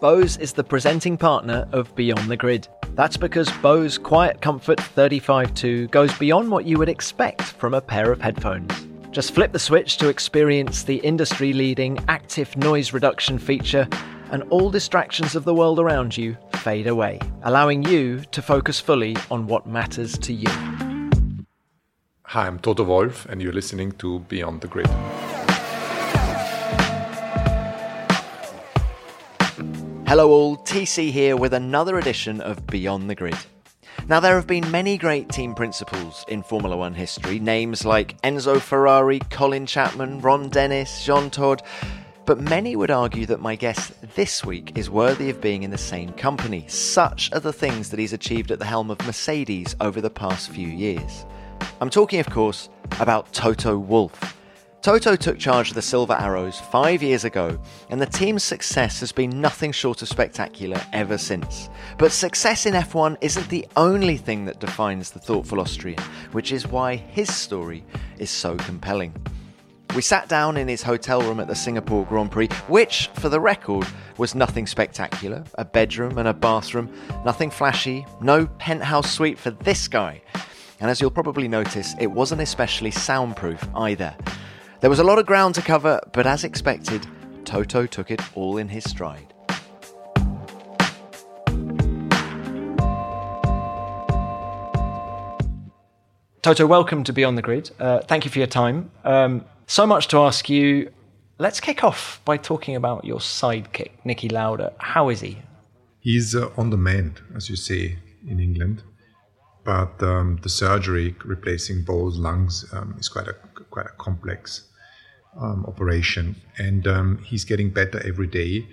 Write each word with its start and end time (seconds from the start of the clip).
Bose 0.00 0.38
is 0.38 0.54
the 0.54 0.64
presenting 0.64 1.18
partner 1.18 1.68
of 1.72 1.94
Beyond 1.94 2.30
the 2.30 2.36
Grid. 2.36 2.66
That's 2.94 3.18
because 3.18 3.50
Bose 3.58 3.98
Quiet 3.98 4.40
Comfort 4.40 4.78
35.2 4.78 5.90
goes 5.90 6.16
beyond 6.16 6.50
what 6.50 6.64
you 6.64 6.78
would 6.78 6.88
expect 6.88 7.42
from 7.42 7.74
a 7.74 7.82
pair 7.82 8.10
of 8.10 8.18
headphones. 8.18 8.72
Just 9.10 9.34
flip 9.34 9.52
the 9.52 9.58
switch 9.58 9.98
to 9.98 10.08
experience 10.08 10.84
the 10.84 10.96
industry 10.96 11.52
leading 11.52 12.02
active 12.08 12.56
noise 12.56 12.94
reduction 12.94 13.38
feature, 13.38 13.86
and 14.30 14.42
all 14.44 14.70
distractions 14.70 15.36
of 15.36 15.44
the 15.44 15.54
world 15.54 15.78
around 15.78 16.16
you 16.16 16.34
fade 16.54 16.86
away, 16.86 17.20
allowing 17.42 17.82
you 17.82 18.20
to 18.30 18.40
focus 18.40 18.80
fully 18.80 19.16
on 19.30 19.46
what 19.48 19.66
matters 19.66 20.16
to 20.16 20.32
you. 20.32 20.48
Hi, 22.22 22.46
I'm 22.46 22.58
Toto 22.58 22.84
Wolff, 22.84 23.26
and 23.26 23.42
you're 23.42 23.52
listening 23.52 23.92
to 23.92 24.20
Beyond 24.20 24.62
the 24.62 24.68
Grid. 24.68 24.88
Hello, 30.10 30.28
all. 30.32 30.56
TC 30.56 31.12
here 31.12 31.36
with 31.36 31.54
another 31.54 31.96
edition 31.96 32.40
of 32.40 32.66
Beyond 32.66 33.08
the 33.08 33.14
Grid. 33.14 33.38
Now, 34.08 34.18
there 34.18 34.34
have 34.34 34.48
been 34.48 34.68
many 34.68 34.98
great 34.98 35.28
team 35.28 35.54
principals 35.54 36.24
in 36.26 36.42
Formula 36.42 36.76
One 36.76 36.94
history, 36.94 37.38
names 37.38 37.84
like 37.84 38.20
Enzo 38.22 38.60
Ferrari, 38.60 39.20
Colin 39.30 39.66
Chapman, 39.66 40.20
Ron 40.20 40.48
Dennis, 40.48 41.04
Jean 41.04 41.30
Todt, 41.30 41.62
but 42.26 42.40
many 42.40 42.74
would 42.74 42.90
argue 42.90 43.24
that 43.26 43.40
my 43.40 43.54
guest 43.54 43.92
this 44.16 44.44
week 44.44 44.76
is 44.76 44.90
worthy 44.90 45.30
of 45.30 45.40
being 45.40 45.62
in 45.62 45.70
the 45.70 45.78
same 45.78 46.12
company. 46.14 46.64
Such 46.66 47.32
are 47.32 47.38
the 47.38 47.52
things 47.52 47.90
that 47.90 48.00
he's 48.00 48.12
achieved 48.12 48.50
at 48.50 48.58
the 48.58 48.64
helm 48.64 48.90
of 48.90 49.06
Mercedes 49.06 49.76
over 49.80 50.00
the 50.00 50.10
past 50.10 50.50
few 50.50 50.66
years. 50.66 51.24
I'm 51.80 51.88
talking, 51.88 52.18
of 52.18 52.28
course, 52.28 52.68
about 52.98 53.32
Toto 53.32 53.78
Wolff. 53.78 54.39
Toto 54.82 55.14
took 55.14 55.38
charge 55.38 55.68
of 55.68 55.74
the 55.74 55.82
Silver 55.82 56.14
Arrows 56.14 56.58
five 56.58 57.02
years 57.02 57.24
ago, 57.24 57.60
and 57.90 58.00
the 58.00 58.06
team's 58.06 58.42
success 58.42 58.98
has 59.00 59.12
been 59.12 59.38
nothing 59.38 59.72
short 59.72 60.00
of 60.00 60.08
spectacular 60.08 60.80
ever 60.94 61.18
since. 61.18 61.68
But 61.98 62.12
success 62.12 62.64
in 62.64 62.72
F1 62.72 63.18
isn't 63.20 63.50
the 63.50 63.66
only 63.76 64.16
thing 64.16 64.46
that 64.46 64.58
defines 64.58 65.10
the 65.10 65.18
thoughtful 65.18 65.60
Austrian, 65.60 66.02
which 66.32 66.50
is 66.50 66.66
why 66.66 66.96
his 66.96 67.30
story 67.30 67.84
is 68.18 68.30
so 68.30 68.56
compelling. 68.56 69.14
We 69.94 70.00
sat 70.00 70.30
down 70.30 70.56
in 70.56 70.66
his 70.66 70.82
hotel 70.82 71.20
room 71.20 71.40
at 71.40 71.48
the 71.48 71.54
Singapore 71.54 72.06
Grand 72.06 72.30
Prix, 72.30 72.48
which, 72.66 73.10
for 73.14 73.28
the 73.28 73.40
record, 73.40 73.86
was 74.16 74.34
nothing 74.34 74.66
spectacular 74.66 75.44
a 75.58 75.64
bedroom 75.64 76.16
and 76.16 76.28
a 76.28 76.32
bathroom, 76.32 76.90
nothing 77.22 77.50
flashy, 77.50 78.06
no 78.22 78.46
penthouse 78.46 79.12
suite 79.12 79.38
for 79.38 79.50
this 79.50 79.88
guy. 79.88 80.22
And 80.80 80.88
as 80.88 81.02
you'll 81.02 81.10
probably 81.10 81.48
notice, 81.48 81.94
it 82.00 82.06
wasn't 82.06 82.40
especially 82.40 82.90
soundproof 82.90 83.62
either. 83.74 84.16
There 84.80 84.88
was 84.88 84.98
a 84.98 85.04
lot 85.04 85.18
of 85.18 85.26
ground 85.26 85.56
to 85.56 85.60
cover, 85.60 86.00
but 86.14 86.26
as 86.26 86.42
expected, 86.42 87.06
Toto 87.44 87.84
took 87.84 88.10
it 88.10 88.22
all 88.34 88.56
in 88.56 88.66
his 88.66 88.82
stride. 88.84 89.34
Toto, 96.40 96.66
welcome 96.66 97.04
to 97.04 97.12
Beyond 97.12 97.36
the 97.36 97.42
Grid. 97.42 97.70
Uh, 97.78 98.00
thank 98.00 98.24
you 98.24 98.30
for 98.30 98.38
your 98.38 98.46
time. 98.46 98.90
Um, 99.04 99.44
so 99.66 99.86
much 99.86 100.08
to 100.08 100.18
ask 100.20 100.48
you. 100.48 100.90
Let's 101.36 101.60
kick 101.60 101.84
off 101.84 102.22
by 102.24 102.38
talking 102.38 102.74
about 102.74 103.04
your 103.04 103.18
sidekick, 103.18 103.90
Niki 104.06 104.32
Lauda. 104.32 104.72
How 104.78 105.10
is 105.10 105.20
he? 105.20 105.42
He's 106.00 106.34
uh, 106.34 106.48
on 106.56 106.70
the 106.70 106.78
mend, 106.78 107.20
as 107.36 107.50
you 107.50 107.56
say 107.56 107.98
in 108.26 108.40
England. 108.40 108.82
But 109.62 110.02
um, 110.02 110.38
the 110.42 110.48
surgery 110.48 111.16
replacing 111.22 111.84
both 111.84 112.14
lungs 112.14 112.64
um, 112.72 112.96
is 112.98 113.10
quite 113.10 113.28
a 113.28 113.34
quite 113.70 113.86
a 113.86 113.92
complex 113.98 114.69
um, 115.38 115.64
operation, 115.66 116.36
and 116.58 116.86
um, 116.86 117.18
he's 117.24 117.44
getting 117.44 117.70
better 117.70 118.04
every 118.06 118.26
day. 118.26 118.66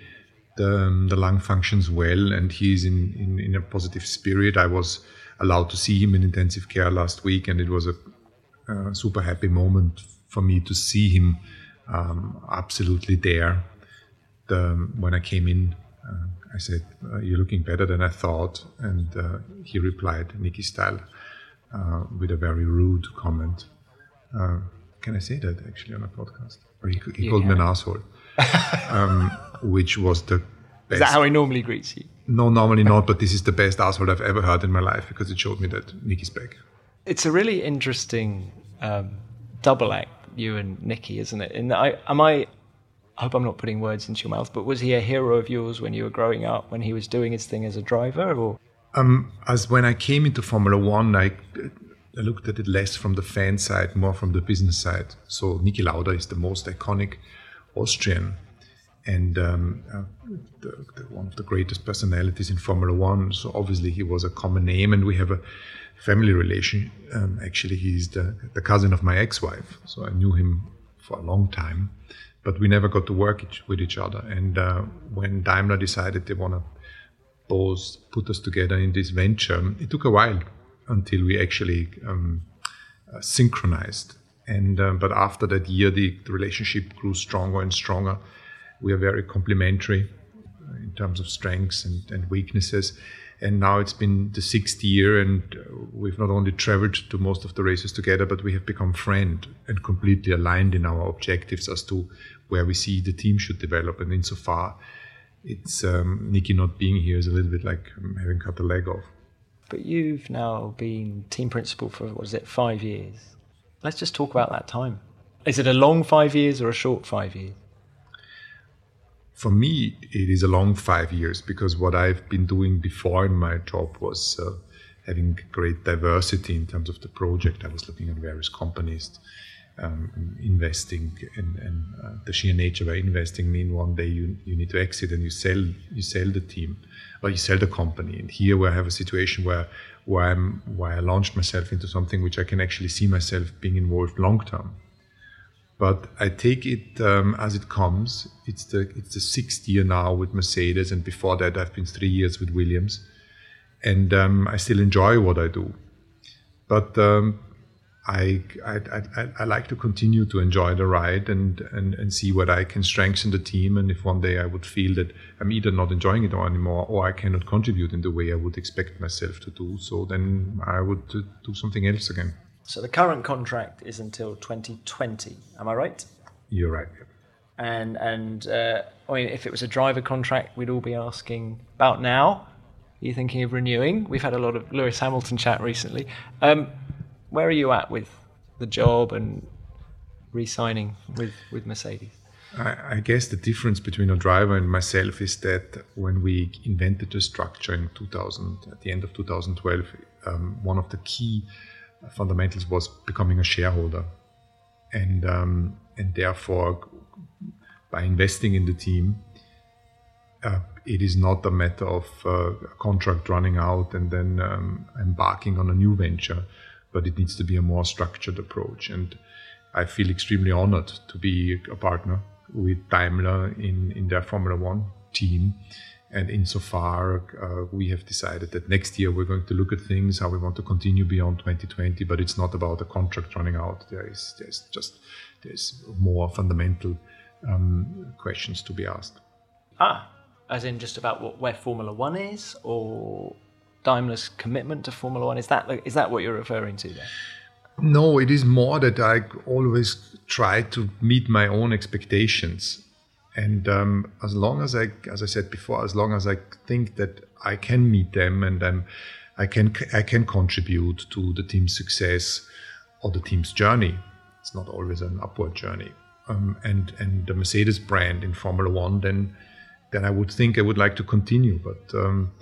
The, 0.56 0.86
um, 0.86 1.08
the 1.08 1.16
lung 1.16 1.38
functions 1.38 1.88
well, 1.88 2.32
and 2.32 2.50
he's 2.50 2.84
in, 2.84 3.14
in, 3.16 3.38
in, 3.38 3.54
a 3.54 3.60
positive 3.60 4.04
spirit. 4.04 4.56
I 4.56 4.66
was 4.66 5.00
allowed 5.38 5.70
to 5.70 5.76
see 5.76 6.00
him 6.00 6.16
in 6.16 6.24
intensive 6.24 6.68
care 6.68 6.90
last 6.90 7.22
week, 7.22 7.46
and 7.46 7.60
it 7.60 7.68
was 7.68 7.86
a, 7.86 7.94
super 8.92 9.22
happy 9.22 9.48
moment 9.48 10.02
for 10.26 10.42
me 10.42 10.60
to 10.60 10.74
see 10.74 11.08
him 11.08 11.38
um, 11.90 12.44
absolutely 12.50 13.14
there. 13.14 13.64
The, 14.48 14.74
when 14.98 15.14
I 15.14 15.20
came 15.20 15.48
in, 15.48 15.74
uh, 16.06 16.26
I 16.54 16.58
said, 16.58 16.84
uh, 17.10 17.18
"You're 17.20 17.38
looking 17.38 17.62
better 17.62 17.86
than 17.86 18.02
I 18.02 18.08
thought," 18.08 18.64
and 18.78 19.16
uh, 19.16 19.38
he 19.64 19.78
replied, 19.78 20.34
"Niki 20.38 20.62
style," 20.62 21.00
uh, 21.72 22.04
with 22.18 22.30
a 22.30 22.36
very 22.36 22.64
rude 22.64 23.06
comment. 23.16 23.66
Can 25.00 25.16
I 25.16 25.20
say 25.20 25.38
that 25.38 25.66
actually 25.66 25.94
on 25.94 26.02
a 26.02 26.08
podcast? 26.08 26.58
Or 26.82 26.88
he, 26.88 27.00
he 27.16 27.28
called 27.28 27.44
me 27.44 27.52
an 27.52 27.60
asshole, 27.60 27.98
um, 28.90 29.30
which 29.62 29.98
was 29.98 30.22
the 30.22 30.38
best. 30.38 30.50
Is 30.90 30.98
that 31.00 31.08
how 31.10 31.22
he 31.22 31.30
normally 31.30 31.62
greets 31.62 31.96
you? 31.96 32.04
No, 32.26 32.50
normally 32.50 32.84
not, 32.84 33.06
but 33.06 33.20
this 33.20 33.32
is 33.32 33.42
the 33.42 33.52
best 33.52 33.80
asshole 33.80 34.10
I've 34.10 34.20
ever 34.20 34.42
heard 34.42 34.62
in 34.62 34.70
my 34.70 34.80
life 34.80 35.06
because 35.08 35.30
it 35.30 35.38
showed 35.38 35.60
me 35.60 35.68
that 35.68 36.06
Niki's 36.06 36.28
back. 36.28 36.56
It's 37.06 37.24
a 37.24 37.32
really 37.32 37.62
interesting 37.62 38.52
um, 38.82 39.16
double 39.62 39.94
act, 39.94 40.10
you 40.36 40.58
and 40.58 40.78
Niki, 40.78 41.20
isn't 41.20 41.40
it? 41.40 41.52
And 41.52 41.72
I, 41.72 41.96
am 42.06 42.20
I, 42.20 42.46
I 43.16 43.22
hope 43.22 43.34
I'm 43.34 43.44
not 43.44 43.56
putting 43.56 43.80
words 43.80 44.10
into 44.10 44.28
your 44.28 44.36
mouth, 44.36 44.52
but 44.52 44.64
was 44.64 44.78
he 44.78 44.92
a 44.94 45.00
hero 45.00 45.36
of 45.36 45.48
yours 45.48 45.80
when 45.80 45.94
you 45.94 46.04
were 46.04 46.10
growing 46.10 46.44
up, 46.44 46.70
when 46.70 46.82
he 46.82 46.92
was 46.92 47.08
doing 47.08 47.32
his 47.32 47.46
thing 47.46 47.64
as 47.64 47.76
a 47.76 47.82
driver, 47.82 48.34
or? 48.34 48.58
Um, 48.94 49.32
as 49.46 49.70
when 49.70 49.86
I 49.86 49.94
came 49.94 50.26
into 50.26 50.42
Formula 50.42 50.76
One, 50.76 51.16
I 51.16 51.32
I 52.16 52.22
looked 52.22 52.48
at 52.48 52.58
it 52.58 52.66
less 52.66 52.96
from 52.96 53.14
the 53.14 53.22
fan 53.22 53.58
side, 53.58 53.94
more 53.94 54.14
from 54.14 54.32
the 54.32 54.40
business 54.40 54.78
side. 54.78 55.14
So 55.28 55.58
Niki 55.58 55.84
Lauda 55.84 56.12
is 56.12 56.26
the 56.26 56.36
most 56.36 56.66
iconic 56.66 57.16
Austrian 57.74 58.34
and 59.06 59.38
um, 59.38 59.82
uh, 59.92 60.02
the, 60.60 60.86
the, 60.96 61.02
one 61.04 61.26
of 61.26 61.36
the 61.36 61.42
greatest 61.42 61.84
personalities 61.84 62.50
in 62.50 62.58
Formula 62.58 62.92
One. 62.92 63.32
So 63.32 63.50
obviously 63.54 63.90
he 63.90 64.02
was 64.02 64.24
a 64.24 64.30
common 64.30 64.64
name, 64.64 64.92
and 64.92 65.04
we 65.04 65.16
have 65.16 65.30
a 65.30 65.40
family 66.04 66.32
relation. 66.32 66.90
Um, 67.14 67.40
actually, 67.44 67.76
he's 67.76 68.08
the, 68.08 68.36
the 68.54 68.60
cousin 68.60 68.92
of 68.92 69.02
my 69.02 69.16
ex-wife, 69.16 69.78
so 69.86 70.06
I 70.06 70.10
knew 70.10 70.32
him 70.32 70.62
for 70.98 71.18
a 71.18 71.22
long 71.22 71.48
time, 71.48 71.90
but 72.44 72.60
we 72.60 72.68
never 72.68 72.88
got 72.88 73.06
to 73.06 73.12
work 73.12 73.42
each, 73.42 73.66
with 73.66 73.80
each 73.80 73.96
other. 73.96 74.22
And 74.28 74.58
uh, 74.58 74.82
when 75.14 75.42
Daimler 75.42 75.78
decided 75.78 76.26
they 76.26 76.34
want 76.34 76.54
to 76.54 76.62
both 77.48 77.96
put 78.10 78.28
us 78.28 78.38
together 78.38 78.76
in 78.76 78.92
this 78.92 79.08
venture, 79.08 79.74
it 79.80 79.88
took 79.88 80.04
a 80.04 80.10
while 80.10 80.40
until 80.88 81.24
we 81.24 81.40
actually 81.40 81.88
um, 82.06 82.42
uh, 83.14 83.20
synchronized. 83.20 84.14
And 84.46 84.80
um, 84.80 84.98
but 84.98 85.12
after 85.12 85.46
that 85.48 85.68
year, 85.68 85.90
the, 85.90 86.16
the, 86.24 86.32
relationship 86.32 86.94
grew 86.96 87.14
stronger 87.14 87.60
and 87.60 87.72
stronger. 87.72 88.18
We 88.80 88.92
are 88.92 88.96
very 88.96 89.22
complementary 89.22 90.08
uh, 90.66 90.76
in 90.76 90.92
terms 90.96 91.20
of 91.20 91.28
strengths 91.28 91.84
and, 91.84 92.10
and 92.10 92.30
weaknesses. 92.30 92.98
And 93.40 93.60
now 93.60 93.78
it's 93.78 93.92
been 93.92 94.32
the 94.32 94.42
sixth 94.42 94.82
year, 94.82 95.20
and 95.20 95.42
uh, 95.54 95.74
we've 95.92 96.18
not 96.18 96.30
only 96.30 96.50
traveled 96.50 96.94
to 96.94 97.18
most 97.18 97.44
of 97.44 97.54
the 97.54 97.62
races 97.62 97.92
together, 97.92 98.26
but 98.26 98.42
we 98.42 98.52
have 98.54 98.66
become 98.66 98.92
friend 98.92 99.46
and 99.68 99.84
completely 99.84 100.32
aligned 100.32 100.74
in 100.74 100.84
our 100.86 101.08
objectives 101.08 101.68
as 101.68 101.82
to 101.84 102.08
where 102.48 102.64
we 102.64 102.74
see 102.74 103.00
the 103.00 103.12
team 103.12 103.38
should 103.38 103.58
develop. 103.58 104.00
And 104.00 104.12
insofar, 104.12 104.76
it's 105.44 105.84
um, 105.84 106.30
Niki 106.32 106.56
not 106.56 106.78
being 106.78 107.00
here 107.00 107.18
is 107.18 107.26
a 107.26 107.30
little 107.30 107.50
bit 107.50 107.64
like 107.64 107.92
um, 107.98 108.16
having 108.18 108.40
cut 108.40 108.58
a 108.58 108.62
leg 108.62 108.88
off. 108.88 109.04
But 109.68 109.84
you've 109.84 110.30
now 110.30 110.74
been 110.76 111.24
team 111.30 111.50
principal 111.50 111.88
for, 111.90 112.06
what 112.08 112.26
is 112.26 112.34
it, 112.34 112.46
five 112.46 112.82
years? 112.82 113.36
Let's 113.82 113.98
just 113.98 114.14
talk 114.14 114.30
about 114.30 114.50
that 114.50 114.66
time. 114.66 115.00
Is 115.44 115.58
it 115.58 115.66
a 115.66 115.72
long 115.72 116.02
five 116.02 116.34
years 116.34 116.60
or 116.60 116.68
a 116.68 116.72
short 116.72 117.06
five 117.06 117.36
years? 117.36 117.54
For 119.34 119.50
me, 119.50 119.96
it 120.10 120.28
is 120.28 120.42
a 120.42 120.48
long 120.48 120.74
five 120.74 121.12
years 121.12 121.40
because 121.40 121.76
what 121.76 121.94
I've 121.94 122.28
been 122.28 122.44
doing 122.44 122.80
before 122.80 123.24
in 123.26 123.34
my 123.34 123.58
job 123.58 123.96
was 124.00 124.38
uh, 124.40 124.50
having 125.06 125.38
great 125.52 125.84
diversity 125.84 126.56
in 126.56 126.66
terms 126.66 126.88
of 126.88 127.00
the 127.00 127.08
project. 127.08 127.64
I 127.64 127.68
was 127.68 127.88
looking 127.88 128.08
at 128.08 128.16
various 128.16 128.48
companies, 128.48 129.20
um, 129.80 130.36
investing, 130.42 131.16
and, 131.36 131.56
and 131.56 131.84
uh, 132.02 132.12
the 132.24 132.32
sheer 132.32 132.54
nature 132.54 132.84
of 132.90 132.96
investing 132.96 133.50
mean 133.50 133.72
one 133.72 133.94
day 133.94 134.06
you, 134.06 134.36
you 134.44 134.56
need 134.56 134.70
to 134.70 134.80
exit 134.80 135.12
and 135.12 135.22
you 135.22 135.30
sell 135.30 135.62
you 135.92 136.02
sell 136.02 136.30
the 136.30 136.40
team 136.40 136.78
or 137.22 137.30
you 137.30 137.36
sell 137.36 137.58
the 137.58 137.66
company. 137.66 138.18
And 138.18 138.30
here 138.30 138.56
we 138.56 138.68
have 138.68 138.86
a 138.86 138.90
situation 138.90 139.44
where 139.44 139.66
where, 140.04 140.30
I'm, 140.30 140.62
where 140.74 140.92
I 140.92 141.00
launched 141.00 141.36
myself 141.36 141.70
into 141.70 141.86
something 141.86 142.22
which 142.22 142.38
I 142.38 142.44
can 142.44 142.62
actually 142.62 142.88
see 142.88 143.06
myself 143.06 143.52
being 143.60 143.76
involved 143.76 144.18
long 144.18 144.40
term. 144.40 144.74
But 145.78 146.06
I 146.18 146.30
take 146.30 146.64
it 146.64 146.98
um, 147.00 147.36
as 147.38 147.54
it 147.54 147.68
comes. 147.68 148.26
It's 148.46 148.64
the 148.64 148.80
it's 148.96 149.14
the 149.14 149.20
sixth 149.20 149.68
year 149.68 149.84
now 149.84 150.12
with 150.12 150.34
Mercedes, 150.34 150.90
and 150.90 151.04
before 151.04 151.36
that 151.36 151.56
I've 151.56 151.72
been 151.72 151.86
three 151.86 152.08
years 152.08 152.40
with 152.40 152.50
Williams, 152.50 153.06
and 153.84 154.12
um, 154.12 154.48
I 154.48 154.56
still 154.56 154.80
enjoy 154.80 155.20
what 155.20 155.38
I 155.38 155.46
do. 155.46 155.72
But 156.66 156.98
um, 156.98 157.38
I, 158.08 158.42
I, 158.64 158.76
I, 159.16 159.28
I, 159.40 159.44
like 159.44 159.68
to 159.68 159.76
continue 159.76 160.24
to 160.26 160.38
enjoy 160.38 160.74
the 160.74 160.86
ride 160.86 161.28
and, 161.28 161.60
and, 161.72 161.94
and 161.94 162.12
see 162.12 162.32
what 162.32 162.48
I 162.48 162.64
can 162.64 162.82
strengthen 162.82 163.30
the 163.30 163.38
team. 163.38 163.76
And 163.76 163.90
if 163.90 164.02
one 164.02 164.22
day 164.22 164.38
I 164.38 164.46
would 164.46 164.64
feel 164.64 164.94
that 164.94 165.12
I'm 165.40 165.52
either 165.52 165.70
not 165.70 165.92
enjoying 165.92 166.24
it 166.24 166.32
anymore 166.32 166.86
or 166.88 167.06
I 167.06 167.12
cannot 167.12 167.44
contribute 167.46 167.92
in 167.92 168.00
the 168.00 168.10
way 168.10 168.32
I 168.32 168.36
would 168.36 168.56
expect 168.56 168.98
myself 168.98 169.40
to 169.40 169.50
do, 169.50 169.76
so 169.76 170.06
then 170.06 170.58
I 170.66 170.80
would 170.80 171.06
do 171.08 171.54
something 171.54 171.86
else 171.86 172.08
again. 172.08 172.32
So 172.62 172.80
the 172.80 172.88
current 172.88 173.24
contract 173.24 173.82
is 173.84 174.00
until 174.00 174.36
2020. 174.36 175.36
Am 175.60 175.68
I 175.68 175.74
right? 175.74 176.04
You're 176.48 176.72
right. 176.72 176.88
and 177.58 177.96
and 177.96 178.46
uh, 178.46 178.82
I 179.08 179.12
mean, 179.12 179.28
if 179.28 179.44
it 179.44 179.52
was 179.52 179.62
a 179.62 179.68
driver 179.68 180.00
contract, 180.00 180.56
we'd 180.56 180.70
all 180.70 180.80
be 180.80 180.94
asking 180.94 181.60
about 181.74 182.00
now. 182.00 182.46
Are 183.00 183.06
you 183.06 183.12
thinking 183.12 183.42
of 183.42 183.52
renewing? 183.52 184.08
We've 184.08 184.22
had 184.22 184.34
a 184.34 184.38
lot 184.38 184.56
of 184.56 184.72
Lewis 184.72 184.98
Hamilton 184.98 185.36
chat 185.36 185.60
recently. 185.60 186.06
Um, 186.40 186.68
where 187.30 187.46
are 187.46 187.58
you 187.62 187.72
at 187.72 187.90
with 187.90 188.08
the 188.58 188.66
job 188.66 189.12
and 189.12 189.46
re-signing 190.32 190.96
with 191.16 191.32
with 191.52 191.66
Mercedes? 191.66 192.10
I, 192.56 192.96
I 192.96 193.00
guess 193.00 193.28
the 193.28 193.36
difference 193.36 193.80
between 193.80 194.10
a 194.10 194.16
driver 194.16 194.56
and 194.56 194.70
myself 194.70 195.20
is 195.20 195.36
that 195.40 195.84
when 195.94 196.22
we 196.22 196.50
invented 196.64 197.10
the 197.10 197.20
structure 197.20 197.74
in 197.74 197.90
2000, 197.94 198.58
at 198.72 198.80
the 198.80 198.90
end 198.90 199.04
of 199.04 199.12
2012, 199.12 199.84
um, 200.26 200.58
one 200.62 200.78
of 200.78 200.88
the 200.88 200.96
key 200.98 201.44
fundamentals 202.16 202.68
was 202.68 202.88
becoming 203.06 203.38
a 203.38 203.44
shareholder, 203.44 204.04
and 204.92 205.24
um, 205.24 205.76
and 205.96 206.14
therefore 206.14 206.88
by 207.90 208.02
investing 208.02 208.54
in 208.54 208.66
the 208.66 208.74
team, 208.74 209.16
uh, 210.44 210.60
it 210.86 211.02
is 211.02 211.16
not 211.16 211.44
a 211.46 211.50
matter 211.50 211.86
of 211.86 212.06
uh, 212.24 212.50
a 212.50 212.74
contract 212.78 213.28
running 213.28 213.56
out 213.56 213.94
and 213.94 214.10
then 214.10 214.40
um, 214.40 214.86
embarking 215.00 215.58
on 215.58 215.70
a 215.70 215.74
new 215.74 215.96
venture, 215.96 216.44
but 216.92 217.06
it 217.06 217.18
needs 217.18 217.36
to 217.36 217.44
be 217.44 217.56
a 217.56 217.62
more 217.62 217.84
structured 217.84 218.38
approach. 218.38 218.90
And 218.90 219.16
I 219.74 219.84
feel 219.84 220.10
extremely 220.10 220.50
honored 220.50 220.88
to 221.08 221.18
be 221.18 221.60
a 221.70 221.76
partner 221.76 222.20
with 222.52 222.88
Daimler 222.90 223.52
in, 223.58 223.92
in 223.92 224.08
their 224.08 224.22
Formula 224.22 224.56
One 224.56 224.86
team. 225.12 225.54
And 226.10 226.30
insofar, 226.30 227.22
uh, 227.42 227.66
we 227.70 227.90
have 227.90 228.06
decided 228.06 228.52
that 228.52 228.68
next 228.68 228.98
year 228.98 229.10
we're 229.12 229.26
going 229.26 229.44
to 229.44 229.54
look 229.54 229.72
at 229.72 229.80
things, 229.80 230.18
how 230.18 230.30
we 230.30 230.38
want 230.38 230.56
to 230.56 230.62
continue 230.62 231.04
beyond 231.04 231.40
2020, 231.40 232.02
but 232.04 232.18
it's 232.18 232.38
not 232.38 232.54
about 232.54 232.80
a 232.80 232.86
contract 232.86 233.36
running 233.36 233.56
out. 233.56 233.84
There 233.90 234.06
is, 234.06 234.34
there's 234.38 234.62
just, 234.70 234.94
there's 235.42 235.84
more 235.98 236.30
fundamental 236.30 236.96
um, 237.46 238.14
questions 238.16 238.62
to 238.62 238.72
be 238.72 238.86
asked. 238.86 239.20
Ah, 239.78 240.10
as 240.48 240.64
in 240.64 240.78
just 240.78 240.96
about 240.96 241.20
what, 241.20 241.38
where 241.38 241.52
Formula 241.52 241.92
One 241.92 242.16
is, 242.16 242.56
or 242.62 243.36
Daimler's 243.88 244.28
commitment 244.44 244.84
to 244.86 244.90
Formula 244.90 245.24
One? 245.26 245.38
Is 245.38 245.48
that 245.52 245.62
is 245.84 245.94
that 245.94 246.10
what 246.10 246.22
you're 246.22 246.40
referring 246.44 246.76
to 246.84 246.88
there? 246.88 247.10
No, 247.80 248.18
it 248.18 248.30
is 248.30 248.44
more 248.44 248.80
that 248.80 248.98
I 248.98 249.16
always 249.46 249.88
try 250.26 250.62
to 250.74 250.80
meet 251.00 251.28
my 251.28 251.46
own 251.46 251.72
expectations, 251.72 252.84
and 253.36 253.68
um, 253.68 254.12
as 254.26 254.34
long 254.34 254.62
as 254.62 254.74
I, 254.74 254.86
as 255.14 255.22
I 255.22 255.26
said 255.26 255.50
before, 255.50 255.84
as 255.84 255.94
long 255.94 256.12
as 256.12 256.26
I 256.26 256.36
think 256.66 256.96
that 256.96 257.12
I 257.44 257.54
can 257.56 257.90
meet 257.90 258.12
them 258.12 258.42
and 258.42 258.62
I'm, 258.62 258.84
I 259.36 259.46
can 259.46 259.66
I 259.92 260.02
can 260.02 260.26
contribute 260.26 261.06
to 261.10 261.32
the 261.38 261.44
team's 261.52 261.76
success 261.76 262.24
or 263.02 263.10
the 263.12 263.20
team's 263.20 263.52
journey. 263.52 263.94
It's 264.40 264.54
not 264.54 264.68
always 264.68 265.00
an 265.02 265.20
upward 265.22 265.54
journey 265.54 265.92
um, 266.28 266.56
and 266.64 266.92
and 266.98 267.26
the 267.26 267.34
Mercedes 267.34 267.78
brand 267.78 268.24
in 268.24 268.34
Formula 268.34 268.70
One, 268.70 269.00
then 269.00 269.36
then 269.90 270.04
I 270.04 270.10
would 270.10 270.30
think 270.30 270.58
I 270.58 270.62
would 270.62 270.78
like 270.78 270.96
to 270.96 271.04
continue. 271.04 271.58
But 271.58 271.98
um, 271.98 272.32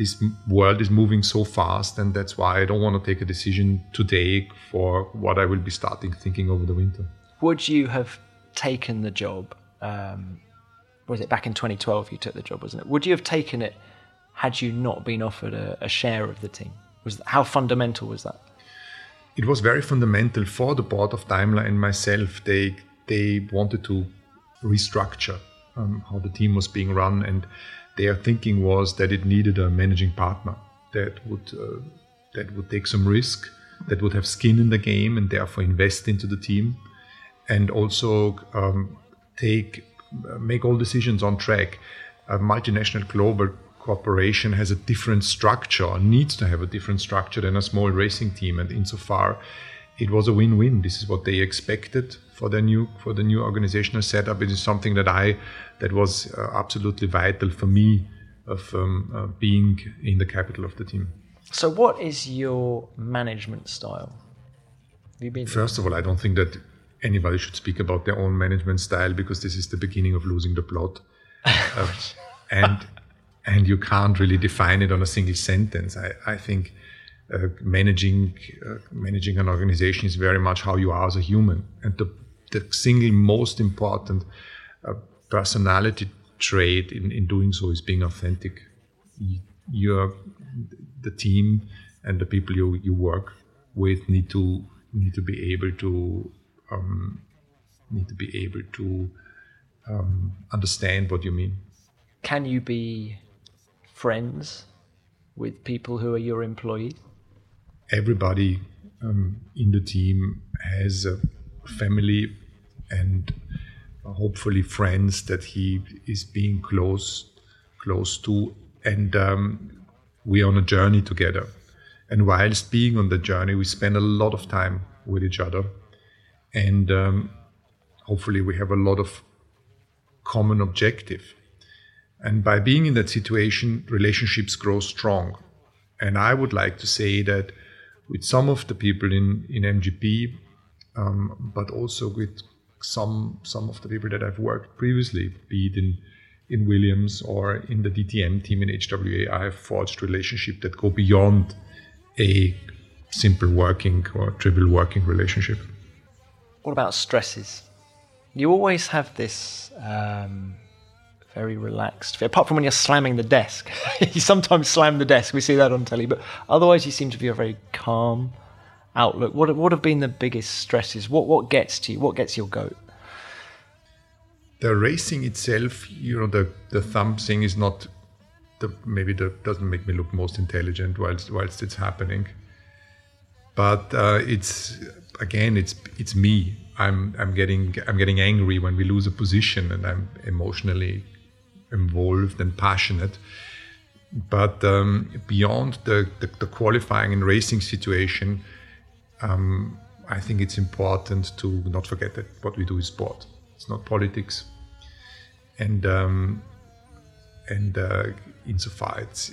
this 0.00 0.16
world 0.48 0.80
is 0.80 0.88
moving 0.88 1.22
so 1.22 1.44
fast, 1.44 1.98
and 1.98 2.14
that's 2.14 2.38
why 2.38 2.62
I 2.62 2.64
don't 2.64 2.80
want 2.80 2.96
to 2.98 3.14
take 3.14 3.20
a 3.20 3.26
decision 3.26 3.84
today 3.92 4.48
for 4.70 5.04
what 5.12 5.38
I 5.38 5.44
will 5.44 5.58
be 5.58 5.70
starting 5.70 6.10
thinking 6.10 6.48
over 6.48 6.64
the 6.64 6.72
winter. 6.72 7.04
Would 7.42 7.68
you 7.68 7.86
have 7.88 8.18
taken 8.54 9.02
the 9.02 9.10
job? 9.10 9.54
Um, 9.82 10.40
was 11.06 11.20
it 11.20 11.28
back 11.28 11.46
in 11.46 11.52
2012 11.52 12.12
you 12.12 12.16
took 12.16 12.32
the 12.32 12.40
job, 12.40 12.62
wasn't 12.62 12.82
it? 12.82 12.88
Would 12.88 13.04
you 13.04 13.12
have 13.12 13.22
taken 13.22 13.60
it 13.60 13.74
had 14.32 14.62
you 14.62 14.72
not 14.72 15.04
been 15.04 15.20
offered 15.20 15.52
a, 15.52 15.76
a 15.82 15.88
share 15.88 16.24
of 16.24 16.40
the 16.40 16.48
team? 16.48 16.72
Was 17.04 17.20
how 17.26 17.44
fundamental 17.44 18.08
was 18.08 18.22
that? 18.22 18.40
It 19.36 19.44
was 19.44 19.60
very 19.60 19.82
fundamental 19.82 20.46
for 20.46 20.74
the 20.74 20.82
board 20.82 21.12
of 21.12 21.28
Daimler 21.28 21.62
and 21.62 21.78
myself. 21.78 22.42
They 22.44 22.74
they 23.06 23.46
wanted 23.52 23.84
to 23.84 24.06
restructure 24.62 25.38
um, 25.76 26.02
how 26.08 26.20
the 26.20 26.30
team 26.30 26.54
was 26.54 26.68
being 26.68 26.94
run, 26.94 27.22
and 27.22 27.46
their 28.00 28.14
thinking 28.14 28.62
was 28.62 28.96
that 28.96 29.12
it 29.12 29.24
needed 29.26 29.58
a 29.58 29.68
managing 29.68 30.12
partner 30.12 30.56
that 30.94 31.14
would 31.26 31.46
uh, 31.64 31.80
that 32.34 32.46
would 32.54 32.68
take 32.70 32.86
some 32.86 33.06
risk, 33.06 33.38
that 33.88 34.00
would 34.02 34.14
have 34.14 34.26
skin 34.26 34.58
in 34.58 34.70
the 34.70 34.82
game, 34.92 35.18
and 35.18 35.28
therefore 35.28 35.64
invest 35.64 36.08
into 36.08 36.26
the 36.26 36.40
team, 36.48 36.76
and 37.48 37.70
also 37.70 38.38
um, 38.54 38.96
take 39.36 39.84
uh, 40.30 40.38
make 40.38 40.64
all 40.64 40.78
decisions 40.86 41.22
on 41.22 41.36
track. 41.36 41.78
A 42.28 42.38
multinational 42.38 43.06
global 43.06 43.48
corporation 43.80 44.52
has 44.52 44.70
a 44.70 44.76
different 44.76 45.24
structure, 45.24 45.98
needs 45.98 46.36
to 46.36 46.46
have 46.46 46.62
a 46.62 46.66
different 46.74 47.00
structure 47.00 47.42
than 47.42 47.56
a 47.56 47.62
small 47.70 47.90
racing 47.90 48.30
team, 48.40 48.58
and 48.60 48.70
insofar 48.72 49.38
it 50.00 50.10
was 50.10 50.28
a 50.28 50.32
win-win. 50.32 50.82
This 50.82 51.02
is 51.02 51.08
what 51.08 51.24
they 51.24 51.36
expected 51.40 52.16
for 52.34 52.48
the 52.48 52.62
new 52.62 52.88
for 52.98 53.12
the 53.12 53.22
new 53.22 53.42
organizational 53.42 54.02
setup. 54.02 54.42
It 54.42 54.50
is 54.50 54.60
something 54.62 54.94
that 54.94 55.08
I 55.08 55.36
that 55.80 55.92
was 55.92 56.32
uh, 56.34 56.50
absolutely 56.54 57.06
vital 57.06 57.50
for 57.50 57.66
me 57.66 58.06
of 58.46 58.74
um, 58.74 59.10
uh, 59.14 59.26
being 59.38 59.78
in 60.02 60.18
the 60.18 60.26
capital 60.26 60.64
of 60.64 60.76
the 60.76 60.84
team. 60.84 61.12
So, 61.52 61.68
what 61.68 62.00
is 62.00 62.28
your 62.28 62.88
management 62.96 63.68
style? 63.68 64.12
First 65.46 65.78
of 65.78 65.84
all, 65.84 65.94
I 65.94 66.00
don't 66.00 66.18
think 66.18 66.36
that 66.36 66.56
anybody 67.02 67.36
should 67.36 67.56
speak 67.56 67.78
about 67.78 68.06
their 68.06 68.18
own 68.18 68.38
management 68.38 68.80
style 68.80 69.12
because 69.12 69.42
this 69.42 69.54
is 69.54 69.68
the 69.68 69.76
beginning 69.76 70.14
of 70.14 70.24
losing 70.24 70.54
the 70.54 70.62
plot, 70.62 71.00
uh, 71.44 71.92
and 72.50 72.86
and 73.46 73.68
you 73.68 73.76
can't 73.76 74.18
really 74.18 74.38
define 74.38 74.80
it 74.82 74.92
on 74.92 75.02
a 75.02 75.06
single 75.06 75.34
sentence. 75.34 75.96
I, 75.96 76.12
I 76.26 76.36
think 76.36 76.72
uh, 77.32 77.48
managing 77.60 78.34
uh, 78.66 78.78
managing 78.90 79.38
an 79.38 79.48
organization 79.48 80.06
is 80.06 80.16
very 80.16 80.38
much 80.38 80.62
how 80.62 80.76
you 80.76 80.90
are 80.90 81.06
as 81.06 81.16
a 81.16 81.20
human, 81.20 81.64
and 81.82 81.96
the 81.98 82.10
the 82.50 82.66
single 82.72 83.12
most 83.12 83.60
important 83.60 84.24
uh, 84.84 84.94
personality 85.28 86.10
trait 86.38 86.90
in, 86.90 87.12
in 87.12 87.26
doing 87.26 87.52
so 87.52 87.70
is 87.70 87.80
being 87.80 88.02
authentic. 88.02 88.62
You're 89.70 90.12
the 91.02 91.10
team 91.10 91.68
and 92.02 92.18
the 92.18 92.26
people 92.26 92.56
you, 92.56 92.74
you 92.82 92.94
work 92.94 93.32
with 93.74 94.08
need 94.08 94.28
to 94.30 94.64
need 94.92 95.14
to 95.14 95.22
be 95.22 95.52
able 95.52 95.70
to 95.72 96.32
um, 96.72 97.22
need 97.90 98.08
to 98.08 98.14
be 98.14 98.42
able 98.42 98.62
to 98.72 99.10
um, 99.88 100.32
understand 100.52 101.10
what 101.10 101.24
you 101.24 101.30
mean. 101.30 101.56
Can 102.22 102.44
you 102.44 102.60
be 102.60 103.18
friends 103.94 104.64
with 105.36 105.62
people 105.64 105.98
who 105.98 106.14
are 106.14 106.18
your 106.18 106.42
employees? 106.42 106.94
Everybody 107.92 108.60
um, 109.02 109.40
in 109.56 109.70
the 109.72 109.80
team 109.80 110.42
has 110.62 111.06
a 111.06 111.18
family 111.66 112.36
and 112.90 113.32
hopefully 114.04 114.62
friends 114.62 115.24
that 115.26 115.44
he 115.44 115.82
is 116.06 116.24
being 116.24 116.60
close 116.60 117.30
close 117.82 118.18
to. 118.18 118.54
And 118.84 119.16
um, 119.16 119.86
we're 120.24 120.46
on 120.46 120.56
a 120.56 120.62
journey 120.62 121.00
together. 121.02 121.46
And 122.10 122.26
whilst 122.26 122.70
being 122.70 122.98
on 122.98 123.08
the 123.08 123.18
journey 123.18 123.54
we 123.54 123.64
spend 123.64 123.96
a 123.96 124.00
lot 124.00 124.34
of 124.34 124.48
time 124.48 124.82
with 125.06 125.24
each 125.24 125.40
other. 125.40 125.64
And 126.52 126.90
um, 126.90 127.30
hopefully 128.04 128.40
we 128.40 128.56
have 128.56 128.70
a 128.70 128.76
lot 128.76 128.98
of 128.98 129.22
common 130.24 130.60
objective. 130.60 131.34
And 132.20 132.44
by 132.44 132.58
being 132.58 132.86
in 132.86 132.94
that 132.94 133.08
situation 133.08 133.84
relationships 133.88 134.56
grow 134.56 134.80
strong. 134.80 135.36
And 136.00 136.16
i 136.18 136.34
would 136.34 136.52
like 136.52 136.78
to 136.78 136.86
say 136.86 137.22
that 137.22 137.52
with 138.10 138.24
some 138.24 138.48
of 138.48 138.66
the 138.66 138.74
people 138.74 139.12
in 139.12 139.46
in 139.48 139.62
MGP, 139.62 140.34
um, 140.96 141.52
but 141.54 141.70
also 141.70 142.08
with 142.08 142.42
some 142.82 143.38
some 143.42 143.70
of 143.70 143.80
the 143.82 143.88
people 143.88 144.10
that 144.10 144.22
I've 144.22 144.38
worked 144.38 144.76
previously, 144.76 145.32
be 145.48 145.66
it 145.66 145.76
in 145.76 145.96
in 146.50 146.66
Williams 146.66 147.22
or 147.22 147.56
in 147.68 147.82
the 147.82 147.90
DTM 147.90 148.42
team 148.42 148.62
in 148.62 148.68
HWA, 148.68 149.30
I 149.30 149.44
have 149.44 149.54
forged 149.54 150.02
relationships 150.02 150.58
that 150.62 150.76
go 150.76 150.90
beyond 150.90 151.54
a 152.18 152.54
simple 153.10 153.48
working 153.48 154.04
or 154.14 154.32
trivial 154.32 154.68
working 154.68 155.04
relationship. 155.06 155.58
What 156.62 156.72
about 156.72 156.92
stresses? 156.92 157.62
You 158.34 158.50
always 158.50 158.88
have 158.88 159.14
this 159.16 159.70
um, 159.80 160.54
very 161.34 161.56
relaxed. 161.56 162.20
Apart 162.22 162.48
from 162.48 162.56
when 162.56 162.64
you're 162.64 162.72
slamming 162.72 163.16
the 163.16 163.22
desk, 163.22 163.70
you 164.00 164.20
sometimes 164.20 164.68
slam 164.68 164.98
the 164.98 165.04
desk. 165.04 165.34
We 165.34 165.40
see 165.40 165.56
that 165.56 165.72
on 165.72 165.84
telly, 165.84 166.06
but 166.06 166.20
otherwise 166.48 166.86
you 166.86 166.92
seem 166.92 167.10
to 167.10 167.18
be 167.18 167.28
a 167.28 167.34
very 167.34 167.56
calm 167.72 168.32
outlook. 168.96 169.34
What 169.34 169.54
what 169.56 169.72
have 169.72 169.82
been 169.82 170.00
the 170.00 170.08
biggest 170.08 170.50
stresses? 170.58 171.08
What 171.08 171.26
what 171.26 171.50
gets 171.50 171.78
to 171.80 171.92
you? 171.92 172.00
What 172.00 172.16
gets 172.16 172.36
your 172.36 172.48
goat? 172.48 172.76
The 174.60 174.76
racing 174.76 175.24
itself, 175.24 175.90
you 175.90 176.18
know, 176.20 176.26
the 176.26 176.50
the 176.70 176.82
thumb 176.82 177.16
thing 177.16 177.42
is 177.42 177.56
not 177.56 177.86
the 178.58 178.72
maybe 178.84 179.12
that 179.14 179.44
doesn't 179.44 179.68
make 179.68 179.86
me 179.86 179.94
look 179.94 180.12
most 180.12 180.38
intelligent 180.38 180.98
whilst 180.98 181.30
whilst 181.30 181.62
it's 181.62 181.76
happening. 181.76 182.26
But 183.54 183.94
uh, 183.94 184.20
it's 184.22 184.78
again, 185.20 185.56
it's 185.56 185.74
it's 185.98 186.14
me. 186.14 186.56
I'm 186.78 187.14
I'm 187.18 187.34
getting 187.34 187.74
I'm 187.86 187.98
getting 187.98 188.20
angry 188.20 188.58
when 188.58 188.76
we 188.76 188.84
lose 188.84 189.06
a 189.06 189.10
position, 189.10 189.70
and 189.72 189.86
I'm 189.86 190.08
emotionally 190.24 191.04
involved 191.72 192.40
and 192.40 192.56
passionate. 192.56 193.18
But 194.12 194.64
um, 194.64 195.22
beyond 195.26 195.78
the, 195.84 196.08
the, 196.18 196.26
the, 196.26 196.46
qualifying 196.46 197.12
and 197.12 197.24
racing 197.24 197.60
situation, 197.60 198.42
um, 199.22 199.78
I 200.08 200.18
think 200.18 200.40
it's 200.40 200.58
important 200.58 201.36
to 201.38 201.48
not 201.66 201.86
forget 201.86 202.14
that 202.14 202.26
what 202.42 202.56
we 202.56 202.64
do 202.64 202.78
is 202.78 202.86
sport. 202.86 203.26
It's 203.54 203.68
not 203.68 203.84
politics. 203.84 204.44
And 205.60 205.86
um, 205.86 206.42
and 207.48 207.76
uh, 207.76 208.04
insofar 208.46 209.00
it's 209.00 209.30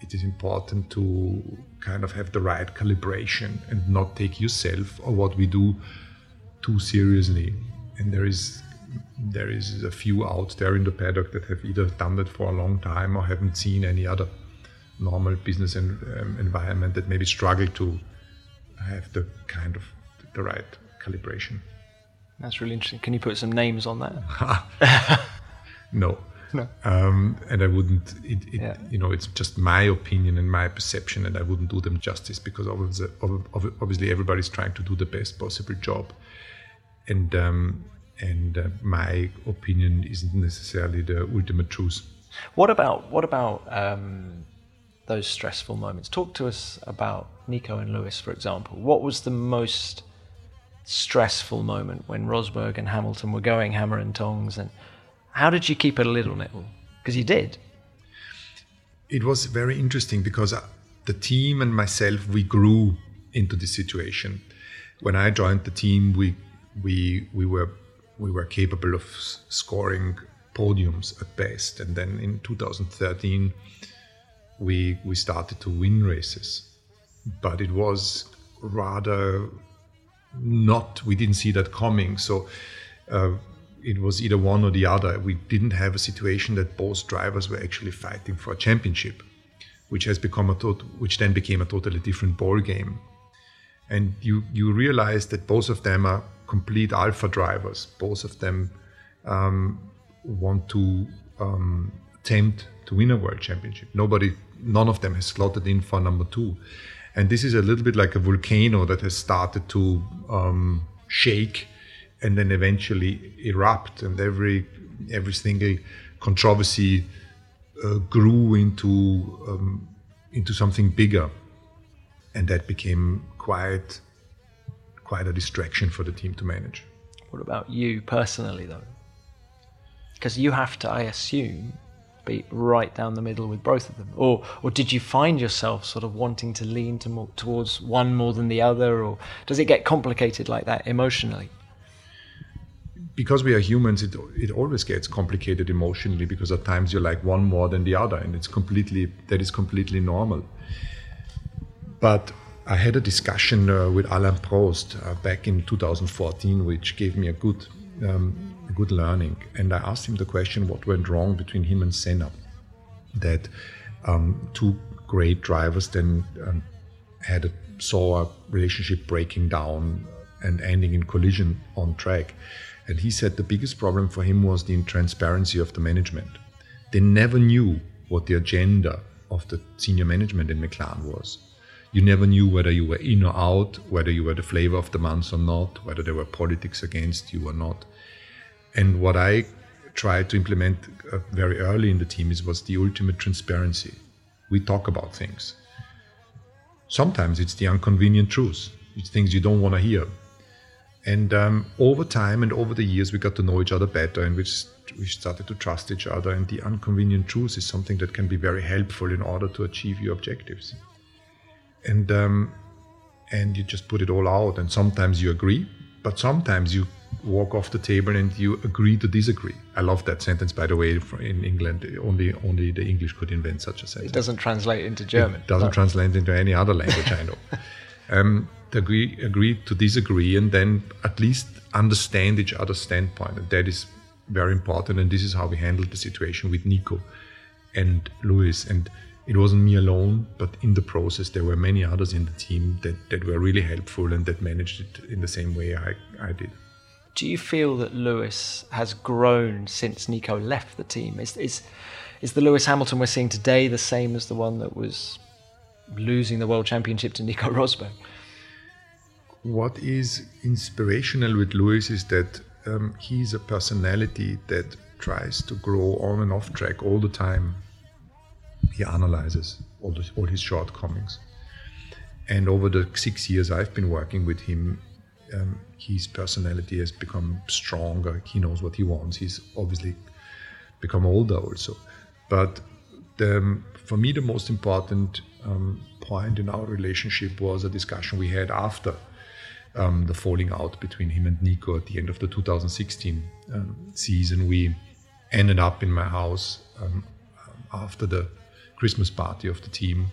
it 0.00 0.14
is 0.14 0.22
important 0.24 0.90
to 0.90 1.42
kind 1.80 2.04
of 2.04 2.12
have 2.12 2.32
the 2.32 2.40
right 2.40 2.74
calibration 2.74 3.58
and 3.70 3.88
not 3.88 4.16
take 4.16 4.40
yourself 4.40 5.00
or 5.02 5.12
what 5.12 5.36
we 5.36 5.46
do 5.46 5.74
too 6.62 6.78
seriously. 6.78 7.54
And 7.98 8.12
there 8.12 8.26
is 8.26 8.62
there 9.18 9.50
is 9.50 9.82
a 9.84 9.90
few 9.90 10.24
out 10.26 10.56
there 10.58 10.76
in 10.76 10.84
the 10.84 10.90
paddock 10.90 11.32
that 11.32 11.44
have 11.44 11.64
either 11.64 11.86
done 11.86 12.16
that 12.16 12.28
for 12.28 12.48
a 12.48 12.52
long 12.52 12.78
time 12.80 13.16
or 13.16 13.22
haven't 13.24 13.56
seen 13.56 13.84
any 13.84 14.06
other 14.06 14.28
normal 14.98 15.36
business 15.36 15.76
um, 15.76 16.36
environment 16.40 16.94
that 16.94 17.08
maybe 17.08 17.24
struggle 17.24 17.66
to 17.66 17.98
have 18.88 19.12
the 19.12 19.26
kind 19.46 19.76
of 19.76 19.82
the 20.34 20.42
right 20.42 20.64
calibration. 21.04 21.58
That's 22.40 22.60
really 22.60 22.74
interesting. 22.74 22.98
Can 23.00 23.12
you 23.14 23.20
put 23.20 23.36
some 23.36 23.52
names 23.52 23.86
on 23.86 23.98
that? 24.00 25.20
no. 25.92 26.18
No. 26.52 26.68
Um, 26.84 27.36
and 27.50 27.62
I 27.62 27.66
wouldn't, 27.66 28.14
it, 28.24 28.38
it, 28.52 28.60
Yeah. 28.60 28.76
you 28.90 28.98
know, 28.98 29.10
it's 29.12 29.26
just 29.26 29.58
my 29.58 29.82
opinion 29.82 30.38
and 30.38 30.50
my 30.50 30.68
perception, 30.68 31.26
and 31.26 31.36
I 31.36 31.42
wouldn't 31.42 31.70
do 31.70 31.80
them 31.80 31.98
justice 31.98 32.38
because 32.38 32.66
obviously, 32.68 33.08
obviously 33.82 34.10
everybody's 34.10 34.48
trying 34.48 34.72
to 34.74 34.82
do 34.82 34.94
the 34.96 35.06
best 35.06 35.38
possible 35.38 35.74
job. 35.74 36.12
And, 37.08 37.34
um, 37.34 37.84
and 38.20 38.58
uh, 38.58 38.68
my 38.82 39.30
opinion 39.46 40.04
isn't 40.04 40.34
necessarily 40.34 41.02
the 41.02 41.22
ultimate 41.34 41.70
truth. 41.70 42.02
What 42.54 42.70
about 42.70 43.10
what 43.10 43.24
about 43.24 43.62
um, 43.70 44.44
those 45.06 45.26
stressful 45.26 45.76
moments? 45.76 46.08
Talk 46.08 46.34
to 46.34 46.46
us 46.46 46.78
about 46.86 47.28
Nico 47.48 47.78
and 47.78 47.92
Lewis, 47.92 48.20
for 48.20 48.32
example. 48.32 48.78
What 48.78 49.02
was 49.02 49.22
the 49.22 49.30
most 49.30 50.02
stressful 50.84 51.62
moment 51.62 52.04
when 52.06 52.26
Rosberg 52.26 52.78
and 52.78 52.88
Hamilton 52.88 53.32
were 53.32 53.40
going 53.40 53.72
hammer 53.72 53.98
and 53.98 54.14
tongs, 54.14 54.58
and 54.58 54.70
how 55.32 55.50
did 55.50 55.68
you 55.68 55.74
keep 55.74 55.98
it 55.98 56.06
a 56.06 56.10
little 56.10 56.36
nibble? 56.36 56.64
Because 57.02 57.16
you 57.16 57.24
did. 57.24 57.58
it 59.08 59.24
was 59.24 59.46
very 59.46 59.78
interesting 59.78 60.22
because 60.22 60.52
uh, 60.52 60.62
the 61.06 61.12
team 61.12 61.62
and 61.62 61.74
myself 61.74 62.28
we 62.28 62.42
grew 62.42 62.96
into 63.32 63.56
this 63.56 63.74
situation. 63.74 64.40
When 65.00 65.14
I 65.14 65.30
joined 65.30 65.64
the 65.64 65.70
team, 65.70 66.12
we 66.14 66.34
we 66.82 67.28
we 67.32 67.46
were 67.46 67.70
we 68.18 68.30
were 68.30 68.44
capable 68.44 68.94
of 68.94 69.04
scoring 69.48 70.16
podiums 70.54 71.20
at 71.20 71.36
best, 71.36 71.80
and 71.80 71.94
then 71.94 72.18
in 72.20 72.40
2013 72.40 73.52
we 74.58 74.98
we 75.04 75.14
started 75.14 75.60
to 75.60 75.70
win 75.70 76.04
races, 76.04 76.62
but 77.42 77.60
it 77.60 77.70
was 77.70 78.24
rather 78.62 79.48
not 80.40 81.04
we 81.04 81.14
didn't 81.14 81.34
see 81.34 81.52
that 81.52 81.72
coming. 81.72 82.18
So 82.18 82.48
uh, 83.10 83.32
it 83.84 84.00
was 84.00 84.22
either 84.22 84.38
one 84.38 84.64
or 84.64 84.70
the 84.70 84.86
other. 84.86 85.18
We 85.18 85.34
didn't 85.34 85.72
have 85.72 85.94
a 85.94 85.98
situation 85.98 86.54
that 86.56 86.76
both 86.76 87.06
drivers 87.06 87.48
were 87.48 87.62
actually 87.62 87.92
fighting 87.92 88.36
for 88.36 88.52
a 88.52 88.56
championship 88.56 89.22
which 89.88 90.04
has 90.04 90.18
become 90.18 90.50
a 90.50 90.54
tot- 90.54 90.82
which 90.98 91.18
then 91.18 91.32
became 91.32 91.60
a 91.60 91.64
totally 91.64 92.00
different 92.00 92.36
ball 92.36 92.60
game 92.60 92.98
and 93.88 94.14
you 94.20 94.42
you 94.52 94.72
realize 94.72 95.26
that 95.28 95.46
both 95.46 95.68
of 95.68 95.82
them 95.82 96.06
are 96.06 96.22
complete 96.46 96.92
alpha 96.92 97.28
drivers. 97.28 97.88
Both 97.98 98.24
of 98.24 98.38
them 98.38 98.70
um, 99.24 99.78
want 100.24 100.68
to 100.70 101.06
um, 101.40 101.92
attempt 102.14 102.66
to 102.86 102.94
win 102.94 103.10
a 103.10 103.16
world 103.16 103.40
championship. 103.40 103.88
Nobody 103.94 104.32
none 104.60 104.88
of 104.88 105.00
them 105.00 105.14
has 105.14 105.26
slotted 105.26 105.66
in 105.66 105.80
for 105.80 106.00
number 106.00 106.24
two. 106.24 106.56
And 107.14 107.30
this 107.30 107.44
is 107.44 107.54
a 107.54 107.62
little 107.62 107.84
bit 107.84 107.96
like 107.96 108.14
a 108.14 108.18
volcano 108.18 108.84
that 108.84 109.00
has 109.00 109.16
started 109.16 109.68
to 109.70 110.02
um, 110.28 110.86
shake 111.08 111.66
and 112.22 112.36
then 112.36 112.52
eventually 112.52 113.32
erupt. 113.42 114.02
And 114.02 114.20
every 114.20 114.66
every 115.12 115.32
single 115.32 115.76
controversy 116.20 117.04
uh, 117.84 117.98
grew 117.98 118.54
into 118.54 118.88
um, 119.48 119.88
into 120.32 120.52
something 120.52 120.90
bigger. 120.90 121.30
And 122.34 122.48
that 122.48 122.66
became 122.66 123.24
quite 123.38 124.00
quite 125.06 125.26
a 125.26 125.32
distraction 125.32 125.88
for 125.88 126.02
the 126.02 126.12
team 126.12 126.34
to 126.34 126.44
manage 126.44 126.84
What 127.30 127.40
about 127.42 127.70
you 127.70 128.00
personally, 128.02 128.66
though? 128.66 128.86
Because 130.14 130.38
you 130.38 130.50
have 130.50 130.78
to, 130.80 130.90
I 130.90 131.02
assume, 131.02 131.74
be 132.24 132.44
right 132.50 132.92
down 132.94 133.14
the 133.14 133.22
middle 133.22 133.46
with 133.46 133.62
both 133.62 133.88
of 133.88 133.96
them, 133.98 134.10
or 134.16 134.42
or 134.62 134.70
did 134.70 134.92
you 134.92 135.00
find 135.00 135.40
yourself 135.40 135.84
sort 135.84 136.04
of 136.04 136.14
wanting 136.14 136.52
to 136.54 136.64
lean 136.64 136.98
to 137.04 137.08
more, 137.08 137.28
towards 137.36 137.80
one 137.80 138.14
more 138.14 138.32
than 138.38 138.48
the 138.48 138.62
other, 138.70 139.04
or 139.04 139.18
does 139.46 139.58
it 139.58 139.66
get 139.66 139.84
complicated 139.84 140.48
like 140.48 140.64
that 140.66 140.86
emotionally? 140.86 141.48
because 143.16 143.42
we 143.42 143.54
are 143.54 143.58
humans, 143.58 144.02
it, 144.02 144.14
it 144.36 144.50
always 144.50 144.84
gets 144.84 145.08
complicated 145.08 145.70
emotionally 145.70 146.26
because 146.26 146.52
at 146.52 146.64
times 146.64 146.92
you 146.92 147.00
like 147.00 147.24
one 147.24 147.44
more 147.44 147.68
than 147.68 147.82
the 147.82 147.96
other, 147.96 148.18
and 148.18 148.34
it's 148.36 148.46
completely 148.46 149.10
that 149.28 149.40
is 149.40 149.50
completely 149.50 150.00
normal. 150.00 150.44
But 151.98 152.30
I 152.68 152.74
had 152.74 152.96
a 152.96 153.00
discussion 153.00 153.70
uh, 153.70 153.90
with 153.90 154.10
Alain 154.10 154.34
Prost 154.34 154.96
uh, 155.06 155.14
back 155.22 155.46
in 155.46 155.62
2014, 155.66 156.64
which 156.64 156.96
gave 156.96 157.16
me 157.16 157.28
a 157.28 157.32
good 157.32 157.66
um, 158.04 158.34
good 158.74 158.90
learning, 158.90 159.36
and 159.54 159.72
I 159.72 159.78
asked 159.78 160.06
him 160.08 160.16
the 160.16 160.24
question: 160.24 160.66
What 160.66 160.84
went 160.84 161.08
wrong 161.08 161.36
between 161.36 161.62
him 161.62 161.82
and 161.82 161.94
Senna? 161.94 162.32
That 163.14 163.48
um, 164.04 164.50
two 164.52 164.76
great 165.06 165.42
drivers 165.42 165.86
then 165.88 166.24
um, 166.44 166.62
had 167.22 167.44
a, 167.44 167.50
saw 167.78 168.22
a 168.22 168.28
relationship 168.50 169.06
breaking 169.06 169.48
down 169.48 170.04
and 170.42 170.60
ending 170.60 170.94
in 170.94 171.04
collision 171.04 171.60
on 171.76 171.94
track. 171.94 172.34
And 172.88 172.98
he 172.98 173.10
said 173.10 173.36
the 173.36 173.42
biggest 173.42 173.78
problem 173.78 174.08
for 174.08 174.24
him 174.24 174.42
was 174.42 174.64
the 174.64 174.76
intransparency 174.76 175.60
of 175.60 175.72
the 175.72 175.80
management. 175.80 176.30
They 176.92 177.00
never 177.00 177.38
knew 177.38 177.80
what 178.08 178.26
the 178.26 178.34
agenda 178.34 179.00
of 179.30 179.46
the 179.48 179.60
senior 179.76 180.04
management 180.04 180.50
in 180.50 180.60
McLaren 180.60 181.04
was. 181.04 181.38
You 181.92 182.02
never 182.02 182.26
knew 182.26 182.48
whether 182.48 182.70
you 182.70 182.84
were 182.84 182.96
in 182.96 183.24
or 183.24 183.34
out, 183.36 183.76
whether 183.90 184.10
you 184.10 184.24
were 184.24 184.34
the 184.34 184.42
flavor 184.42 184.76
of 184.76 184.90
the 184.90 184.98
month 184.98 185.32
or 185.32 185.38
not, 185.38 185.84
whether 185.84 186.02
there 186.02 186.14
were 186.14 186.24
politics 186.24 186.82
against 186.82 187.32
you 187.32 187.48
or 187.48 187.52
not. 187.52 187.84
And 188.74 189.00
what 189.00 189.16
I 189.16 189.46
tried 189.94 190.28
to 190.30 190.36
implement 190.36 190.78
uh, 191.12 191.18
very 191.32 191.58
early 191.58 191.90
in 191.90 191.98
the 191.98 192.04
team 192.04 192.30
is 192.30 192.44
was 192.44 192.62
the 192.62 192.76
ultimate 192.76 193.18
transparency. 193.18 193.94
We 194.50 194.60
talk 194.60 194.88
about 194.88 195.14
things. 195.14 195.54
Sometimes 196.88 197.40
it's 197.40 197.54
the 197.54 197.66
inconvenient 197.66 198.30
truth. 198.30 198.70
It's 198.94 199.10
things 199.10 199.34
you 199.34 199.40
don't 199.40 199.60
want 199.60 199.74
to 199.74 199.80
hear. 199.80 200.06
And 201.06 201.32
um, 201.32 201.66
over 201.78 202.04
time 202.04 202.42
and 202.42 202.52
over 202.52 202.74
the 202.74 202.84
years, 202.84 203.12
we 203.12 203.18
got 203.18 203.36
to 203.36 203.42
know 203.42 203.60
each 203.62 203.72
other 203.72 203.86
better, 203.86 204.24
and 204.24 204.36
we 204.36 204.44
we 204.98 205.06
started 205.06 205.46
to 205.46 205.54
trust 205.54 205.90
each 205.90 206.06
other. 206.06 206.30
And 206.30 206.46
the 206.48 206.64
inconvenient 206.66 207.28
truth 207.28 207.56
is 207.56 207.66
something 207.66 207.98
that 207.98 208.12
can 208.12 208.26
be 208.28 208.36
very 208.36 208.62
helpful 208.62 209.12
in 209.12 209.22
order 209.22 209.48
to 209.48 209.64
achieve 209.64 210.00
your 210.00 210.14
objectives. 210.14 210.74
And 211.86 212.10
um, 212.10 212.52
and 213.32 213.56
you 213.56 213.64
just 213.64 213.88
put 213.88 214.02
it 214.02 214.10
all 214.10 214.28
out. 214.28 214.58
And 214.58 214.70
sometimes 214.70 215.20
you 215.22 215.30
agree, 215.30 215.66
but 216.02 216.18
sometimes 216.18 216.74
you 216.74 216.86
walk 217.24 217.54
off 217.54 217.70
the 217.70 217.78
table 217.78 218.14
and 218.14 218.36
you 218.38 218.54
agree 218.64 218.96
to 218.96 219.08
disagree. 219.08 219.54
I 219.74 219.80
love 219.80 220.04
that 220.04 220.22
sentence, 220.22 220.52
by 220.52 220.66
the 220.66 220.76
way. 220.76 221.00
In 221.20 221.44
England, 221.44 221.84
only 222.02 222.32
only 222.44 222.70
the 222.72 222.84
English 222.86 223.12
could 223.14 223.32
invent 223.32 223.62
such 223.62 223.82
a 223.82 223.86
sentence 223.86 224.10
It 224.12 224.14
doesn't 224.14 224.36
translate 224.36 224.84
into 224.84 225.04
German. 225.04 225.40
it 225.40 225.46
doesn't 225.48 225.68
No. 225.68 225.72
translate 225.72 226.14
into 226.16 226.32
any 226.36 226.54
other 226.54 226.74
language 226.74 227.10
I 227.12 227.22
know. 227.24 227.38
Um, 228.08 228.48
to 228.70 228.78
agree, 228.78 229.18
agree 229.20 229.56
to 229.66 229.74
disagree, 229.74 230.36
and 230.36 230.52
then 230.52 230.84
at 231.02 231.18
least 231.18 231.48
understand 231.74 232.38
each 232.38 232.52
other's 232.54 232.80
standpoint, 232.80 233.36
and 233.36 233.50
that 233.50 233.66
is 233.66 233.86
very 234.28 234.52
important. 234.52 235.00
And 235.00 235.10
this 235.10 235.24
is 235.24 235.32
how 235.34 235.48
we 235.48 235.56
handled 235.56 235.90
the 235.90 235.96
situation 235.96 236.52
with 236.52 236.64
Nico 236.64 237.00
and 237.74 238.08
Lewis. 238.22 238.64
And 238.64 238.88
it 239.26 239.36
wasn't 239.36 239.62
me 239.62 239.74
alone, 239.74 240.26
but 240.38 240.50
in 240.62 240.74
the 240.74 240.82
process, 240.82 241.30
there 241.30 241.42
were 241.42 241.56
many 241.56 241.84
others 241.84 242.12
in 242.12 242.26
the 242.26 242.32
team 242.32 242.78
that, 242.82 242.96
that 243.10 243.26
were 243.26 243.38
really 243.38 243.60
helpful 243.60 244.12
and 244.12 244.24
that 244.26 244.40
managed 244.40 244.80
it 244.80 245.04
in 245.10 245.20
the 245.20 245.28
same 245.28 245.54
way 245.54 245.74
I, 245.74 245.94
I 246.20 246.32
did. 246.32 246.50
Do 247.16 247.26
you 247.26 247.38
feel 247.38 247.76
that 247.78 247.94
Lewis 247.94 248.64
has 248.70 248.94
grown 248.94 249.66
since 249.66 250.08
Nico 250.08 250.38
left 250.38 250.76
the 250.76 250.84
team? 250.84 251.18
Is 251.18 251.36
is 251.36 251.62
is 252.20 252.34
the 252.34 252.40
Lewis 252.40 252.66
Hamilton 252.66 252.98
we're 252.98 253.06
seeing 253.06 253.30
today 253.30 253.68
the 253.68 253.78
same 253.78 254.14
as 254.14 254.26
the 254.26 254.34
one 254.34 254.58
that 254.58 254.76
was 254.76 255.18
losing 255.96 256.38
the 256.38 256.46
world 256.46 256.66
championship 256.66 257.14
to 257.14 257.22
Nico 257.22 257.48
Rosberg? 257.50 257.90
What 259.42 259.78
is 259.78 260.26
inspirational 260.44 261.36
with 261.36 261.54
Lewis 261.54 261.88
is 261.88 262.04
that 262.06 262.40
um, 262.66 262.94
he's 263.00 263.32
a 263.32 263.38
personality 263.38 264.38
that 264.48 264.76
tries 264.98 265.42
to 265.42 265.54
grow 265.54 265.96
on 265.96 266.20
and 266.20 266.32
off 266.32 266.52
track 266.52 266.82
all 266.82 266.98
the 266.98 267.08
time. 267.08 267.54
He 268.72 268.84
analyzes 268.84 269.62
all, 269.82 269.94
all 270.16 270.26
his 270.26 270.40
shortcomings. 270.40 271.18
And 272.28 272.48
over 272.48 272.68
the 272.68 272.88
six 272.94 273.30
years 273.30 273.50
I've 273.50 273.72
been 273.74 273.88
working 273.88 274.26
with 274.26 274.40
him, 274.40 274.80
um, 275.32 275.60
his 275.78 276.06
personality 276.06 276.78
has 276.78 276.92
become 276.92 277.40
stronger. 277.48 278.22
He 278.24 278.38
knows 278.40 278.62
what 278.62 278.76
he 278.76 278.82
wants. 278.82 279.16
He's 279.16 279.40
obviously 279.56 279.94
become 280.80 281.06
older 281.06 281.36
also. 281.36 281.76
But 282.28 282.60
the, 283.16 283.60
for 283.74 283.96
me, 283.96 284.12
the 284.12 284.20
most 284.20 284.50
important 284.50 285.20
um, 285.44 285.80
point 286.00 286.38
in 286.38 286.48
our 286.48 286.64
relationship 286.64 287.40
was 287.40 287.64
a 287.64 287.68
discussion 287.68 288.18
we 288.18 288.28
had 288.28 288.50
after 288.50 288.94
um, 289.74 290.06
the 290.06 290.14
falling 290.14 290.52
out 290.52 290.80
between 290.80 291.10
him 291.10 291.26
and 291.26 291.40
Nico 291.42 291.76
at 291.76 291.86
the 291.86 291.98
end 291.98 292.08
of 292.08 292.18
the 292.18 292.26
2016 292.26 293.22
um, 293.52 293.76
season. 293.94 294.48
We 294.48 294.74
ended 295.32 295.58
up 295.58 295.82
in 295.82 295.90
my 295.90 296.04
house 296.04 296.60
um, 296.80 297.04
after 297.72 298.06
the 298.06 298.28
Christmas 298.76 299.10
party 299.10 299.48
of 299.48 299.62
the 299.62 299.68
team 299.68 300.06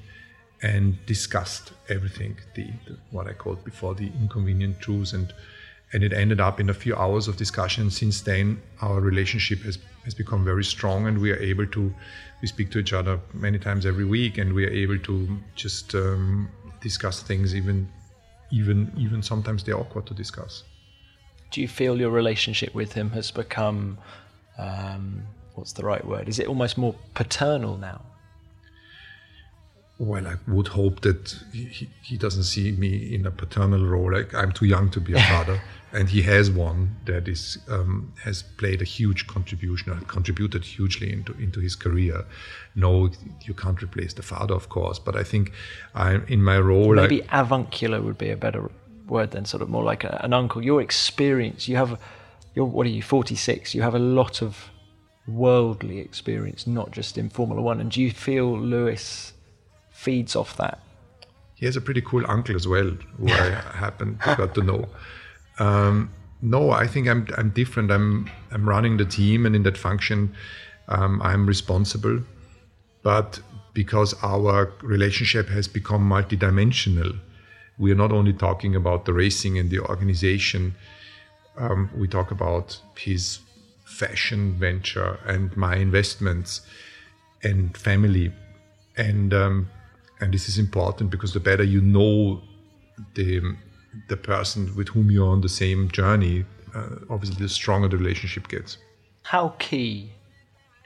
and 0.61 1.05
discussed 1.05 1.73
everything, 1.89 2.37
the, 2.55 2.63
the 2.85 2.97
what 3.11 3.27
I 3.27 3.33
called 3.33 3.63
before 3.63 3.93
the 3.93 4.07
inconvenient 4.21 4.79
truths, 4.79 5.13
and 5.13 5.33
and 5.91 6.03
it 6.03 6.11
ended 6.13 6.39
up 6.39 6.59
in 6.59 6.69
a 6.69 6.73
few 6.73 6.95
hours 6.95 7.27
of 7.27 7.37
discussion. 7.37 7.91
Since 7.91 8.21
then, 8.21 8.61
our 8.81 8.99
relationship 8.99 9.59
has 9.63 9.77
has 10.05 10.13
become 10.13 10.43
very 10.43 10.63
strong, 10.63 11.07
and 11.07 11.19
we 11.19 11.31
are 11.31 11.37
able 11.37 11.67
to 11.67 11.93
we 12.41 12.47
speak 12.47 12.71
to 12.71 12.79
each 12.79 12.93
other 12.93 13.19
many 13.33 13.59
times 13.59 13.85
every 13.85 14.05
week, 14.05 14.37
and 14.37 14.53
we 14.53 14.65
are 14.65 14.71
able 14.71 14.97
to 14.99 15.37
just 15.55 15.93
um, 15.95 16.49
discuss 16.81 17.21
things 17.21 17.55
even 17.55 17.87
even 18.51 18.91
even 18.97 19.21
sometimes 19.21 19.63
they're 19.63 19.77
awkward 19.77 20.05
to 20.07 20.13
discuss. 20.13 20.63
Do 21.51 21.61
you 21.61 21.67
feel 21.67 21.99
your 21.99 22.09
relationship 22.11 22.73
with 22.73 22.93
him 22.93 23.11
has 23.11 23.31
become 23.31 23.97
um, 24.57 25.23
what's 25.55 25.73
the 25.73 25.83
right 25.83 26.05
word? 26.05 26.29
Is 26.29 26.39
it 26.39 26.47
almost 26.47 26.77
more 26.77 26.95
paternal 27.13 27.77
now? 27.77 28.01
Well, 29.99 30.27
I 30.27 30.35
would 30.47 30.69
hope 30.69 31.01
that 31.01 31.35
he, 31.53 31.89
he 32.01 32.17
doesn't 32.17 32.43
see 32.43 32.71
me 32.71 33.13
in 33.13 33.25
a 33.27 33.31
paternal 33.31 33.85
role. 33.85 34.11
Like 34.11 34.33
I'm 34.33 34.51
too 34.51 34.65
young 34.65 34.89
to 34.91 34.99
be 34.99 35.13
a 35.13 35.21
father, 35.21 35.61
and 35.93 36.09
he 36.09 36.23
has 36.23 36.49
one 36.49 36.95
that 37.05 37.27
is 37.27 37.59
um, 37.69 38.11
has 38.23 38.41
played 38.41 38.81
a 38.81 38.85
huge 38.85 39.27
contribution, 39.27 39.93
or 39.93 40.01
contributed 40.01 40.65
hugely 40.65 41.13
into 41.13 41.33
into 41.33 41.59
his 41.59 41.75
career. 41.75 42.25
No, 42.75 43.11
you 43.41 43.53
can't 43.53 43.81
replace 43.83 44.13
the 44.13 44.23
father, 44.23 44.55
of 44.55 44.69
course, 44.69 44.97
but 44.97 45.15
I 45.15 45.23
think 45.23 45.51
I'm 45.93 46.25
in 46.27 46.43
my 46.43 46.59
role. 46.59 46.95
Maybe 46.95 47.21
I, 47.29 47.41
avuncular 47.41 48.01
would 48.01 48.17
be 48.17 48.31
a 48.31 48.37
better 48.37 48.71
word 49.07 49.31
than 49.31 49.45
sort 49.45 49.61
of 49.61 49.69
more 49.69 49.83
like 49.83 50.03
a, 50.03 50.19
an 50.23 50.33
uncle. 50.33 50.63
Your 50.63 50.81
experience, 50.81 51.67
you 51.67 51.75
have, 51.75 51.99
you're 52.55 52.65
what 52.65 52.87
are 52.87 52.89
you, 52.89 53.03
46? 53.03 53.75
You 53.75 53.83
have 53.83 53.93
a 53.93 53.99
lot 53.99 54.41
of 54.41 54.69
worldly 55.27 55.99
experience, 55.99 56.65
not 56.65 56.91
just 56.91 57.17
in 57.17 57.29
Formula 57.29 57.61
One. 57.61 57.79
And 57.79 57.91
do 57.91 58.01
you 58.01 58.11
feel 58.11 58.57
Lewis 58.57 59.32
feeds 60.03 60.35
off 60.35 60.57
that? 60.57 60.79
He 61.55 61.65
has 61.65 61.75
a 61.75 61.81
pretty 61.81 62.01
cool 62.01 62.23
uncle 62.27 62.55
as 62.55 62.67
well, 62.67 62.89
who 63.17 63.27
I 63.29 63.49
happen 63.85 64.19
got 64.41 64.53
to 64.55 64.61
know. 64.61 64.89
Um, 65.59 66.09
no, 66.41 66.71
I 66.71 66.87
think 66.87 67.07
I'm 67.07 67.25
I'm 67.37 67.49
different. 67.51 67.89
I'm 67.89 68.29
I'm 68.51 68.67
running 68.67 68.97
the 68.97 69.05
team, 69.05 69.45
and 69.45 69.55
in 69.55 69.63
that 69.63 69.77
function, 69.77 70.35
um, 70.89 71.21
I'm 71.21 71.45
responsible. 71.45 72.19
But 73.01 73.39
because 73.73 74.13
our 74.21 74.71
relationship 74.81 75.47
has 75.49 75.67
become 75.67 76.07
multidimensional, 76.07 77.17
we 77.77 77.91
are 77.91 78.01
not 78.03 78.11
only 78.11 78.33
talking 78.33 78.75
about 78.75 79.05
the 79.05 79.13
racing 79.13 79.57
and 79.57 79.69
the 79.69 79.79
organization. 79.79 80.75
Um, 81.57 81.89
we 81.95 82.07
talk 82.07 82.31
about 82.31 82.81
his 82.97 83.39
fashion 83.85 84.53
venture 84.59 85.19
and 85.25 85.55
my 85.55 85.75
investments 85.77 86.61
and 87.43 87.77
family, 87.77 88.33
and 88.97 89.33
um, 89.33 89.69
and 90.23 90.33
this 90.33 90.47
is 90.47 90.57
important 90.57 91.11
because 91.11 91.33
the 91.33 91.39
better 91.41 91.63
you 91.63 91.81
know 91.81 92.41
the 93.15 93.55
the 94.07 94.15
person 94.15 94.73
with 94.75 94.87
whom 94.87 95.11
you're 95.11 95.27
on 95.27 95.41
the 95.41 95.49
same 95.49 95.91
journey, 95.91 96.45
uh, 96.73 96.95
obviously 97.09 97.35
the 97.43 97.49
stronger 97.49 97.89
the 97.89 97.97
relationship 97.97 98.47
gets. 98.47 98.77
How 99.23 99.49
key 99.59 100.13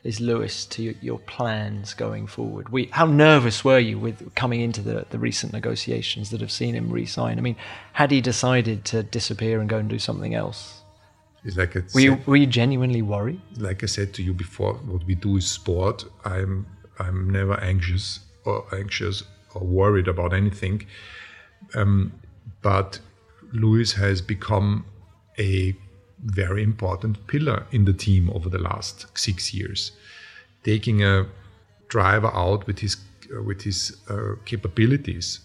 is 0.04 0.20
Lewis 0.20 0.66
to 0.66 0.96
your 1.02 1.20
plans 1.20 1.94
going 1.94 2.26
forward? 2.28 2.70
We, 2.70 2.86
how 2.86 3.06
nervous 3.06 3.64
were 3.64 3.80
you 3.80 3.98
with 4.00 4.34
coming 4.36 4.62
into 4.62 4.82
the, 4.82 5.06
the 5.10 5.20
recent 5.20 5.54
negotiations 5.54 6.32
that 6.32 6.42
have 6.42 6.52
seen 6.52 6.74
him 6.74 6.90
resign? 6.90 7.38
I 7.38 7.42
mean, 7.42 7.56
had 7.94 8.12
he 8.12 8.20
decided 8.20 8.84
to 8.86 9.04
disappear 9.04 9.62
and 9.62 9.70
go 9.70 9.78
and 9.78 9.90
do 9.90 10.00
something 10.00 10.34
else? 10.34 10.82
It's 11.46 11.56
like 11.56 11.76
were, 11.94 12.02
you, 12.02 12.20
were 12.26 12.36
you 12.36 12.48
genuinely 12.48 13.04
worried? 13.04 13.40
Like 13.58 13.84
I 13.84 13.88
said 13.88 14.14
to 14.16 14.24
you 14.24 14.34
before, 14.34 14.74
what 14.74 15.06
we 15.06 15.16
do 15.16 15.38
is 15.38 15.50
sport. 15.50 16.04
I'm 16.26 16.66
I'm 17.00 17.30
never 17.30 17.54
anxious 17.60 18.27
or 18.48 18.66
anxious 18.74 19.24
or 19.54 19.62
worried 19.64 20.08
about 20.08 20.34
anything. 20.34 20.86
Um, 21.76 22.14
but 22.62 23.00
Lewis 23.52 23.94
has 23.94 24.22
become 24.22 24.86
a 25.38 25.76
very 26.24 26.64
important 26.64 27.28
pillar 27.28 27.66
in 27.72 27.86
the 27.86 27.94
team 27.94 28.30
over 28.32 28.50
the 28.50 28.58
last 28.58 29.06
six 29.18 29.54
years, 29.54 29.92
taking 30.64 31.04
a 31.04 31.28
driver 31.88 32.32
out 32.34 32.66
with 32.68 32.80
his 32.80 32.98
uh, 33.34 33.44
with 33.44 33.62
his 33.62 33.98
uh, 34.10 34.36
capabilities, 34.46 35.42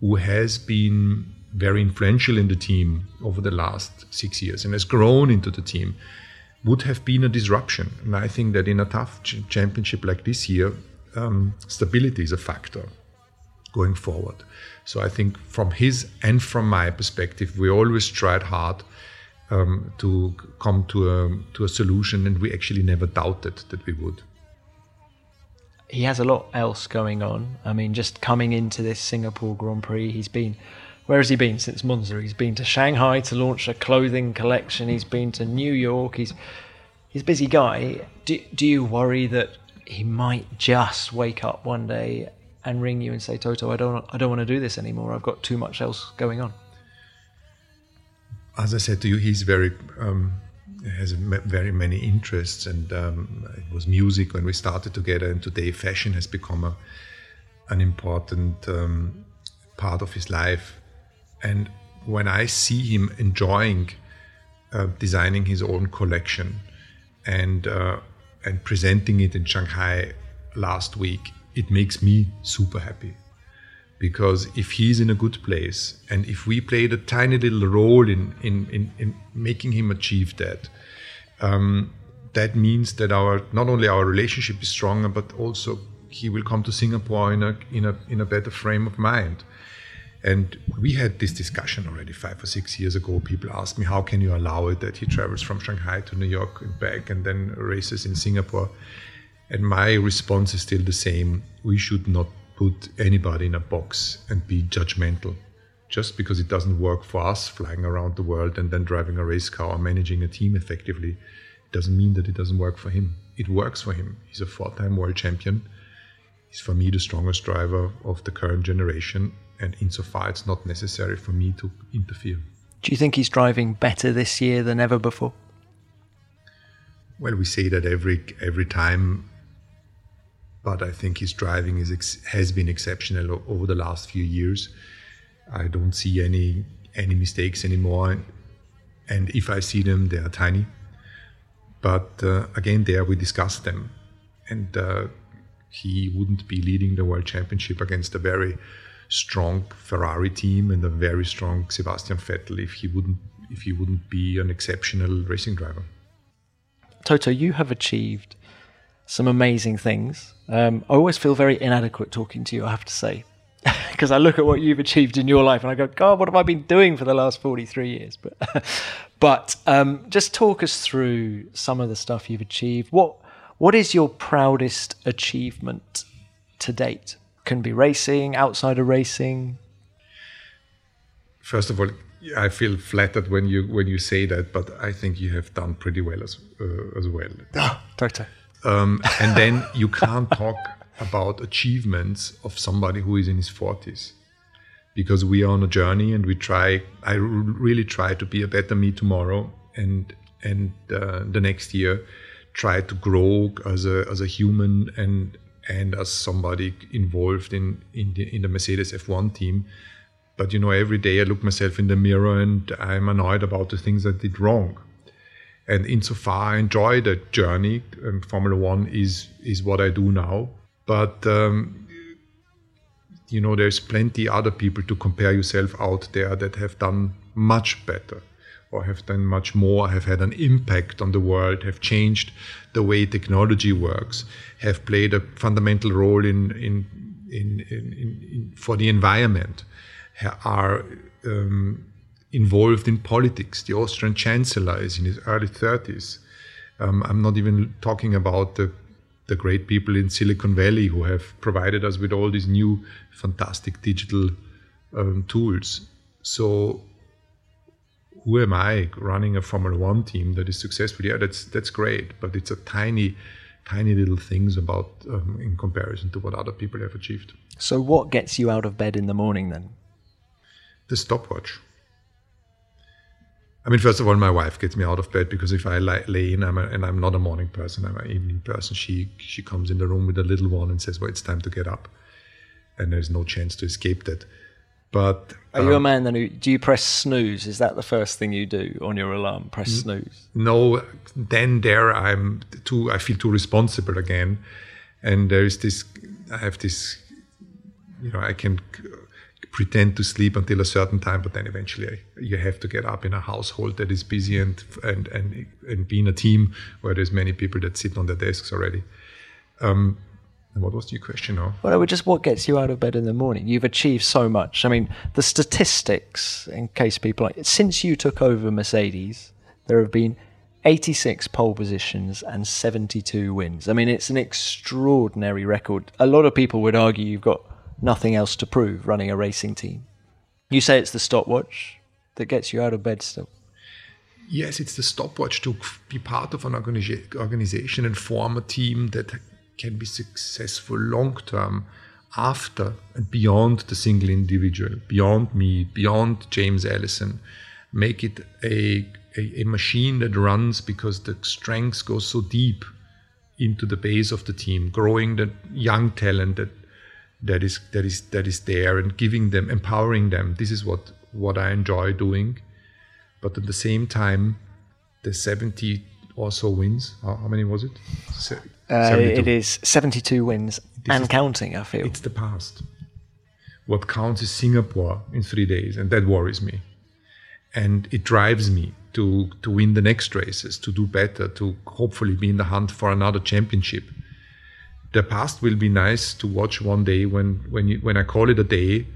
who 0.00 0.16
has 0.16 0.58
been 0.58 1.24
very 1.54 1.80
influential 1.80 2.36
in 2.38 2.48
the 2.48 2.56
team 2.56 3.06
over 3.24 3.40
the 3.40 3.50
last 3.50 4.04
six 4.10 4.42
years 4.42 4.64
and 4.64 4.74
has 4.74 4.84
grown 4.84 5.30
into 5.30 5.50
the 5.50 5.62
team, 5.62 5.96
would 6.64 6.82
have 6.82 7.04
been 7.04 7.24
a 7.24 7.28
disruption. 7.28 7.90
And 8.04 8.14
I 8.14 8.28
think 8.28 8.52
that 8.52 8.68
in 8.68 8.80
a 8.80 8.84
tough 8.84 9.22
ch- 9.22 9.42
championship 9.48 10.04
like 10.04 10.24
this 10.24 10.48
year, 10.48 10.72
um, 11.16 11.54
stability 11.68 12.22
is 12.22 12.32
a 12.32 12.36
factor 12.36 12.88
going 13.72 13.94
forward. 13.94 14.36
So 14.84 15.00
I 15.00 15.08
think 15.08 15.38
from 15.38 15.70
his 15.70 16.08
and 16.22 16.42
from 16.42 16.68
my 16.68 16.90
perspective, 16.90 17.58
we 17.58 17.68
always 17.68 18.08
tried 18.08 18.42
hard 18.42 18.82
um, 19.50 19.92
to 19.98 20.34
come 20.58 20.84
to 20.88 20.98
a 21.10 21.38
to 21.54 21.64
a 21.64 21.68
solution, 21.68 22.26
and 22.26 22.38
we 22.38 22.52
actually 22.52 22.82
never 22.82 23.06
doubted 23.06 23.56
that 23.68 23.84
we 23.86 23.92
would. 23.92 24.22
He 25.88 26.02
has 26.02 26.18
a 26.18 26.24
lot 26.24 26.46
else 26.52 26.86
going 26.88 27.22
on. 27.22 27.58
I 27.64 27.72
mean, 27.72 27.94
just 27.94 28.20
coming 28.20 28.52
into 28.52 28.82
this 28.82 28.98
Singapore 28.98 29.54
Grand 29.54 29.82
Prix, 29.82 30.10
he's 30.10 30.28
been. 30.28 30.56
Where 31.06 31.18
has 31.18 31.28
he 31.28 31.36
been 31.36 31.60
since 31.60 31.84
Monza? 31.84 32.20
He's 32.20 32.34
been 32.34 32.56
to 32.56 32.64
Shanghai 32.64 33.20
to 33.20 33.36
launch 33.36 33.68
a 33.68 33.74
clothing 33.74 34.34
collection. 34.34 34.88
He's 34.88 35.04
been 35.04 35.30
to 35.32 35.44
New 35.44 35.72
York. 35.72 36.16
He's 36.16 36.34
he's 37.08 37.22
a 37.22 37.24
busy 37.24 37.46
guy. 37.46 38.08
Do, 38.24 38.40
do 38.52 38.66
you 38.66 38.84
worry 38.84 39.28
that 39.28 39.50
he 39.86 40.04
might 40.04 40.58
just 40.58 41.12
wake 41.12 41.44
up 41.44 41.64
one 41.64 41.86
day 41.86 42.30
and 42.64 42.82
ring 42.82 43.00
you 43.00 43.12
and 43.12 43.22
say, 43.22 43.38
Toto, 43.38 43.70
I 43.70 43.76
don't, 43.76 44.04
I 44.10 44.18
don't 44.18 44.28
want 44.28 44.40
to 44.40 44.46
do 44.46 44.60
this 44.60 44.76
anymore. 44.78 45.12
I've 45.12 45.22
got 45.22 45.42
too 45.42 45.56
much 45.56 45.80
else 45.80 46.12
going 46.16 46.40
on. 46.40 46.52
As 48.58 48.74
I 48.74 48.78
said 48.78 49.00
to 49.02 49.08
you, 49.08 49.16
he's 49.16 49.42
very 49.42 49.72
um, 50.00 50.32
has 50.98 51.12
very 51.12 51.72
many 51.72 51.98
interests, 51.98 52.66
and 52.66 52.92
um, 52.92 53.44
it 53.56 53.74
was 53.74 53.86
music 53.86 54.32
when 54.32 54.44
we 54.44 54.52
started 54.52 54.94
together, 54.94 55.30
and 55.30 55.42
today 55.42 55.72
fashion 55.72 56.14
has 56.14 56.26
become 56.26 56.64
a, 56.64 56.74
an 57.68 57.80
important 57.80 58.66
um, 58.68 59.24
part 59.76 60.00
of 60.00 60.14
his 60.14 60.30
life. 60.30 60.80
And 61.42 61.68
when 62.06 62.28
I 62.28 62.46
see 62.46 62.80
him 62.80 63.12
enjoying 63.18 63.90
uh, 64.72 64.86
designing 64.98 65.44
his 65.44 65.62
own 65.62 65.86
collection 65.86 66.60
and 67.26 67.66
uh, 67.66 67.98
and 68.46 68.64
presenting 68.64 69.20
it 69.20 69.34
in 69.34 69.44
Shanghai 69.44 70.12
last 70.54 70.96
week, 70.96 71.32
it 71.54 71.70
makes 71.70 72.02
me 72.02 72.28
super 72.42 72.78
happy. 72.78 73.14
Because 73.98 74.46
if 74.56 74.72
he's 74.72 75.00
in 75.00 75.10
a 75.10 75.14
good 75.14 75.42
place 75.42 76.00
and 76.10 76.26
if 76.26 76.46
we 76.46 76.60
played 76.60 76.92
a 76.92 76.96
tiny 76.96 77.38
little 77.38 77.66
role 77.66 78.08
in, 78.08 78.34
in, 78.42 78.68
in, 78.70 78.92
in 78.98 79.16
making 79.34 79.72
him 79.72 79.90
achieve 79.90 80.36
that, 80.36 80.68
um, 81.40 81.92
that 82.34 82.54
means 82.54 82.94
that 82.94 83.10
our 83.10 83.42
not 83.52 83.68
only 83.68 83.88
our 83.88 84.04
relationship 84.04 84.62
is 84.62 84.68
stronger, 84.68 85.08
but 85.08 85.32
also 85.38 85.78
he 86.08 86.28
will 86.28 86.42
come 86.42 86.62
to 86.62 86.72
Singapore 86.72 87.32
in 87.32 87.42
a, 87.42 87.56
in 87.72 87.84
a, 87.84 87.96
in 88.08 88.20
a 88.20 88.26
better 88.26 88.50
frame 88.50 88.86
of 88.86 88.98
mind. 88.98 89.44
And 90.26 90.58
we 90.80 90.92
had 90.92 91.20
this 91.20 91.32
discussion 91.32 91.86
already 91.86 92.12
five 92.12 92.42
or 92.42 92.46
six 92.46 92.80
years 92.80 92.96
ago. 92.96 93.20
People 93.20 93.52
asked 93.52 93.78
me, 93.78 93.84
how 93.84 94.02
can 94.02 94.20
you 94.20 94.34
allow 94.34 94.66
it 94.66 94.80
that 94.80 94.96
he 94.96 95.06
travels 95.06 95.40
from 95.40 95.60
Shanghai 95.60 96.00
to 96.00 96.16
New 96.16 96.26
York 96.26 96.62
and 96.62 96.76
back 96.80 97.10
and 97.10 97.24
then 97.24 97.54
races 97.56 98.04
in 98.04 98.16
Singapore? 98.16 98.68
And 99.50 99.62
my 99.62 99.94
response 99.94 100.52
is 100.52 100.62
still 100.62 100.82
the 100.82 100.92
same. 100.92 101.44
We 101.62 101.78
should 101.78 102.08
not 102.08 102.26
put 102.56 102.88
anybody 102.98 103.46
in 103.46 103.54
a 103.54 103.60
box 103.60 104.18
and 104.28 104.44
be 104.48 104.64
judgmental. 104.64 105.36
Just 105.88 106.16
because 106.16 106.40
it 106.40 106.48
doesn't 106.48 106.80
work 106.80 107.04
for 107.04 107.20
us 107.20 107.46
flying 107.46 107.84
around 107.84 108.16
the 108.16 108.24
world 108.24 108.58
and 108.58 108.72
then 108.72 108.82
driving 108.82 109.18
a 109.18 109.24
race 109.24 109.48
car 109.48 109.68
or 109.68 109.78
managing 109.78 110.24
a 110.24 110.28
team 110.28 110.56
effectively, 110.56 111.16
doesn't 111.70 111.96
mean 111.96 112.14
that 112.14 112.26
it 112.26 112.34
doesn't 112.34 112.58
work 112.58 112.78
for 112.78 112.90
him. 112.90 113.14
It 113.36 113.48
works 113.48 113.82
for 113.82 113.92
him. 113.92 114.16
He's 114.26 114.40
a 114.40 114.46
four 114.46 114.74
time 114.74 114.96
world 114.96 115.14
champion. 115.14 115.62
He's 116.48 116.58
for 116.58 116.74
me 116.74 116.90
the 116.90 116.98
strongest 116.98 117.44
driver 117.44 117.92
of 118.04 118.24
the 118.24 118.32
current 118.32 118.64
generation. 118.64 119.32
And 119.60 119.76
insofar, 119.80 120.28
it's 120.28 120.46
not 120.46 120.66
necessary 120.66 121.16
for 121.16 121.32
me 121.32 121.52
to 121.58 121.70
interfere. 121.94 122.38
Do 122.82 122.90
you 122.90 122.96
think 122.96 123.14
he's 123.14 123.28
driving 123.28 123.74
better 123.74 124.12
this 124.12 124.40
year 124.40 124.62
than 124.62 124.80
ever 124.80 124.98
before? 124.98 125.32
Well, 127.18 127.34
we 127.34 127.46
say 127.46 127.68
that 127.68 127.86
every 127.86 128.22
every 128.42 128.66
time 128.66 129.30
but 130.66 130.82
I 130.82 130.90
think 130.90 131.18
his 131.18 131.32
driving 131.32 131.78
is 131.78 132.18
has 132.32 132.50
been 132.50 132.68
exceptional 132.68 133.40
over 133.46 133.66
the 133.66 133.76
last 133.76 134.10
few 134.10 134.24
years. 134.24 134.68
I 135.52 135.68
don't 135.68 135.92
see 135.92 136.14
any 136.28 136.64
any 136.96 137.14
mistakes 137.14 137.64
anymore, 137.64 138.18
and 139.08 139.30
if 139.30 139.48
I 139.48 139.60
see 139.60 139.82
them, 139.84 140.08
they 140.08 140.16
are 140.16 140.28
tiny. 140.28 140.66
But 141.82 142.10
uh, 142.24 142.48
again, 142.56 142.82
there 142.82 143.04
we 143.04 143.14
discuss 143.14 143.60
them, 143.60 143.90
and 144.50 144.76
uh, 144.76 145.04
he 145.70 146.12
wouldn't 146.16 146.48
be 146.48 146.60
leading 146.60 146.96
the 146.96 147.04
world 147.04 147.26
championship 147.26 147.80
against 147.80 148.16
a 148.16 148.18
very 148.18 148.58
strong 149.08 149.64
Ferrari 149.76 150.30
team 150.30 150.70
and 150.70 150.84
a 150.84 150.88
very 150.88 151.24
strong 151.24 151.68
Sebastian 151.70 152.16
Vettel 152.16 152.58
if 152.58 152.72
he 152.72 152.88
wouldn't 152.88 153.18
if 153.50 153.62
he 153.62 153.72
wouldn't 153.72 154.10
be 154.10 154.38
an 154.38 154.50
exceptional 154.50 155.22
racing 155.22 155.54
driver. 155.54 155.84
Toto, 157.04 157.30
you 157.30 157.52
have 157.52 157.70
achieved 157.70 158.34
some 159.06 159.28
amazing 159.28 159.78
things. 159.78 160.34
Um, 160.48 160.84
I 160.90 160.94
always 160.94 161.16
feel 161.16 161.34
very 161.34 161.60
inadequate 161.60 162.10
talking 162.10 162.42
to 162.44 162.56
you, 162.56 162.64
I 162.64 162.70
have 162.70 162.84
to 162.84 162.92
say, 162.92 163.24
because 163.92 164.10
I 164.10 164.18
look 164.18 164.38
at 164.38 164.44
what 164.44 164.60
you've 164.60 164.80
achieved 164.80 165.16
in 165.16 165.28
your 165.28 165.44
life 165.44 165.62
and 165.62 165.70
I 165.70 165.76
go, 165.76 165.86
God, 165.86 166.18
what 166.18 166.28
have 166.28 166.34
I 166.34 166.42
been 166.42 166.62
doing 166.62 166.96
for 166.96 167.04
the 167.04 167.14
last 167.14 167.40
43 167.40 167.88
years? 167.88 168.18
But, 168.40 168.64
but 169.18 169.56
um, 169.66 170.04
just 170.10 170.34
talk 170.34 170.62
us 170.62 170.80
through 170.82 171.46
some 171.54 171.80
of 171.80 171.88
the 171.88 171.96
stuff 171.96 172.28
you've 172.28 172.42
achieved. 172.42 172.92
What, 172.92 173.16
what 173.56 173.74
is 173.74 173.94
your 173.94 174.10
proudest 174.10 174.94
achievement 175.06 176.04
to 176.58 176.72
date? 176.72 177.16
Can 177.46 177.62
be 177.62 177.72
racing, 177.72 178.34
outside 178.34 178.80
of 178.80 178.88
racing. 178.88 179.58
First 181.40 181.70
of 181.70 181.78
all, 181.78 181.90
I 182.36 182.48
feel 182.48 182.76
flattered 182.76 183.30
when 183.30 183.46
you 183.46 183.68
when 183.76 183.86
you 183.86 183.98
say 183.98 184.26
that, 184.26 184.52
but 184.52 184.66
I 184.88 184.92
think 184.92 185.20
you 185.20 185.30
have 185.36 185.54
done 185.54 185.74
pretty 185.74 186.00
well 186.00 186.22
as 186.22 186.38
uh, 186.60 186.98
as 186.98 187.06
well. 187.08 187.30
Oh, 187.54 187.80
Toto. 187.96 188.26
Um, 188.64 189.00
and 189.20 189.36
then 189.36 189.62
you 189.74 189.88
can't 189.88 190.28
talk 190.32 190.56
about 190.98 191.40
achievements 191.40 192.36
of 192.42 192.58
somebody 192.58 193.00
who 193.00 193.16
is 193.16 193.28
in 193.28 193.36
his 193.36 193.48
forties, 193.48 194.12
because 194.96 195.24
we 195.24 195.44
are 195.44 195.52
on 195.52 195.62
a 195.62 195.68
journey 195.68 196.14
and 196.14 196.26
we 196.26 196.34
try. 196.34 196.82
I 197.04 197.14
really 197.14 197.84
try 197.84 198.14
to 198.14 198.26
be 198.26 198.42
a 198.42 198.48
better 198.48 198.74
me 198.74 198.90
tomorrow, 198.90 199.52
and 199.76 200.12
and 200.42 200.72
uh, 200.90 201.22
the 201.30 201.40
next 201.40 201.74
year, 201.74 202.04
try 202.54 202.80
to 202.80 202.94
grow 202.96 203.52
as 203.64 203.86
a 203.86 204.04
as 204.10 204.20
a 204.20 204.26
human 204.26 204.90
and 204.96 205.38
and 205.68 205.94
as 205.94 206.12
somebody 206.12 206.74
involved 206.92 207.52
in 207.52 207.82
in 207.92 208.14
the 208.14 208.34
in 208.34 208.42
the 208.42 208.48
Mercedes 208.48 208.92
F1 208.92 209.34
team 209.34 209.66
but 210.36 210.52
you 210.52 210.58
know, 210.58 210.70
every 210.70 210.98
day 210.98 211.20
I 211.20 211.24
look 211.24 211.42
myself 211.42 211.78
in 211.78 211.88
the 211.88 211.96
mirror 211.96 212.40
and 212.40 212.70
I'm 212.78 213.08
annoyed 213.08 213.42
about 213.42 213.70
the 213.70 213.78
things 213.78 214.06
I 214.06 214.12
did 214.12 214.38
wrong. 214.38 214.78
And 215.66 215.86
insofar 215.86 216.54
I 216.54 216.58
enjoy 216.58 217.00
that 217.02 217.32
journey, 217.32 217.82
um, 218.04 218.20
Formula 218.20 218.54
One 218.54 218.86
is 218.88 219.28
is 219.42 219.62
what 219.62 219.80
I 219.80 219.88
do 219.88 220.12
now. 220.12 220.48
But 220.84 221.26
um, 221.26 221.88
you 223.28 223.40
know, 223.40 223.56
there's 223.56 223.80
plenty 223.80 224.28
other 224.28 224.52
people 224.52 224.82
to 224.84 224.94
compare 224.94 225.32
yourself 225.32 225.74
out 225.80 226.08
there 226.12 226.36
that 226.36 226.56
have 226.56 226.78
done 226.78 227.14
much 227.34 227.84
better 227.86 228.22
or 228.70 228.84
have 228.84 229.06
done 229.06 229.24
much 229.24 229.54
more, 229.54 229.88
have 229.88 230.04
had 230.04 230.20
an 230.20 230.32
impact 230.32 231.00
on 231.00 231.12
the 231.12 231.20
world, 231.20 231.62
have 231.62 231.80
changed 231.80 232.32
the 232.72 232.82
way 232.82 233.06
technology 233.06 233.72
works, 233.72 234.24
have 234.60 234.84
played 234.84 235.14
a 235.14 235.20
fundamental 235.20 235.92
role 235.92 236.24
in 236.24 236.50
in 236.52 236.86
in, 237.30 237.60
in, 237.70 238.52
for 238.56 238.76
the 238.76 238.88
environment 238.88 239.64
are 240.44 240.84
um, 241.24 241.84
involved 242.32 242.88
in 242.88 242.98
politics. 242.98 243.62
The 243.62 243.74
Austrian 243.74 244.14
chancellor 244.14 244.80
is 244.80 244.98
in 244.98 245.04
his 245.04 245.18
early 245.26 245.48
30s. 245.48 246.18
Um, 246.78 247.02
I'm 247.04 247.22
not 247.22 247.36
even 247.36 247.74
talking 247.80 248.14
about 248.14 248.56
the, 248.56 248.70
the 249.26 249.36
great 249.36 249.66
people 249.66 249.96
in 249.96 250.10
Silicon 250.10 250.54
Valley 250.54 250.86
who 250.86 251.04
have 251.04 251.38
provided 251.40 251.84
us 251.84 251.98
with 251.98 252.12
all 252.12 252.30
these 252.30 252.46
new 252.46 252.84
fantastic 253.10 253.82
digital 253.82 254.30
um, 254.96 255.24
tools. 255.28 255.86
So, 256.22 256.82
who 258.26 258.42
am 258.42 258.52
I 258.52 258.90
running 258.98 259.36
a 259.36 259.40
Formula 259.40 259.78
One 259.78 260.04
team 260.04 260.34
that 260.34 260.50
is 260.50 260.58
successful? 260.58 261.06
Yeah, 261.06 261.16
that's 261.16 261.46
that's 261.46 261.70
great, 261.70 262.20
but 262.20 262.36
it's 262.36 262.50
a 262.50 262.56
tiny, 262.56 263.16
tiny 263.64 263.94
little 263.94 264.18
things 264.18 264.58
about 264.58 264.90
um, 265.08 265.38
in 265.40 265.56
comparison 265.56 266.10
to 266.10 266.18
what 266.18 266.34
other 266.34 266.52
people 266.52 266.80
have 266.80 266.94
achieved. 266.94 267.32
So, 267.58 267.80
what 267.80 268.10
gets 268.10 268.38
you 268.38 268.50
out 268.50 268.66
of 268.66 268.76
bed 268.76 268.96
in 268.96 269.06
the 269.06 269.14
morning 269.14 269.48
then? 269.48 269.70
the 270.88 270.96
stopwatch. 270.96 271.58
I 273.64 273.68
mean, 273.68 273.80
first 273.80 273.98
of 273.98 274.06
all, 274.06 274.14
my 274.14 274.30
wife 274.30 274.60
gets 274.60 274.76
me 274.76 274.84
out 274.84 275.00
of 275.00 275.10
bed 275.10 275.28
because 275.28 275.50
if 275.50 275.66
I 275.66 275.78
lay 275.78 276.32
in 276.32 276.44
I'm 276.44 276.56
a, 276.56 276.62
and 276.62 276.86
I'm 276.86 277.00
not 277.00 277.16
a 277.16 277.18
morning 277.18 277.48
person, 277.48 277.84
I'm 277.84 277.96
an 277.96 278.10
evening 278.10 278.40
person, 278.44 278.76
she 278.76 279.10
she 279.16 279.42
comes 279.42 279.70
in 279.70 279.78
the 279.78 279.88
room 279.88 280.06
with 280.06 280.18
a 280.18 280.22
little 280.22 280.48
one 280.48 280.70
and 280.70 280.80
says, 280.80 281.00
"Well, 281.00 281.10
it's 281.10 281.22
time 281.22 281.40
to 281.40 281.50
get 281.50 281.66
up," 281.66 281.88
and 282.78 282.92
there's 282.92 283.10
no 283.10 283.24
chance 283.24 283.56
to 283.56 283.66
escape 283.66 284.04
that. 284.04 284.24
But 284.92 285.34
are 285.54 285.60
um, 285.60 285.66
you 285.66 285.72
a 285.72 285.76
um, 285.76 285.82
man 285.82 286.04
then 286.04 286.14
who 286.14 286.28
do 286.28 286.50
you 286.50 286.58
press 286.58 286.82
snooze? 286.82 287.46
Is 287.46 287.58
that 287.58 287.76
the 287.76 287.82
first 287.82 288.18
thing 288.18 288.32
you 288.32 288.46
do 288.46 288.78
on 288.82 288.96
your 288.96 289.12
alarm? 289.12 289.48
Press 289.50 289.70
snooze? 289.70 290.28
No, 290.34 290.82
then 291.14 291.60
there 291.62 291.94
I'm 291.94 292.42
too. 292.64 292.90
I 292.90 292.98
feel 292.98 293.16
too 293.16 293.30
responsible 293.30 293.98
again, 293.98 294.38
and 295.02 295.30
there 295.30 295.44
is 295.44 295.58
this. 295.58 295.84
I 296.32 296.38
have 296.38 296.58
this. 296.58 296.98
You 298.02 298.12
know, 298.12 298.20
I 298.20 298.34
can 298.34 298.60
pretend 299.52 299.96
to 299.96 300.04
sleep 300.04 300.36
until 300.36 300.60
a 300.60 300.64
certain 300.66 300.98
time, 300.98 301.22
but 301.22 301.32
then 301.32 301.46
eventually 301.46 302.00
you 302.20 302.36
have 302.36 302.60
to 302.60 302.68
get 302.68 302.84
up 302.84 303.06
in 303.06 303.14
a 303.14 303.20
household 303.20 303.78
that 303.78 303.90
is 303.90 304.04
busy 304.04 304.38
and 304.38 304.62
and 304.82 305.08
and, 305.08 305.46
and 305.66 305.88
be 305.88 305.98
in 305.98 306.06
a 306.06 306.12
team 306.12 306.54
where 306.82 306.94
there's 306.94 307.10
many 307.10 307.32
people 307.32 307.60
that 307.62 307.76
sit 307.78 307.96
on 307.96 308.06
their 308.06 308.16
desks 308.16 308.52
already. 308.52 308.82
Um, 309.62 309.96
what 310.60 310.72
was 310.72 310.90
your 310.90 311.00
question 311.00 311.36
now? 311.36 311.54
Well, 311.62 311.84
just 311.86 312.06
what 312.06 312.22
gets 312.22 312.48
you 312.48 312.58
out 312.58 312.70
of 312.70 312.80
bed 312.80 312.96
in 312.96 313.04
the 313.04 313.12
morning? 313.12 313.46
You've 313.46 313.64
achieved 313.64 314.04
so 314.04 314.28
much. 314.28 314.64
I 314.64 314.68
mean, 314.68 314.88
the 315.14 315.22
statistics, 315.22 316.46
in 316.48 316.68
case 316.68 316.98
people 316.98 317.26
like, 317.26 317.38
since 317.42 317.84
you 317.84 317.96
took 317.96 318.22
over 318.22 318.50
Mercedes, 318.50 319.32
there 319.66 319.80
have 319.80 319.90
been 319.90 320.16
86 320.64 321.28
pole 321.28 321.54
positions 321.54 322.22
and 322.22 322.46
72 322.46 323.32
wins. 323.34 323.68
I 323.68 323.72
mean, 323.72 323.88
it's 323.88 324.10
an 324.10 324.16
extraordinary 324.16 325.44
record. 325.44 325.92
A 325.98 326.06
lot 326.06 326.24
of 326.24 326.34
people 326.34 326.62
would 326.62 326.74
argue 326.74 327.04
you've 327.04 327.20
got 327.20 327.42
nothing 327.80 328.14
else 328.14 328.34
to 328.36 328.46
prove 328.46 328.88
running 328.88 329.10
a 329.10 329.16
racing 329.16 329.54
team. 329.54 329.86
You 330.50 330.60
say 330.60 330.78
it's 330.78 330.92
the 330.92 330.98
stopwatch 330.98 331.78
that 332.16 332.26
gets 332.26 332.52
you 332.52 332.62
out 332.62 332.72
of 332.72 332.82
bed 332.82 333.02
still. 333.02 333.28
Yes, 334.28 334.58
it's 334.58 334.74
the 334.74 334.82
stopwatch 334.82 335.40
to 335.42 335.56
be 335.88 335.98
part 335.98 336.34
of 336.34 336.44
an 336.44 336.54
organization 336.54 337.84
and 337.84 337.96
form 337.96 338.36
a 338.36 338.40
team 338.40 338.88
that 338.88 339.12
can 339.58 339.76
be 339.76 339.86
successful 339.86 340.78
long 340.78 341.16
term 341.26 341.66
after 342.16 342.72
and 342.94 343.10
beyond 343.10 343.60
the 343.60 343.74
single 343.74 344.08
individual, 344.08 344.76
beyond 344.88 345.34
me, 345.34 345.64
beyond 345.64 346.30
James 346.30 346.64
Allison. 346.64 347.20
Make 347.72 348.02
it 348.02 348.20
a, 348.42 348.86
a, 349.16 349.40
a 349.40 349.44
machine 349.44 349.98
that 349.98 350.16
runs 350.16 350.60
because 350.60 351.00
the 351.00 351.16
strengths 351.22 351.82
go 351.82 351.98
so 351.98 352.22
deep 352.22 352.64
into 353.38 353.66
the 353.66 353.76
base 353.76 354.12
of 354.12 354.24
the 354.24 354.32
team, 354.32 354.70
growing 354.70 355.16
the 355.16 355.30
young 355.52 355.90
talent 355.90 356.36
that 356.36 356.48
that 357.22 357.42
is 357.42 357.60
that 357.72 357.84
is 357.84 358.02
that 358.10 358.26
is 358.26 358.40
there 358.40 358.78
and 358.78 358.96
giving 358.96 359.30
them 359.30 359.50
empowering 359.50 360.10
them. 360.10 360.36
This 360.38 360.50
is 360.50 360.64
what 360.64 360.92
what 361.12 361.38
i 361.38 361.50
enjoy 361.50 361.92
doing. 361.92 362.38
But 363.20 363.36
at 363.36 363.46
the 363.46 363.52
same 363.52 363.86
time 363.86 364.36
the 365.02 365.12
70 365.14 365.84
or 366.16 366.32
so 366.32 366.50
wins 366.50 366.94
how, 367.02 367.14
how 367.16 367.28
many 367.28 367.44
was 367.44 367.62
it 367.62 367.70
uh, 368.70 368.96
it 368.98 369.28
is 369.28 369.58
72 369.62 370.24
wins 370.24 370.60
this 370.84 370.96
and 370.96 371.08
counting 371.08 371.56
i 371.56 371.62
feel. 371.62 371.86
It's 371.86 372.00
the 372.00 372.10
past. 372.10 372.62
What 373.66 373.88
counts 373.88 374.22
is 374.22 374.30
singapore 374.30 375.02
in 375.12 375.22
three 375.22 375.46
days 375.46 375.76
and 375.76 375.90
that 375.90 376.06
worries 376.06 376.42
me. 376.42 376.60
And 377.54 377.88
it 377.90 378.04
drives 378.04 378.50
me 378.50 378.74
to 378.92 379.30
to 379.42 379.50
win 379.50 379.74
the 379.74 379.82
next 379.82 380.14
races 380.14 380.58
to 380.58 380.72
do 380.72 380.86
better 380.86 381.28
to 381.28 381.56
hopefully 381.66 382.14
be 382.14 382.30
in 382.30 382.38
the 382.38 382.44
hunt 382.44 382.70
for 382.70 382.90
another 382.90 383.20
championship. 383.20 383.84
The 384.92 385.02
past 385.02 385.42
will 385.42 385.56
be 385.56 385.68
nice 385.68 386.14
to 386.14 386.26
watch 386.26 386.60
one 386.62 386.84
day 386.84 387.06
when 387.06 387.44
when 387.50 387.68
you, 387.68 387.78
when 387.78 387.96
I 387.96 388.02
call 388.02 388.30
it 388.30 388.38
a 388.38 388.44
day, 388.44 388.86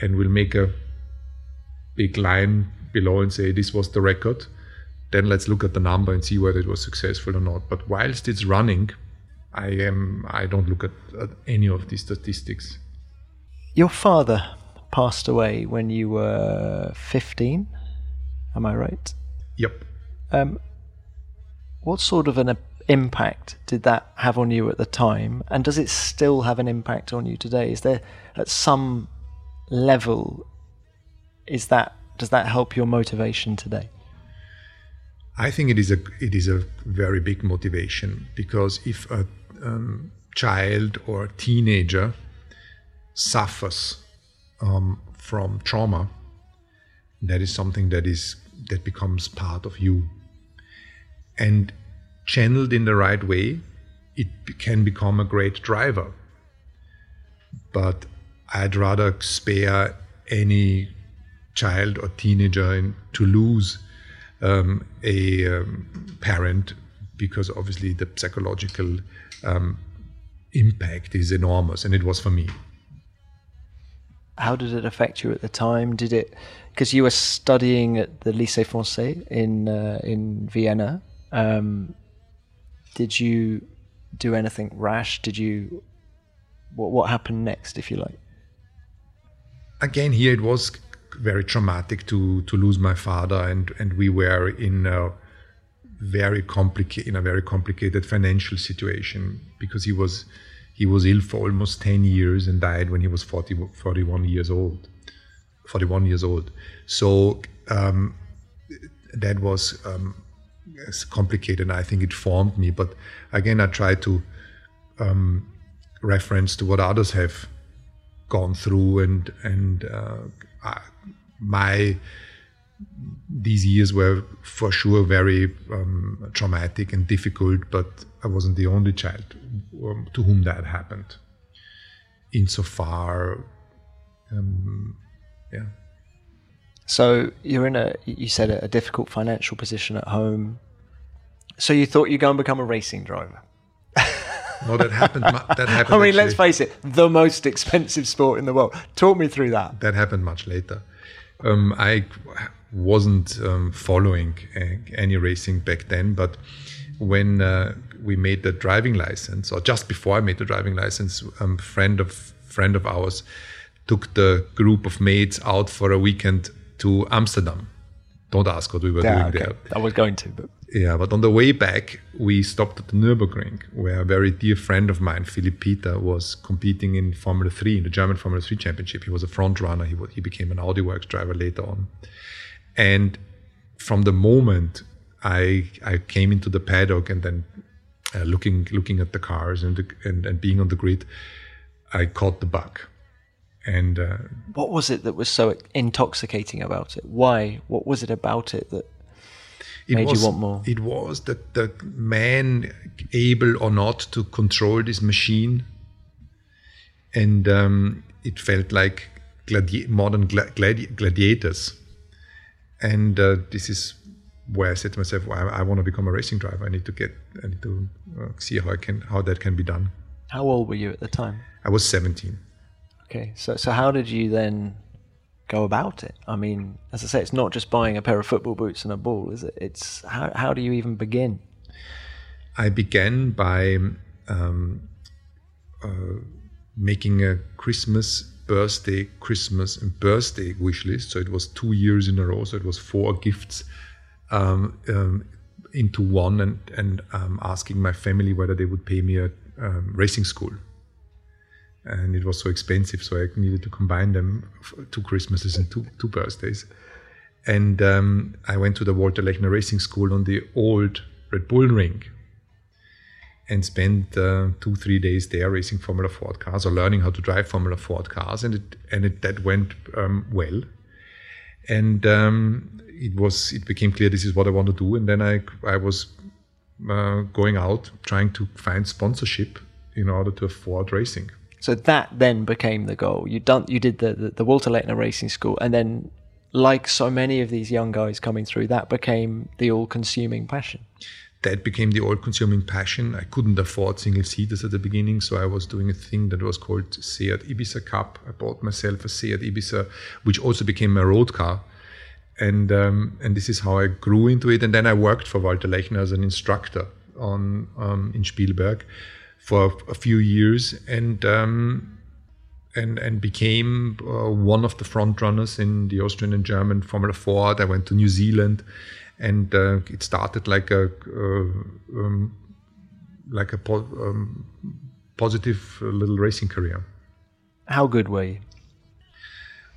and 0.00 0.16
we'll 0.16 0.28
make 0.28 0.54
a 0.54 0.72
big 1.96 2.16
line 2.16 2.70
below 2.92 3.20
and 3.20 3.32
say 3.32 3.52
this 3.52 3.72
was 3.72 3.90
the 3.92 4.00
record. 4.00 4.46
Then 5.10 5.28
let's 5.28 5.48
look 5.48 5.64
at 5.64 5.74
the 5.74 5.80
number 5.80 6.12
and 6.12 6.24
see 6.24 6.38
whether 6.38 6.58
it 6.58 6.66
was 6.66 6.82
successful 6.82 7.36
or 7.36 7.40
not. 7.40 7.68
But 7.68 7.88
whilst 7.88 8.28
it's 8.28 8.44
running, 8.44 8.90
I 9.52 9.68
am 9.68 10.24
I 10.28 10.46
don't 10.46 10.68
look 10.68 10.84
at, 10.84 10.92
at 11.20 11.30
any 11.46 11.68
of 11.68 11.88
these 11.88 12.02
statistics. 12.02 12.78
Your 13.74 13.88
father 13.88 14.54
passed 14.92 15.28
away 15.28 15.66
when 15.66 15.90
you 15.90 16.08
were 16.10 16.92
15. 16.94 17.66
Am 18.56 18.66
I 18.66 18.74
right? 18.74 19.14
Yep. 19.56 19.84
Um, 20.32 20.58
what 21.82 22.00
sort 22.00 22.28
of 22.28 22.38
an 22.38 22.56
impact 22.88 23.56
did 23.66 23.84
that 23.84 24.12
have 24.16 24.38
on 24.38 24.50
you 24.50 24.68
at 24.70 24.78
the 24.78 24.86
time? 24.86 25.42
And 25.48 25.64
does 25.64 25.78
it 25.78 25.88
still 25.88 26.42
have 26.42 26.58
an 26.58 26.68
impact 26.68 27.12
on 27.12 27.26
you 27.26 27.36
today? 27.36 27.72
Is 27.72 27.82
there 27.82 28.00
at 28.36 28.48
some 28.48 29.08
level 29.70 30.46
is 31.46 31.68
that 31.68 31.96
does 32.18 32.30
that 32.30 32.46
help 32.46 32.76
your 32.76 32.86
motivation 32.86 33.56
today? 33.56 33.88
I 35.38 35.50
think 35.50 35.70
it 35.70 35.78
is 35.78 35.90
a 35.90 35.98
it 36.20 36.34
is 36.34 36.48
a 36.48 36.64
very 36.84 37.20
big 37.20 37.42
motivation 37.42 38.26
because 38.34 38.80
if 38.84 39.10
a 39.10 39.26
um, 39.62 40.12
child 40.34 40.98
or 41.06 41.24
a 41.24 41.32
teenager 41.32 42.14
suffers 43.14 43.98
um, 44.60 45.00
from 45.16 45.60
trauma, 45.64 46.08
that 47.22 47.40
is 47.40 47.54
something 47.54 47.88
that 47.90 48.06
is 48.06 48.36
that 48.68 48.84
becomes 48.84 49.28
part 49.28 49.66
of 49.66 49.78
you, 49.78 50.08
and 51.38 51.72
channeled 52.26 52.72
in 52.72 52.84
the 52.84 52.94
right 52.94 53.24
way, 53.24 53.60
it 54.16 54.28
can 54.58 54.84
become 54.84 55.18
a 55.18 55.24
great 55.24 55.62
driver. 55.62 56.12
But 57.72 58.06
I'd 58.52 58.76
rather 58.76 59.16
spare 59.20 59.96
any 60.28 60.88
child 61.54 61.98
or 61.98 62.08
teenager 62.08 62.74
in, 62.74 62.94
to 63.14 63.26
lose 63.26 63.78
um, 64.42 64.86
a 65.02 65.46
um, 65.46 66.16
parent 66.20 66.74
because 67.16 67.50
obviously 67.50 67.92
the 67.92 68.08
psychological 68.16 68.98
um, 69.44 69.78
impact 70.52 71.14
is 71.14 71.32
enormous, 71.32 71.84
and 71.84 71.94
it 71.94 72.02
was 72.02 72.18
for 72.18 72.30
me. 72.30 72.48
How 74.38 74.56
did 74.56 74.72
it 74.72 74.84
affect 74.86 75.22
you 75.22 75.30
at 75.32 75.42
the 75.42 75.48
time? 75.48 75.96
Did 75.96 76.12
it 76.12 76.34
because 76.70 76.94
you 76.94 77.02
were 77.02 77.10
studying 77.10 77.98
at 77.98 78.22
the 78.22 78.32
Lycée 78.32 78.66
Français 78.66 79.26
in 79.28 79.68
uh, 79.68 80.00
in 80.02 80.48
Vienna? 80.48 81.02
Um, 81.32 81.94
did 82.94 83.20
you 83.20 83.66
do 84.16 84.34
anything 84.34 84.70
rash? 84.72 85.20
Did 85.22 85.36
you 85.36 85.82
what 86.74 86.90
what 86.90 87.10
happened 87.10 87.44
next, 87.44 87.78
if 87.78 87.90
you 87.90 87.98
like? 87.98 88.18
Again, 89.82 90.12
here 90.12 90.32
it 90.32 90.40
was 90.40 90.72
very 91.16 91.44
traumatic 91.44 92.06
to 92.06 92.42
to 92.42 92.56
lose 92.56 92.78
my 92.78 92.94
father, 92.94 93.42
and 93.48 93.72
and 93.78 93.94
we 93.94 94.08
were 94.08 94.48
in 94.48 94.86
a 94.86 95.12
very 96.00 96.42
complicated 96.42 97.08
in 97.08 97.16
a 97.16 97.22
very 97.22 97.42
complicated 97.42 98.06
financial 98.06 98.56
situation 98.56 99.40
because 99.58 99.84
he 99.84 99.92
was 99.92 100.24
he 100.74 100.86
was 100.86 101.04
ill 101.04 101.20
for 101.20 101.40
almost 101.40 101.82
10 101.82 102.04
years 102.04 102.48
and 102.48 102.58
died 102.58 102.88
when 102.88 103.02
he 103.02 103.06
was 103.06 103.22
40, 103.22 103.68
41 103.74 104.24
years 104.24 104.50
old 104.50 104.88
41 105.68 106.06
years 106.06 106.24
old. 106.24 106.50
So 106.86 107.42
um, 107.68 108.14
that 109.12 109.40
was 109.40 109.78
um, 109.84 110.14
complicated 111.10 111.60
and 111.60 111.72
i 111.72 111.82
think 111.82 112.02
it 112.02 112.12
formed 112.12 112.56
me 112.56 112.70
but 112.70 112.94
again 113.32 113.60
i 113.60 113.66
try 113.66 113.94
to 113.94 114.22
um, 114.98 115.46
reference 116.02 116.56
to 116.56 116.64
what 116.64 116.80
others 116.80 117.10
have 117.10 117.46
gone 118.28 118.54
through 118.54 119.00
and 119.00 119.32
and 119.42 119.84
uh, 119.84 120.16
my 121.40 121.96
these 123.28 123.64
years 123.64 123.92
were 123.92 124.24
for 124.42 124.72
sure 124.72 125.04
very 125.04 125.54
um, 125.72 126.30
traumatic 126.32 126.92
and 126.92 127.06
difficult, 127.06 127.60
but 127.70 128.04
I 128.24 128.28
wasn't 128.28 128.56
the 128.56 128.66
only 128.66 128.92
child 128.92 129.36
um, 129.82 130.08
to 130.14 130.22
whom 130.22 130.42
that 130.44 130.64
happened. 130.64 131.16
Insofar, 132.32 133.44
um, 134.32 134.96
yeah. 135.52 135.66
So 136.86 137.30
you're 137.42 137.66
in 137.66 137.76
a, 137.76 137.94
you 138.04 138.28
said 138.28 138.50
a 138.50 138.66
difficult 138.66 139.08
financial 139.08 139.56
position 139.56 139.96
at 139.96 140.08
home. 140.08 140.58
So 141.58 141.72
you 141.72 141.86
thought 141.86 142.10
you'd 142.10 142.20
go 142.20 142.30
and 142.30 142.38
become 142.38 142.58
a 142.58 142.64
racing 142.64 143.04
driver? 143.04 143.42
no, 144.66 144.76
that 144.76 144.90
happened. 144.90 145.24
That 145.24 145.34
happened. 145.68 145.94
I 145.94 145.98
mean, 145.98 146.08
actually. 146.08 146.12
let's 146.12 146.34
face 146.34 146.60
it, 146.60 146.72
the 146.82 147.08
most 147.08 147.46
expensive 147.46 148.08
sport 148.08 148.38
in 148.38 148.44
the 148.44 148.54
world. 148.54 148.74
Talk 148.96 149.18
me 149.18 149.28
through 149.28 149.50
that. 149.50 149.80
That 149.80 149.94
happened 149.94 150.24
much 150.24 150.46
later. 150.46 150.82
Um, 151.44 151.74
I 151.78 152.04
wasn't 152.72 153.40
um, 153.40 153.72
following 153.72 154.34
uh, 154.56 154.76
any 154.96 155.16
racing 155.16 155.60
back 155.60 155.88
then, 155.88 156.14
but 156.14 156.36
when 156.98 157.40
uh, 157.40 157.74
we 158.02 158.16
made 158.16 158.42
the 158.42 158.52
driving 158.52 158.94
license, 158.94 159.50
or 159.50 159.60
just 159.60 159.88
before 159.88 160.16
I 160.16 160.20
made 160.20 160.38
the 160.38 160.44
driving 160.44 160.76
license, 160.76 161.22
a 161.40 161.44
um, 161.44 161.58
friend 161.58 162.00
of 162.00 162.12
friend 162.44 162.76
of 162.76 162.86
ours 162.86 163.22
took 163.86 164.12
the 164.14 164.44
group 164.54 164.86
of 164.86 165.00
mates 165.00 165.40
out 165.44 165.70
for 165.70 165.92
a 165.92 165.98
weekend 165.98 166.50
to 166.78 167.06
Amsterdam. 167.10 167.68
Don't 168.30 168.46
ask 168.46 168.72
what 168.72 168.82
we 168.82 168.90
were 168.90 169.02
yeah, 169.02 169.14
doing 169.14 169.26
okay. 169.26 169.38
there. 169.38 169.54
I 169.74 169.78
was 169.78 169.92
going 169.92 170.16
to, 170.16 170.28
but 170.28 170.50
yeah. 170.72 170.96
But 170.96 171.12
on 171.12 171.20
the 171.20 171.30
way 171.30 171.52
back, 171.52 172.00
we 172.18 172.42
stopped 172.42 172.78
at 172.78 172.88
the 172.88 172.94
Nürburgring, 172.94 173.62
where 173.72 174.00
a 174.00 174.04
very 174.04 174.30
dear 174.30 174.56
friend 174.56 174.90
of 174.90 175.00
mine, 175.00 175.24
Philipp 175.24 175.60
Peter, 175.60 175.98
was 175.98 176.34
competing 176.34 176.94
in 176.94 177.12
Formula 177.12 177.50
Three, 177.50 177.78
in 177.78 177.84
the 177.84 177.90
German 177.90 178.16
Formula 178.16 178.40
Three 178.40 178.56
Championship. 178.56 179.04
He 179.04 179.10
was 179.10 179.22
a 179.22 179.28
front 179.28 179.60
runner. 179.60 179.84
He 179.84 179.96
he 180.12 180.20
became 180.20 180.50
an 180.50 180.58
Audi 180.58 180.80
Works 180.80 181.06
driver 181.06 181.34
later 181.34 181.64
on. 181.64 181.88
And 182.76 183.18
from 183.78 184.02
the 184.02 184.12
moment 184.12 184.82
I 185.22 185.66
I 185.84 185.98
came 185.98 186.32
into 186.32 186.48
the 186.48 186.60
paddock 186.60 187.10
and 187.10 187.22
then 187.22 187.44
uh, 188.14 188.22
looking 188.22 188.66
looking 188.70 189.00
at 189.00 189.12
the 189.12 189.18
cars 189.18 189.62
and, 189.62 189.76
the, 189.76 189.86
and 190.04 190.26
and 190.26 190.40
being 190.40 190.60
on 190.60 190.68
the 190.68 190.76
grid, 190.76 191.04
I 191.92 192.06
caught 192.06 192.40
the 192.40 192.46
bug. 192.46 192.80
And 193.66 193.98
uh, 193.98 194.16
what 194.54 194.70
was 194.70 194.88
it 194.88 195.04
that 195.04 195.14
was 195.14 195.28
so 195.28 195.54
intoxicating 195.74 196.62
about 196.62 196.96
it? 196.96 197.04
Why? 197.04 197.60
What 197.68 197.86
was 197.86 198.02
it 198.02 198.10
about 198.10 198.54
it 198.54 198.70
that 198.70 198.86
it 199.90 199.96
made 199.96 200.08
was, 200.08 200.20
you 200.20 200.28
want 200.28 200.38
more? 200.38 200.62
It 200.66 200.80
was 200.80 201.20
that 201.22 201.54
the 201.54 201.72
man 201.82 202.72
able 203.12 203.62
or 203.62 203.70
not 203.70 204.00
to 204.12 204.24
control 204.24 204.82
this 204.82 205.02
machine, 205.02 205.64
and 207.14 207.48
um, 207.48 208.04
it 208.24 208.38
felt 208.38 208.72
like 208.72 209.08
gladi- 209.46 209.88
modern 209.88 210.28
gladi- 210.28 210.94
gladiators 210.94 211.76
and 212.82 213.20
uh, 213.20 213.36
this 213.50 213.68
is 213.68 213.94
where 214.52 214.70
I 214.70 214.74
said 214.74 214.92
to 214.94 214.98
myself, 214.98 215.26
well, 215.26 215.38
I, 215.48 215.58
I, 215.58 215.62
want 215.62 215.78
to 215.78 215.84
become 215.84 216.08
a 216.08 216.12
racing 216.12 216.38
driver. 216.38 216.64
I 216.64 216.70
need 216.70 216.84
to 216.86 216.92
get, 216.92 217.12
I 217.44 217.48
need 217.48 217.62
to 217.62 217.88
uh, 218.20 218.28
see 218.38 218.58
how 218.58 218.70
I 218.70 218.76
can, 218.76 219.02
how 219.02 219.22
that 219.22 219.40
can 219.40 219.54
be 219.54 219.62
done. 219.62 219.92
How 220.28 220.42
old 220.42 220.68
were 220.68 220.74
you 220.74 220.90
at 220.90 221.00
the 221.00 221.08
time? 221.08 221.40
I 221.64 221.70
was 221.70 221.86
17. 221.88 222.38
Okay, 223.04 223.32
so 223.34 223.56
so 223.56 223.72
how 223.72 223.90
did 223.90 224.08
you 224.08 224.30
then 224.30 224.76
go 225.50 225.64
about 225.64 226.02
it? 226.02 226.14
I 226.26 226.36
mean, 226.36 226.78
as 226.92 227.04
I 227.04 227.08
say, 227.08 227.20
it's 227.20 227.32
not 227.32 227.52
just 227.52 227.70
buying 227.70 227.96
a 227.96 228.02
pair 228.02 228.18
of 228.18 228.26
football 228.26 228.54
boots 228.54 228.84
and 228.84 228.92
a 228.92 228.96
ball, 228.96 229.30
is 229.30 229.44
it? 229.44 229.54
It's 229.56 230.02
how 230.04 230.32
how 230.34 230.54
do 230.54 230.62
you 230.62 230.72
even 230.72 230.94
begin? 230.94 231.40
I 232.56 232.68
began 232.70 233.32
by 233.32 233.78
um, 234.28 234.88
uh, 235.82 236.20
making 236.76 237.24
a 237.24 237.36
Christmas 237.56 238.22
birthday, 238.46 239.08
Christmas, 239.20 239.76
and 239.76 239.98
birthday 240.00 240.54
wish 240.58 240.84
list. 240.84 241.10
So 241.10 241.18
it 241.18 241.28
was 241.28 241.48
two 241.48 241.72
years 241.72 242.08
in 242.08 242.18
a 242.18 242.26
row. 242.26 242.44
So 242.44 242.56
it 242.56 242.64
was 242.64 242.78
four 242.78 243.14
gifts 243.14 243.64
um, 244.30 244.78
um, 244.88 245.24
into 245.74 246.02
one, 246.02 246.40
and 246.40 246.58
and 246.76 247.02
um, 247.12 247.38
asking 247.42 247.82
my 247.82 247.92
family 247.92 248.32
whether 248.32 248.54
they 248.54 248.64
would 248.64 248.86
pay 248.86 249.02
me 249.02 249.18
a 249.18 249.30
um, 249.58 249.92
racing 249.94 250.24
school. 250.24 250.52
And 251.90 252.14
it 252.14 252.24
was 252.24 252.40
so 252.40 252.48
expensive, 252.50 253.02
so 253.02 253.16
I 253.16 253.26
needed 253.36 253.62
to 253.64 253.68
combine 253.68 254.12
them 254.12 254.48
two 254.92 255.02
Christmases 255.02 255.56
and 255.56 255.68
two 255.70 255.84
two 255.98 256.08
birthdays. 256.08 256.64
And 257.46 257.82
um, 257.82 258.36
I 258.46 258.56
went 258.56 258.76
to 258.76 258.84
the 258.84 258.94
Walter 258.94 259.22
Lechner 259.22 259.50
Racing 259.50 259.80
School 259.80 260.12
on 260.12 260.24
the 260.24 260.42
old 260.54 261.02
Red 261.32 261.48
Bull 261.48 261.66
ring, 261.66 262.04
and 263.48 263.64
spent 263.64 264.16
uh, 264.16 264.48
two 264.60 264.76
three 264.76 265.00
days 265.00 265.28
there 265.28 265.50
racing 265.50 265.78
Formula 265.78 266.08
Ford 266.08 266.38
cars 266.38 266.64
or 266.64 266.70
learning 266.70 267.00
how 267.00 267.10
to 267.10 267.20
drive 267.20 267.48
Formula 267.48 267.76
Ford 267.76 268.08
cars, 268.08 268.44
and 268.44 268.54
it 268.54 268.76
and 268.92 269.04
it 269.04 269.22
that 269.22 269.42
went 269.44 269.74
um, 269.96 270.26
well, 270.32 270.62
and 271.68 272.06
um, 272.06 272.80
it 272.86 273.16
was 273.16 273.52
it 273.52 273.66
became 273.66 273.90
clear 273.90 274.08
this 274.08 274.24
is 274.24 274.34
what 274.36 274.46
I 274.46 274.50
want 274.50 274.68
to 274.68 274.72
do, 274.72 274.94
and 274.94 275.08
then 275.08 275.20
I 275.20 275.40
I 275.66 275.76
was 275.76 276.06
uh, 276.88 277.22
going 277.32 277.56
out 277.56 277.90
trying 278.02 278.32
to 278.34 278.46
find 278.54 278.86
sponsorship 278.86 279.58
in 279.96 280.08
order 280.08 280.30
to 280.30 280.44
afford 280.44 280.92
racing. 280.92 281.30
So 281.60 281.74
that 281.74 282.08
then 282.12 282.44
became 282.44 282.86
the 282.86 282.96
goal. 282.96 283.26
You 283.28 283.40
done 283.40 283.64
you 283.68 283.78
did 283.78 283.98
the, 283.98 284.14
the, 284.14 284.30
the 284.30 284.44
Walter 284.44 284.70
Lechner 284.70 284.96
Racing 284.96 285.28
School, 285.28 285.58
and 285.60 285.72
then 285.72 286.10
like 286.52 286.88
so 286.88 287.10
many 287.10 287.40
of 287.40 287.50
these 287.50 287.70
young 287.70 287.92
guys 287.92 288.18
coming 288.18 288.44
through, 288.44 288.66
that 288.68 288.88
became 288.88 289.48
the 289.58 289.70
all-consuming 289.70 290.48
passion 290.48 290.80
that 291.42 291.64
became 291.64 291.90
the 291.92 292.00
all-consuming 292.00 292.62
passion. 292.62 293.14
I 293.14 293.22
couldn't 293.22 293.58
afford 293.58 293.98
single 293.98 294.24
seaters 294.24 294.62
at 294.62 294.72
the 294.72 294.78
beginning, 294.78 295.20
so 295.20 295.36
I 295.36 295.46
was 295.46 295.66
doing 295.66 295.88
a 295.88 295.94
thing 295.94 296.28
that 296.30 296.42
was 296.42 296.58
called 296.58 296.92
Seat 297.02 297.40
Ibiza 297.48 297.86
Cup. 297.86 298.18
I 298.28 298.32
bought 298.32 298.62
myself 298.62 299.04
a 299.04 299.08
Seat 299.08 299.40
Ibiza, 299.40 299.88
which 300.24 300.38
also 300.38 300.64
became 300.64 300.96
a 300.96 301.06
road 301.06 301.32
car, 301.32 301.62
and 302.38 302.70
um, 302.70 303.18
and 303.22 303.34
this 303.36 303.48
is 303.48 303.60
how 303.60 303.78
I 303.78 303.86
grew 303.86 304.26
into 304.28 304.50
it. 304.50 304.62
And 304.62 304.74
then 304.74 304.86
I 304.86 304.92
worked 304.92 305.26
for 305.26 305.38
Walter 305.38 305.68
Lechner 305.68 306.00
as 306.00 306.12
an 306.12 306.22
instructor 306.22 306.86
on 307.18 307.68
um, 307.78 308.12
in 308.14 308.24
Spielberg 308.24 308.84
for 309.50 309.72
a 309.88 309.94
few 309.94 310.18
years, 310.18 310.62
and. 310.88 311.24
Um, 311.24 311.96
and, 312.76 313.00
and 313.00 313.20
became 313.20 313.96
uh, 314.02 314.30
one 314.30 314.64
of 314.64 314.78
the 314.78 314.84
front 314.84 315.20
runners 315.20 315.58
in 315.58 315.88
the 315.88 316.00
Austrian 316.00 316.32
and 316.32 316.44
German 316.44 316.82
Formula 316.82 317.12
Ford. 317.12 317.60
I 317.60 317.64
went 317.64 317.84
to 317.86 317.94
New 317.94 318.08
Zealand 318.08 318.62
and 319.18 319.52
uh, 319.52 319.80
it 319.90 320.04
started 320.04 320.46
like 320.46 320.70
a 320.70 320.84
uh, 320.84 321.50
um, 321.98 322.32
like 323.28 323.52
a 323.52 323.58
po- 323.58 323.88
um, 324.06 324.46
positive 325.16 325.78
little 325.82 326.16
racing 326.16 326.46
career. 326.46 326.84
How 327.66 327.88
good 327.88 328.08
were 328.08 328.22
you? 328.22 328.38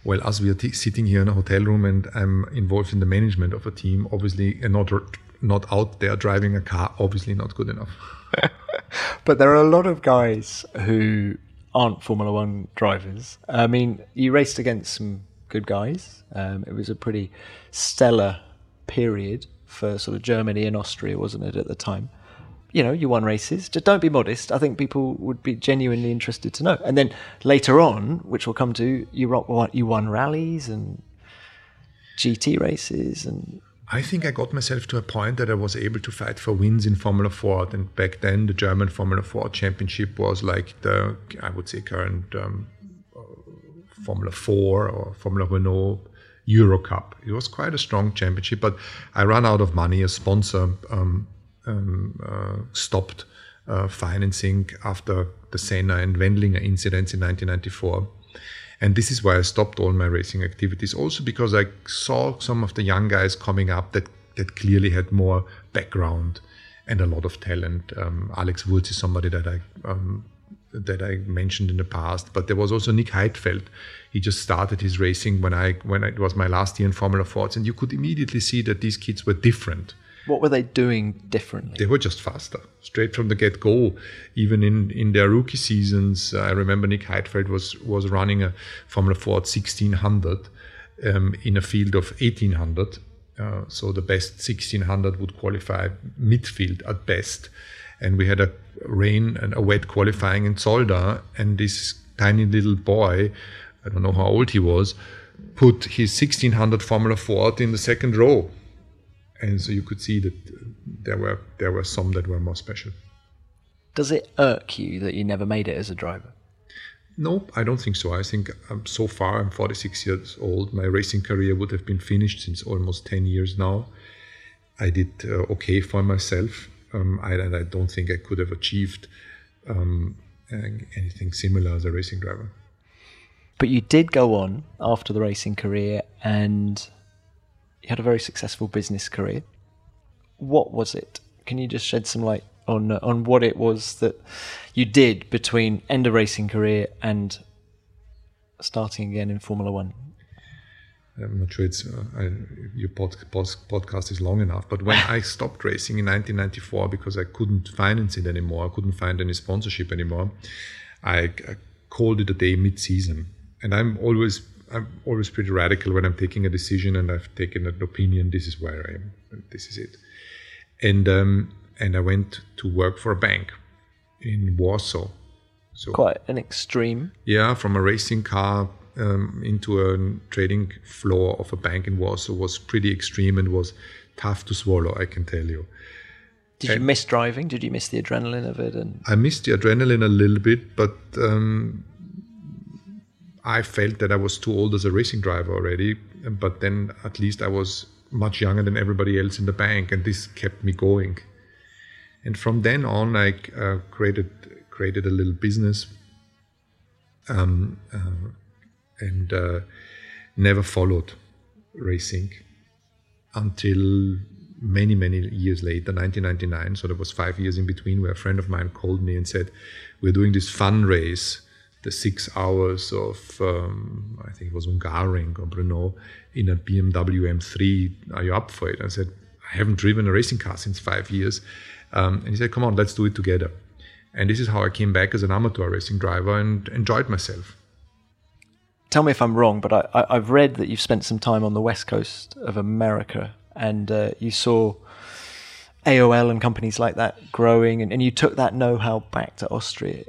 Well, 0.06 0.22
as 0.28 0.40
we 0.40 0.50
are 0.52 0.60
t- 0.64 0.72
sitting 0.72 1.08
here 1.08 1.24
in 1.24 1.28
a 1.28 1.34
hotel 1.34 1.62
room 1.62 1.86
and 1.86 2.08
I'm 2.14 2.46
involved 2.54 2.94
in 2.94 3.00
the 3.00 3.08
management 3.08 3.54
of 3.54 3.66
a 3.66 3.72
team, 3.72 4.08
obviously, 4.12 4.60
and 4.62 4.74
not 4.74 4.92
not 5.42 5.66
out 5.74 6.00
there 6.00 6.16
driving 6.16 6.56
a 6.56 6.62
car, 6.62 6.94
obviously 7.00 7.34
not 7.34 7.56
good 7.56 7.70
enough. 7.70 7.90
but 9.26 9.38
there 9.38 9.50
are 9.52 9.56
a 9.56 9.70
lot 9.70 9.86
of 9.86 10.02
guys 10.02 10.66
who 10.82 11.38
aren't 11.74 12.04
Formula 12.04 12.32
One 12.32 12.68
drivers. 12.76 13.38
I 13.50 13.68
mean, 13.68 14.02
you 14.14 14.32
raced 14.32 14.60
against 14.60 14.94
some 14.94 15.22
good 15.50 15.68
guys. 15.68 16.24
Um, 16.34 16.64
it 16.68 16.74
was 16.74 16.90
a 16.90 16.96
pretty 16.96 17.32
stellar 17.72 18.40
period 18.88 19.48
for 19.66 19.98
sort 19.98 20.16
of 20.16 20.22
Germany 20.22 20.66
and 20.66 20.76
Austria, 20.76 21.18
wasn't 21.18 21.44
it, 21.44 21.56
at 21.56 21.68
the 21.68 21.76
time? 21.76 22.10
you 22.74 22.84
know, 22.84 22.92
you 22.92 23.08
won 23.08 23.24
races. 23.24 23.70
Just 23.70 23.86
don't 23.86 24.02
be 24.02 24.10
modest. 24.10 24.52
I 24.52 24.58
think 24.58 24.78
people 24.78 25.14
would 25.16 25.44
be 25.44 25.56
genuinely 25.56 26.12
interested 26.12 26.54
to 26.56 26.64
know. 26.64 26.78
And 26.84 26.98
then 26.98 27.14
later 27.44 27.80
on, 27.80 28.18
which 28.20 28.48
we'll 28.48 28.56
come 28.56 28.74
to, 28.74 29.08
you 29.12 29.30
won, 29.30 29.70
you 29.72 29.86
won 29.86 30.10
rallies 30.10 30.70
and 30.70 31.02
GT 32.18 32.60
races 32.60 33.26
and 33.26 33.62
I 33.94 34.02
think 34.02 34.26
I 34.26 34.32
got 34.32 34.54
myself 34.54 34.88
to 34.88 34.98
a 34.98 35.04
point 35.04 35.38
that 35.38 35.52
I 35.52 35.54
was 35.54 35.76
able 35.76 36.00
to 36.00 36.12
fight 36.12 36.40
for 36.40 36.52
wins 36.52 36.88
in 36.88 36.96
Formula 36.96 37.30
Ford. 37.30 37.76
And 37.76 37.94
back 37.96 38.22
then, 38.22 38.48
the 38.48 38.54
German 38.54 38.90
Formula 38.90 39.22
Ford 39.22 39.54
Championship 39.54 40.18
was 40.18 40.42
like 40.42 40.74
the, 40.82 41.16
I 41.44 41.52
would 41.52 41.70
say, 41.70 41.80
current 41.82 42.34
um, 42.34 42.66
Formula 44.04 44.32
4 44.32 44.90
or 44.90 45.14
Formula 45.14 45.48
Renault 45.48 46.00
Euro 46.46 46.80
Cup. 46.80 47.16
It 47.24 47.34
was 47.34 47.48
quite 47.48 47.76
a 47.76 47.78
strong 47.78 48.16
championship, 48.16 48.62
but 48.62 48.76
I 49.14 49.26
ran 49.26 49.46
out 49.46 49.62
of 49.62 49.76
money. 49.76 50.02
A 50.02 50.10
sponsor 50.10 50.70
um, 50.90 51.28
um, 51.68 52.20
uh, 52.26 52.66
stopped 52.74 53.26
uh, 53.68 53.88
financing 53.88 54.72
after 54.84 55.28
the 55.52 55.60
Senna 55.60 55.98
and 55.98 56.18
Wendlinger 56.18 56.64
incidents 56.64 57.14
in 57.14 57.20
1994. 57.20 58.08
And 58.84 58.96
this 58.96 59.12
is 59.12 59.24
why 59.24 59.38
I 59.38 59.44
stopped 59.44 59.80
all 59.80 59.94
my 59.94 60.08
racing 60.08 60.44
activities. 60.44 60.94
Also 60.94 61.24
because 61.24 61.54
I 61.56 61.68
saw 61.88 62.38
some 62.40 62.66
of 62.66 62.74
the 62.74 62.84
young 62.84 63.08
guys 63.08 63.34
coming 63.34 63.70
up 63.70 63.94
that, 63.94 64.10
that 64.36 64.58
clearly 64.58 64.90
had 64.90 65.10
more 65.10 65.46
background 65.72 66.42
and 66.86 67.00
a 67.00 67.06
lot 67.06 67.24
of 67.24 67.40
talent. 67.40 67.94
Um, 67.96 68.30
Alex 68.36 68.64
Wurz 68.64 68.92
is 68.92 68.98
somebody 68.98 69.30
that 69.30 69.48
I 69.48 69.62
um, 69.90 70.26
that 70.74 71.02
I 71.02 71.18
mentioned 71.28 71.70
in 71.70 71.78
the 71.78 71.86
past, 71.86 72.34
but 72.34 72.48
there 72.48 72.56
was 72.58 72.72
also 72.74 72.92
Nick 72.92 73.12
Heidfeld. 73.12 73.68
He 74.12 74.20
just 74.20 74.42
started 74.42 74.82
his 74.82 75.00
racing 75.00 75.40
when 75.40 75.54
I 75.54 75.74
when 75.84 76.04
it 76.04 76.20
was 76.20 76.36
my 76.36 76.48
last 76.48 76.78
year 76.78 76.88
in 76.88 76.94
Formula 76.94 77.24
Fords, 77.24 77.56
and 77.56 77.66
you 77.66 77.74
could 77.74 77.94
immediately 77.94 78.42
see 78.42 78.62
that 78.64 78.82
these 78.82 78.98
kids 78.98 79.26
were 79.26 79.34
different. 79.34 79.94
What 80.26 80.42
were 80.42 80.50
they 80.50 80.62
doing 80.62 81.22
differently? 81.30 81.76
They 81.78 81.86
were 81.86 81.98
just 81.98 82.22
faster, 82.22 82.62
straight 82.82 83.14
from 83.14 83.28
the 83.28 83.36
get 83.36 83.60
go. 83.60 83.94
Even 84.36 84.64
in, 84.64 84.90
in 84.92 85.12
their 85.12 85.30
rookie 85.30 85.58
seasons, 85.58 86.34
I 86.34 86.52
remember 86.52 86.88
Nick 86.88 87.04
Heidfeld 87.04 87.50
was 87.50 87.78
was 87.80 88.10
running 88.10 88.42
a 88.42 88.54
Formula 88.88 89.20
Ford 89.20 89.44
1600 89.44 90.48
um, 91.06 91.36
in 91.44 91.58
a 91.58 91.62
field 91.62 91.96
of 91.96 92.12
1800. 92.22 93.00
Uh, 93.38 93.64
so 93.68 93.92
the 93.92 94.02
best 94.02 94.34
1600 94.34 95.20
would 95.20 95.38
qualify 95.38 95.90
midfield 96.22 96.88
at 96.88 97.06
best. 97.06 97.50
And 98.00 98.18
we 98.18 98.28
had 98.28 98.40
a 98.40 98.52
rain 98.86 99.38
and 99.38 99.54
a 99.56 99.62
wet 99.62 99.88
qualifying 99.88 100.46
in 100.46 100.56
Zolder, 100.56 101.22
and 101.38 101.58
this 101.58 101.96
tiny 102.18 102.46
little 102.46 102.76
boy, 102.76 103.32
I 103.86 103.90
don't 103.90 104.04
know 104.04 104.12
how 104.12 104.28
old 104.28 104.52
he 104.52 104.60
was, 104.60 104.94
put 105.56 105.86
his 105.86 106.12
1600 106.12 106.82
Formula 106.82 107.16
Ford 107.18 107.60
in 107.60 107.72
the 107.72 107.78
second 107.78 108.16
row 108.16 108.50
and 109.42 109.62
so 109.62 109.72
you 109.72 109.82
could 109.82 110.02
see 110.02 110.20
that 110.20 110.34
there 110.86 111.18
were 111.18 111.40
there 111.58 111.72
were 111.72 111.84
some 111.84 112.12
that 112.14 112.28
were 112.28 112.40
more 112.40 112.56
special. 112.56 112.92
Does 113.96 114.12
it 114.12 114.30
irk 114.40 114.80
you 114.80 115.00
that 115.02 115.14
you 115.14 115.24
never 115.24 115.46
made 115.46 115.68
it 115.68 115.78
as 115.78 115.90
a 115.90 115.96
driver? 115.96 116.34
No, 117.16 117.46
I 117.56 117.64
don't 117.64 117.78
think 117.78 117.96
so. 117.96 118.14
I 118.14 118.24
think 118.24 118.50
um, 118.72 118.86
so 118.86 119.06
far 119.08 119.40
I'm 119.40 119.52
46 119.52 120.06
years 120.08 120.38
old. 120.42 120.74
My 120.74 120.84
racing 120.84 121.22
career 121.22 121.54
would 121.54 121.72
have 121.72 121.86
been 121.86 122.00
finished 122.00 122.42
since 122.42 122.64
almost 122.64 123.06
10 123.06 123.28
years 123.28 123.58
now. 123.58 123.86
I 124.80 124.90
did 124.90 125.12
uh, 125.24 125.46
okay 125.54 125.80
for 125.82 126.02
myself, 126.02 126.70
um, 126.92 127.20
I, 127.22 127.34
and 127.34 127.56
I 127.56 127.62
don't 127.62 127.92
think 127.92 128.10
I 128.10 128.18
could 128.18 128.40
have 128.40 128.52
achieved 128.52 129.08
um, 129.70 130.16
anything 130.52 131.32
similar 131.34 131.76
as 131.76 131.86
a 131.86 131.92
racing 131.92 132.20
driver. 132.20 132.52
But 133.60 133.70
you 133.70 133.82
did 133.82 134.12
go 134.12 134.34
on 134.36 134.64
after 134.80 135.14
the 135.14 135.22
racing 135.22 135.56
career 135.56 136.02
and 136.24 136.90
you 137.84 137.90
had 137.90 138.00
a 138.00 138.04
very 138.04 138.20
successful 138.20 138.68
business 138.68 139.10
career. 139.10 139.44
What 140.38 140.74
was 140.74 140.96
it? 140.96 141.20
Can 141.46 141.58
you 141.58 141.68
just 141.68 141.86
shed 141.86 142.08
some 142.08 142.22
light 142.22 142.46
on 142.66 142.94
uh, 142.94 143.00
on 143.04 143.26
what 143.26 143.44
it 143.44 143.58
was 143.58 143.96
that 143.96 144.20
you 144.74 144.86
did 144.86 145.30
between 145.30 145.82
end 145.90 146.08
of 146.08 146.14
racing 146.14 146.48
career 146.48 146.88
and 147.02 147.38
starting 148.62 149.12
again 149.12 149.30
in 149.30 149.40
Formula 149.40 149.70
One? 149.72 149.94
I'm 151.18 151.42
not 151.42 151.54
sure 151.54 151.66
it's 151.66 151.86
uh, 151.86 152.04
I, 152.18 152.30
your 152.74 152.90
pod, 152.90 153.16
pod, 153.30 153.46
podcast 153.70 154.12
is 154.12 154.20
long 154.20 154.42
enough, 154.42 154.68
but 154.68 154.82
when 154.82 154.98
I 154.98 155.20
stopped 155.36 155.64
racing 155.64 156.00
in 156.00 156.06
1994 156.06 156.90
because 156.90 157.18
I 157.18 157.26
couldn't 157.26 157.68
finance 157.68 158.18
it 158.18 158.26
anymore, 158.26 158.66
I 158.66 158.74
couldn't 158.74 158.94
find 158.94 159.22
any 159.22 159.34
sponsorship 159.34 159.92
anymore, 159.92 160.32
I, 161.04 161.20
I 161.20 161.56
called 161.90 162.22
it 162.22 162.32
a 162.32 162.34
day 162.34 162.56
mid-season, 162.56 163.28
and 163.62 163.76
I'm 163.76 164.00
always 164.02 164.42
I'm 164.74 164.88
always 165.06 165.30
pretty 165.30 165.52
radical 165.52 165.94
when 165.94 166.06
I'm 166.06 166.16
taking 166.16 166.46
a 166.46 166.50
decision 166.50 166.96
and 166.96 167.12
I've 167.12 167.34
taken 167.36 167.68
an 167.68 167.82
opinion. 167.82 168.32
This 168.32 168.48
is 168.48 168.60
where 168.60 168.86
I 168.88 168.94
am. 168.96 169.14
And 169.32 169.44
this 169.52 169.68
is 169.68 169.78
it. 169.78 169.98
And 170.82 171.08
um, 171.08 171.52
and 171.80 171.96
I 171.96 172.00
went 172.00 172.42
to 172.58 172.68
work 172.68 172.98
for 172.98 173.12
a 173.12 173.16
bank 173.16 173.52
in 174.22 174.56
Warsaw. 174.58 175.08
So 175.74 175.92
quite 175.92 176.18
an 176.28 176.38
extreme. 176.38 177.12
Yeah, 177.26 177.56
from 177.56 177.76
a 177.76 177.82
racing 177.82 178.24
car 178.24 178.70
um, 178.98 179.42
into 179.46 179.82
a 179.82 180.32
trading 180.32 180.72
floor 180.84 181.36
of 181.40 181.52
a 181.54 181.56
bank 181.56 181.88
in 181.88 181.98
Warsaw 181.98 182.34
was 182.34 182.58
pretty 182.58 182.92
extreme 182.92 183.38
and 183.38 183.50
was 183.50 183.74
tough 184.18 184.46
to 184.46 184.54
swallow. 184.54 184.96
I 185.00 185.06
can 185.06 185.26
tell 185.26 185.46
you. 185.46 185.66
Did 186.60 186.72
and 186.72 186.80
you 186.82 186.86
miss 186.86 187.04
driving? 187.04 187.48
Did 187.48 187.64
you 187.64 187.72
miss 187.72 187.88
the 187.90 188.02
adrenaline 188.02 188.48
of 188.48 188.60
it? 188.60 188.76
And 188.76 189.02
I 189.08 189.16
missed 189.16 189.46
the 189.46 189.52
adrenaline 189.52 190.04
a 190.04 190.08
little 190.08 190.40
bit, 190.40 190.76
but 190.76 190.96
um, 191.18 191.84
I 193.46 193.62
felt 193.62 194.00
that 194.00 194.12
I 194.12 194.16
was 194.16 194.38
too 194.38 194.54
old 194.54 194.74
as 194.74 194.86
a 194.86 194.92
racing 194.92 195.22
driver 195.22 195.54
already, 195.54 195.96
but 195.96 196.62
then 196.62 196.92
at 197.04 197.20
least 197.20 197.42
I 197.42 197.48
was 197.48 197.88
much 198.12 198.42
younger 198.42 198.64
than 198.64 198.78
everybody 198.78 199.20
else 199.20 199.40
in 199.40 199.46
the 199.46 199.54
bank, 199.54 199.92
and 199.92 200.06
this 200.06 200.28
kept 200.28 200.64
me 200.64 200.72
going. 200.72 201.18
And 202.24 202.38
from 202.38 202.62
then 202.62 202.86
on, 202.86 203.16
I 203.16 203.34
uh, 203.58 203.80
created 203.92 204.30
created 204.70 205.06
a 205.06 205.10
little 205.10 205.34
business, 205.34 205.88
um, 207.28 207.80
uh, 207.94 208.30
and 209.02 209.34
uh, 209.34 209.60
never 210.38 210.64
followed 210.64 211.14
racing 211.74 212.32
until 213.36 214.18
many 214.62 214.96
many 214.96 215.18
years 215.30 215.62
later 215.62 215.92
1999 215.92 216.76
so 216.76 216.88
there 216.88 216.96
was 216.96 217.12
five 217.12 217.38
years 217.38 217.58
in 217.58 217.66
between 217.66 218.02
where 218.02 218.12
a 218.12 218.16
friend 218.16 218.40
of 218.40 218.48
mine 218.48 218.70
called 218.70 219.02
me 219.02 219.18
and 219.18 219.28
said 219.28 219.52
we're 220.02 220.14
doing 220.14 220.32
this 220.32 220.50
fun 220.50 220.86
race 220.86 221.42
the 221.84 221.92
six 221.92 222.30
hours 222.36 222.92
of, 222.92 223.40
um, 223.42 224.20
I 224.26 224.32
think 224.32 224.52
it 224.52 224.54
was 224.54 224.68
Hungaroring 224.68 225.38
or 225.38 225.46
Brno 225.46 225.94
in 226.34 226.50
a 226.50 226.56
BMW 226.56 227.22
M3. 227.22 228.16
Are 228.16 228.24
you 228.24 228.34
up 228.34 228.52
for 228.52 228.70
it? 228.70 228.82
I 228.84 228.88
said, 228.88 229.12
I 229.54 229.58
haven't 229.58 229.76
driven 229.76 230.08
a 230.08 230.12
racing 230.12 230.38
car 230.40 230.58
since 230.58 230.80
five 230.80 231.12
years. 231.12 231.42
Um, 231.92 232.20
and 232.20 232.30
he 232.30 232.36
said, 232.38 232.52
come 232.52 232.64
on, 232.64 232.76
let's 232.76 232.94
do 232.94 233.06
it 233.06 233.16
together. 233.16 233.52
And 234.14 234.30
this 234.30 234.40
is 234.40 234.48
how 234.48 234.64
I 234.64 234.70
came 234.70 234.94
back 234.94 235.14
as 235.14 235.24
an 235.24 235.32
amateur 235.32 235.70
racing 235.70 236.00
driver 236.00 236.40
and 236.40 236.68
enjoyed 236.70 237.10
myself. 237.10 237.56
Tell 238.90 239.04
me 239.04 239.12
if 239.12 239.22
I'm 239.22 239.36
wrong, 239.36 239.60
but 239.60 239.74
I, 239.94 240.06
have 240.10 240.30
read 240.30 240.56
that 240.56 240.70
you've 240.70 240.82
spent 240.82 241.04
some 241.04 241.20
time 241.20 241.44
on 241.44 241.54
the 241.54 241.62
west 241.62 241.88
coast 241.88 242.38
of 242.38 242.58
America 242.58 243.34
and 243.56 243.92
uh, 243.92 244.12
you 244.20 244.32
saw 244.32 244.76
AOL 245.86 246.30
and 246.30 246.40
companies 246.40 246.80
like 246.80 246.96
that 246.96 247.32
growing, 247.32 247.82
and, 247.82 247.92
and 247.92 248.02
you 248.02 248.10
took 248.10 248.38
that 248.38 248.54
know 248.54 248.78
how 248.78 249.02
back 249.12 249.36
to 249.38 249.50
Austria 249.50 250.06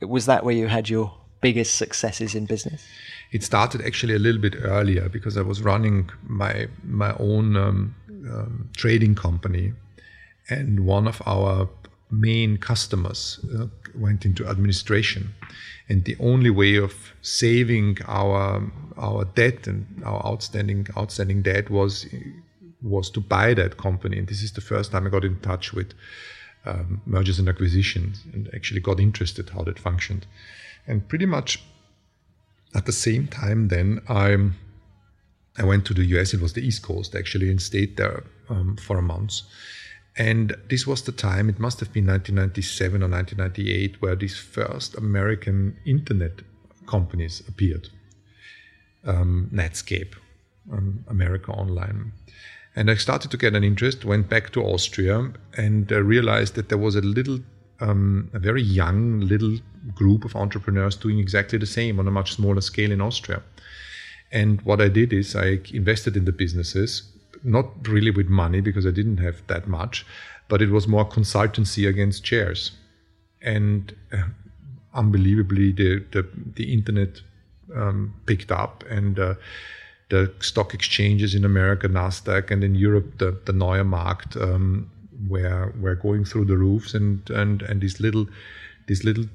was 0.00 0.26
that 0.26 0.44
where 0.44 0.54
you 0.54 0.66
had 0.66 0.88
your 0.88 1.12
biggest 1.40 1.76
successes 1.76 2.34
in 2.34 2.46
business? 2.46 2.86
It 3.32 3.42
started 3.42 3.80
actually 3.82 4.14
a 4.14 4.18
little 4.18 4.40
bit 4.40 4.56
earlier 4.62 5.08
because 5.08 5.36
I 5.36 5.42
was 5.42 5.62
running 5.62 6.10
my 6.26 6.68
my 6.84 7.14
own 7.18 7.56
um, 7.56 7.94
um, 8.30 8.68
trading 8.76 9.14
company, 9.14 9.72
and 10.48 10.80
one 10.80 11.06
of 11.06 11.22
our 11.26 11.68
main 12.10 12.58
customers 12.58 13.38
uh, 13.56 13.66
went 13.94 14.24
into 14.24 14.46
administration, 14.46 15.34
and 15.88 16.04
the 16.04 16.16
only 16.18 16.50
way 16.50 16.76
of 16.76 16.92
saving 17.22 17.98
our 18.06 18.70
our 18.96 19.24
debt 19.24 19.66
and 19.66 19.86
our 20.04 20.24
outstanding 20.26 20.86
outstanding 20.96 21.42
debt 21.42 21.70
was 21.70 22.06
was 22.82 23.10
to 23.10 23.20
buy 23.20 23.54
that 23.54 23.76
company. 23.76 24.18
And 24.18 24.26
this 24.26 24.42
is 24.42 24.52
the 24.52 24.60
first 24.60 24.92
time 24.92 25.06
I 25.06 25.10
got 25.10 25.24
in 25.24 25.38
touch 25.40 25.72
with 25.72 25.92
um, 26.66 27.00
mergers 27.06 27.38
and 27.38 27.48
acquisitions 27.48 28.24
and 28.32 28.50
actually 28.54 28.80
got 28.80 29.00
interested 29.00 29.50
how 29.50 29.62
that 29.62 29.78
functioned. 29.78 30.26
And 30.86 31.08
pretty 31.08 31.26
much 31.26 31.62
at 32.74 32.86
the 32.86 32.92
same 32.92 33.26
time, 33.26 33.68
then 33.68 34.00
I 34.08 34.36
I 35.58 35.64
went 35.64 35.84
to 35.86 35.94
the 35.94 36.04
US. 36.16 36.32
It 36.32 36.40
was 36.40 36.52
the 36.52 36.66
East 36.66 36.82
Coast 36.82 37.14
actually, 37.14 37.50
and 37.50 37.60
stayed 37.60 37.96
there 37.96 38.24
um, 38.48 38.76
for 38.76 38.98
a 38.98 39.02
month. 39.02 39.40
And 40.16 40.56
this 40.68 40.86
was 40.86 41.02
the 41.02 41.12
time. 41.12 41.48
It 41.48 41.58
must 41.58 41.80
have 41.80 41.92
been 41.92 42.06
1997 42.06 43.02
or 43.02 43.08
1998 43.08 44.02
where 44.02 44.16
these 44.16 44.36
first 44.36 44.96
American 44.96 45.76
internet 45.86 46.42
companies 46.86 47.42
appeared. 47.48 47.88
Um, 49.04 49.48
Netscape, 49.52 50.14
um, 50.72 51.04
America 51.08 51.52
Online, 51.52 52.12
and 52.76 52.90
I 52.90 52.94
started 52.94 53.30
to 53.30 53.36
get 53.36 53.54
an 53.54 53.64
interest, 53.64 54.04
went 54.04 54.28
back 54.28 54.50
to 54.52 54.62
Austria, 54.62 55.32
and 55.56 55.90
uh, 55.90 56.02
realized 56.02 56.54
that 56.54 56.68
there 56.68 56.78
was 56.78 56.94
a 56.94 57.00
little, 57.00 57.40
um, 57.80 58.30
a 58.32 58.38
very 58.38 58.62
young 58.62 59.20
little 59.20 59.58
group 59.94 60.24
of 60.24 60.36
entrepreneurs 60.36 60.96
doing 60.96 61.18
exactly 61.18 61.58
the 61.58 61.66
same 61.66 61.98
on 61.98 62.06
a 62.06 62.12
much 62.12 62.34
smaller 62.34 62.60
scale 62.60 62.92
in 62.92 63.00
Austria. 63.00 63.42
And 64.30 64.62
what 64.62 64.80
I 64.80 64.88
did 64.88 65.12
is 65.12 65.34
I 65.34 65.60
invested 65.72 66.16
in 66.16 66.24
the 66.24 66.32
businesses, 66.32 67.02
not 67.42 67.66
really 67.88 68.10
with 68.10 68.28
money 68.28 68.60
because 68.60 68.86
I 68.86 68.90
didn't 68.90 69.16
have 69.16 69.44
that 69.48 69.66
much, 69.66 70.06
but 70.48 70.62
it 70.62 70.70
was 70.70 70.86
more 70.86 71.08
consultancy 71.08 71.88
against 71.88 72.24
shares. 72.24 72.72
And 73.42 73.94
uh, 74.12 74.28
unbelievably, 74.94 75.72
the, 75.72 76.04
the, 76.12 76.28
the 76.54 76.72
internet 76.72 77.20
um, 77.74 78.14
picked 78.26 78.52
up 78.52 78.84
and 78.88 79.18
uh, 79.18 79.34
the 80.10 80.32
stock 80.40 80.74
exchanges 80.74 81.34
in 81.34 81.44
America, 81.44 81.88
Nasdaq, 81.88 82.50
and 82.50 82.62
in 82.62 82.74
Europe, 82.74 83.18
the, 83.18 83.38
the 83.46 83.52
Neue 83.52 83.84
Markt, 83.84 84.36
um, 84.36 84.90
were 85.28 85.72
were 85.80 85.94
going 85.94 86.24
through 86.24 86.46
the 86.46 86.56
roofs, 86.56 86.94
and 86.94 87.28
and 87.30 87.62
and 87.62 87.80
these 87.80 88.00
little 88.00 88.26
these 88.86 89.04
little 89.04 89.26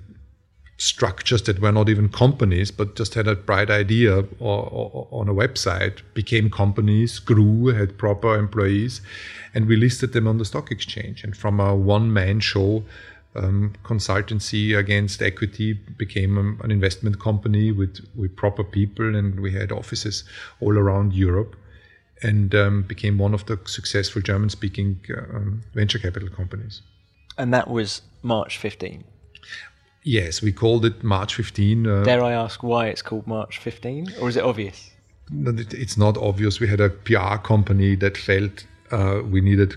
structures 0.77 1.41
that 1.43 1.61
were 1.61 1.71
not 1.71 1.87
even 1.87 2.09
companies, 2.09 2.69
but 2.69 2.95
just 2.97 3.13
had 3.13 3.27
a 3.27 3.35
bright 3.35 3.69
idea 3.69 4.17
or, 4.39 4.67
or, 4.69 5.07
on 5.11 5.29
a 5.29 5.33
website, 5.33 6.01
became 6.13 6.49
companies, 6.49 7.19
grew, 7.19 7.67
had 7.67 7.97
proper 7.97 8.37
employees, 8.37 8.99
and 9.53 9.67
we 9.67 9.77
listed 9.77 10.11
them 10.11 10.27
on 10.27 10.37
the 10.37 10.43
stock 10.43 10.71
exchange. 10.71 11.23
And 11.23 11.35
from 11.35 11.61
a 11.61 11.73
one-man 11.73 12.41
show 12.41 12.83
um, 13.35 13.73
consultancy 13.83 14.77
against 14.77 15.21
equity 15.21 15.73
became 15.73 16.37
um, 16.37 16.61
an 16.63 16.71
investment 16.71 17.19
company 17.19 17.71
with, 17.71 17.99
with 18.15 18.35
proper 18.35 18.63
people, 18.63 19.15
and 19.15 19.39
we 19.39 19.51
had 19.51 19.71
offices 19.71 20.23
all 20.61 20.77
around 20.77 21.13
Europe, 21.13 21.55
and 22.21 22.55
um, 22.55 22.83
became 22.83 23.17
one 23.17 23.33
of 23.33 23.45
the 23.45 23.59
successful 23.65 24.21
German-speaking 24.21 24.99
um, 25.33 25.63
venture 25.73 25.99
capital 25.99 26.29
companies. 26.29 26.81
And 27.37 27.53
that 27.53 27.69
was 27.69 28.01
March 28.23 28.57
15. 28.57 29.03
Yes, 30.03 30.41
we 30.41 30.51
called 30.51 30.85
it 30.85 31.03
March 31.03 31.35
15. 31.35 31.87
Uh, 31.87 32.03
Dare 32.03 32.23
I 32.23 32.31
ask 32.31 32.63
why 32.63 32.87
it's 32.87 33.01
called 33.01 33.27
March 33.27 33.57
15, 33.57 34.13
or 34.21 34.29
is 34.29 34.37
it 34.37 34.43
obvious? 34.43 34.91
It's 35.31 35.97
not 35.97 36.17
obvious. 36.17 36.59
We 36.59 36.67
had 36.67 36.79
a 36.79 36.89
PR 36.89 37.37
company 37.37 37.95
that 37.95 38.15
felt 38.15 38.65
uh, 38.91 39.21
we 39.27 39.41
needed 39.41 39.75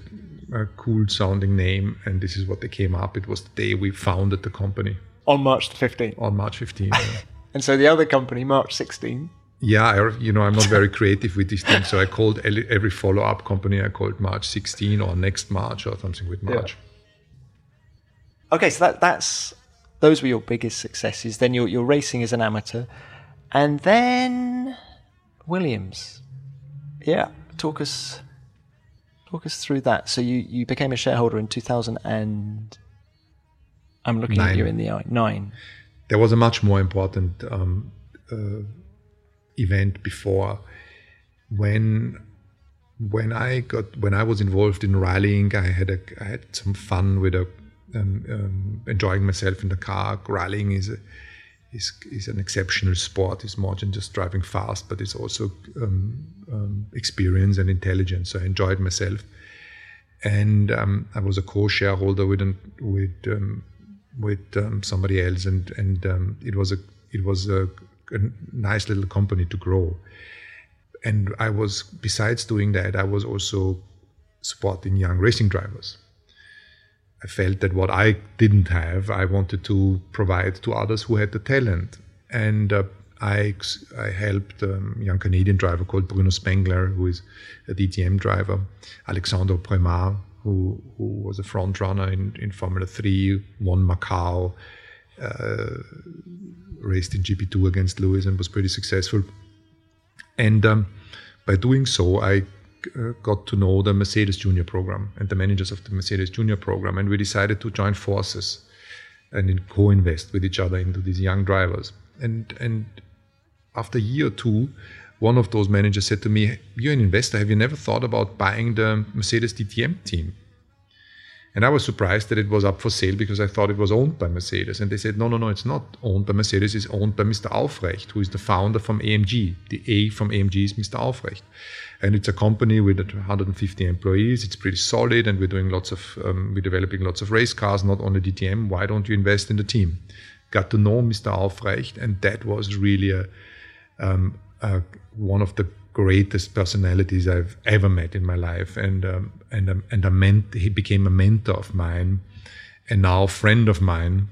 a 0.53 0.67
cool 0.77 1.07
sounding 1.09 1.57
name, 1.57 1.99
and 2.05 2.21
this 2.21 2.37
is 2.37 2.47
what 2.47 2.61
they 2.61 2.69
came 2.69 2.95
up. 2.95 3.17
It 3.17 3.27
was 3.27 3.43
the 3.43 3.51
day 3.51 3.75
we 3.75 3.91
founded 3.91 4.43
the 4.43 4.51
company. 4.51 4.97
On 5.27 5.43
March 5.43 5.71
the 5.71 5.77
15th? 5.77 6.21
On 6.21 6.37
March 6.37 6.59
15th. 6.59 6.93
Yeah. 6.93 7.21
and 7.55 7.63
so 7.63 7.77
the 7.77 7.87
other 7.87 8.07
company, 8.07 8.45
March 8.45 8.75
16. 8.75 9.31
Yeah, 9.61 9.85
I, 9.85 10.17
you 10.19 10.33
know, 10.33 10.43
I'm 10.43 10.55
not 10.55 10.67
very 10.67 10.89
creative 10.89 11.37
with 11.37 11.49
these 11.49 11.65
things. 11.65 11.89
So 11.89 12.01
I 12.01 12.07
called 12.07 12.39
every 12.39 12.91
follow 12.91 13.23
up 13.23 13.45
company, 13.45 13.83
I 13.83 13.89
called 13.89 14.21
March 14.21 14.47
16 14.47 15.01
or 15.01 15.17
next 15.17 15.51
March 15.51 15.87
or 15.87 15.99
something 15.99 16.29
with 16.29 16.43
March. 16.43 16.77
Yeah. 16.77 18.57
Okay, 18.57 18.71
so 18.71 18.85
that, 18.85 19.01
that's 19.01 19.53
those 20.01 20.23
were 20.23 20.29
your 20.29 20.41
biggest 20.41 20.79
successes. 20.79 21.39
Then 21.39 21.55
you're, 21.55 21.67
you're 21.67 21.85
racing 21.85 22.23
as 22.23 22.33
an 22.33 22.41
amateur. 22.41 22.85
And 23.53 23.81
then 23.81 24.77
Williams. 25.47 26.23
Yeah, 27.05 27.31
talk 27.57 27.81
us 27.81 28.21
Talk 29.31 29.45
us 29.45 29.63
through 29.63 29.83
that. 29.83 30.09
So 30.09 30.21
you, 30.21 30.37
you 30.37 30.65
became 30.65 30.91
a 30.93 30.97
shareholder 30.97 31.39
in 31.39 31.49
2000 31.49 31.99
and 32.05 32.79
I'm 34.05 34.21
looking 34.21 34.39
nine. 34.39 34.51
at 34.51 34.57
you 34.57 34.65
in 34.65 34.79
the 34.79 34.91
eye. 34.91 35.05
Nine. 35.07 35.53
There 36.09 36.19
was 36.19 36.33
a 36.33 36.37
much 36.37 36.63
more 36.63 36.81
important 36.81 37.45
um, 37.51 37.93
uh, 38.33 38.63
event 39.59 40.03
before 40.03 40.61
when 41.51 42.19
when 43.11 43.33
I 43.33 43.61
got 43.61 43.97
when 43.99 44.15
I 44.15 44.23
was 44.23 44.41
involved 44.41 44.83
in 44.83 44.99
rallying. 44.99 45.55
I 45.55 45.69
had 45.69 45.91
a 45.91 45.99
I 46.21 46.25
had 46.25 46.57
some 46.57 46.73
fun 46.73 47.21
with 47.21 47.35
a 47.35 47.47
um, 47.95 48.25
um, 48.31 48.83
enjoying 48.87 49.25
myself 49.25 49.63
in 49.63 49.69
the 49.69 49.77
car. 49.77 50.19
Rallying 50.27 50.73
is 50.73 50.89
a 50.89 50.97
is, 51.73 51.93
is 52.11 52.29
an 52.29 52.39
exceptional 52.39 52.95
sport. 52.95 53.45
It's 53.45 53.59
more 53.59 53.75
than 53.75 53.93
just 53.93 54.13
driving 54.13 54.43
fast, 54.43 54.89
but 54.89 55.01
it's 55.01 55.15
also 55.15 55.51
um, 55.81 56.25
um, 56.53 56.87
experience 56.95 57.59
and 57.59 57.69
intelligence. 57.69 58.31
So 58.31 58.41
I 58.41 58.45
enjoyed 58.45 58.81
myself, 58.81 59.23
and 60.25 60.71
um, 60.71 61.09
I 61.15 61.21
was 61.21 61.39
a 61.39 61.43
co-shareholder 61.43 62.27
with 62.27 62.41
an, 62.41 62.57
with 62.81 63.15
um, 63.27 63.63
with 64.19 64.57
um, 64.57 64.83
somebody 64.83 65.23
else, 65.23 65.45
and 65.45 65.71
and 65.77 66.05
um, 66.07 66.37
it 66.45 66.55
was 66.55 66.73
a 66.73 66.77
it 67.13 67.25
was 67.25 67.49
a, 67.49 67.69
a 68.13 68.19
nice 68.53 68.89
little 68.89 69.07
company 69.07 69.45
to 69.47 69.57
grow. 69.57 69.97
And 71.05 71.35
I 71.39 71.51
was 71.51 71.83
besides 71.83 72.45
doing 72.45 72.73
that, 72.73 72.97
I 72.97 73.05
was 73.05 73.25
also 73.25 73.79
supporting 74.41 74.97
young 74.97 75.19
racing 75.19 75.49
drivers. 75.49 75.99
I 77.23 77.27
felt 77.27 77.61
that 77.61 77.73
what 77.73 77.91
I 77.91 78.17
didn't 78.37 78.69
have, 78.69 79.11
I 79.11 79.25
wanted 79.25 79.65
to 79.65 80.01
provide 80.13 80.57
to 80.63 80.73
others 80.73 81.03
who 81.03 81.17
had 81.17 81.33
the 81.33 81.41
talent. 81.41 81.99
And 82.31 82.73
uh, 82.73 82.85
I, 83.21 83.55
I 83.99 84.11
helped 84.11 84.63
a 84.63 84.77
um, 84.77 84.97
young 85.01 85.19
Canadian 85.19 85.57
driver 85.57 85.85
called 85.85 86.07
Bruno 86.07 86.31
Spengler, 86.31 86.87
who 86.87 87.09
is 87.09 87.23
a 87.67 87.75
DTM 87.75 88.19
driver, 88.19 88.61
Alexandre 89.09 89.57
Premat, 89.57 90.17
who, 90.45 90.81
who 90.97 91.05
was 91.05 91.39
a 91.39 91.43
front 91.43 91.81
runner 91.81 92.09
in, 92.11 92.37
in 92.39 92.53
Formula 92.53 92.87
3, 92.87 93.43
won 93.61 93.87
Macau, 93.87 94.53
uh, 95.21 95.83
raced 96.81 97.15
in 97.15 97.23
GP2 97.23 97.67
against 97.67 97.99
Lewis 97.99 98.27
and 98.27 98.39
was 98.39 98.47
pretty 98.47 98.69
successful. 98.69 99.23
And 100.37 100.65
um, 100.65 100.87
by 101.47 101.57
doing 101.57 101.87
so, 101.87 102.21
I 102.21 102.43
uh, 102.97 103.13
got 103.23 103.47
to 103.49 103.57
know 103.57 103.83
the 103.83 103.95
Mercedes 103.95 104.37
Junior 104.37 104.65
program 104.65 105.13
and 105.17 105.29
the 105.29 105.35
managers 105.35 105.71
of 105.73 105.85
the 105.85 105.91
Mercedes 105.91 106.31
Junior 106.31 106.57
program, 106.57 106.99
and 106.99 107.09
we 107.09 107.17
decided 107.17 107.61
to 107.61 107.71
join 107.71 107.95
forces 107.95 108.65
and 109.33 109.69
co-invest 109.69 110.33
with 110.33 110.45
each 110.45 110.59
other 110.59 110.79
into 110.79 111.01
these 111.01 111.21
young 111.21 111.45
drivers. 111.45 111.93
And 112.21 112.55
and 112.61 112.87
after 113.77 113.99
a 113.99 114.01
year 114.01 114.27
or 114.29 114.31
two, 114.31 114.71
one 115.19 115.37
of 115.39 115.51
those 115.51 115.69
managers 115.69 116.07
said 116.07 116.23
to 116.23 116.29
me, 116.29 116.59
"You're 116.77 116.93
an 116.93 117.01
investor. 117.01 117.39
Have 117.39 117.51
you 117.51 117.57
never 117.57 117.77
thought 117.77 118.05
about 118.05 118.39
buying 118.39 118.75
the 118.75 119.05
Mercedes 119.15 119.53
DTM 119.53 120.03
team?" 120.05 120.35
And 121.55 121.65
I 121.65 121.71
was 121.71 121.85
surprised 121.85 122.29
that 122.29 122.39
it 122.39 122.49
was 122.49 122.65
up 122.65 122.81
for 122.81 122.91
sale 122.91 123.17
because 123.17 123.41
I 123.41 123.47
thought 123.47 123.71
it 123.71 123.79
was 123.79 123.91
owned 123.91 124.19
by 124.19 124.29
Mercedes. 124.29 124.81
And 124.81 124.91
they 124.91 124.97
said, 124.97 125.17
no, 125.17 125.29
no, 125.29 125.39
no, 125.39 125.49
it's 125.49 125.65
not 125.65 125.97
owned 126.03 126.27
by 126.27 126.35
Mercedes. 126.35 126.75
It's 126.75 126.87
owned 126.91 127.17
by 127.17 127.25
Mr. 127.25 127.51
Aufrecht, 127.51 128.11
who 128.13 128.21
is 128.21 128.31
the 128.31 128.39
founder 128.39 128.79
from 128.79 129.01
AMG. 129.01 129.55
The 129.71 129.83
A 129.87 130.11
from 130.11 130.29
AMG 130.29 130.65
is 130.65 130.73
Mr. 130.75 131.01
Aufrecht. 131.01 131.43
And 132.03 132.15
it's 132.15 132.29
a 132.29 132.33
company 132.33 132.81
with 132.81 132.99
150 132.99 133.87
employees. 133.87 134.45
It's 134.45 134.57
pretty 134.57 134.77
solid, 134.77 135.27
and 135.27 135.41
we're 135.41 135.49
doing 135.49 135.71
lots 135.71 135.91
of, 135.91 136.19
um, 136.25 136.53
we're 136.55 136.61
developing 136.61 137.01
lots 137.01 137.23
of 137.23 137.33
race 137.33 137.55
cars, 137.55 137.83
not 137.83 138.01
only 138.01 138.21
DTM. 138.21 138.69
Why 138.69 138.87
don't 138.87 139.09
you 139.09 139.15
invest 139.15 139.51
in 139.51 139.57
the 139.57 139.65
team? 139.65 139.99
Got 140.51 140.71
to 140.71 140.79
know 140.79 141.03
Mr. 141.03 141.33
Aufrecht, 141.37 141.97
and 141.97 142.21
that 142.21 142.45
was 142.45 142.77
really 142.77 143.11
a, 143.11 143.27
um, 143.99 144.39
one 145.17 145.43
of 145.43 145.55
the 145.57 145.67
greatest 145.99 146.55
personalities 146.55 147.27
I've 147.27 147.57
ever 147.67 147.89
met 147.89 148.15
in 148.15 148.25
my 148.25 148.37
life, 148.37 148.77
and 148.77 149.05
um, 149.05 149.33
and 149.51 149.69
um, 149.69 149.83
and 149.91 150.05
a 150.05 150.11
ment- 150.11 150.55
he 150.55 150.69
became 150.69 151.09
a 151.09 151.11
mentor 151.11 151.55
of 151.55 151.75
mine, 151.75 152.21
and 152.89 153.03
now 153.03 153.25
a 153.25 153.29
friend 153.29 153.69
of 153.69 153.81
mine, 153.81 154.29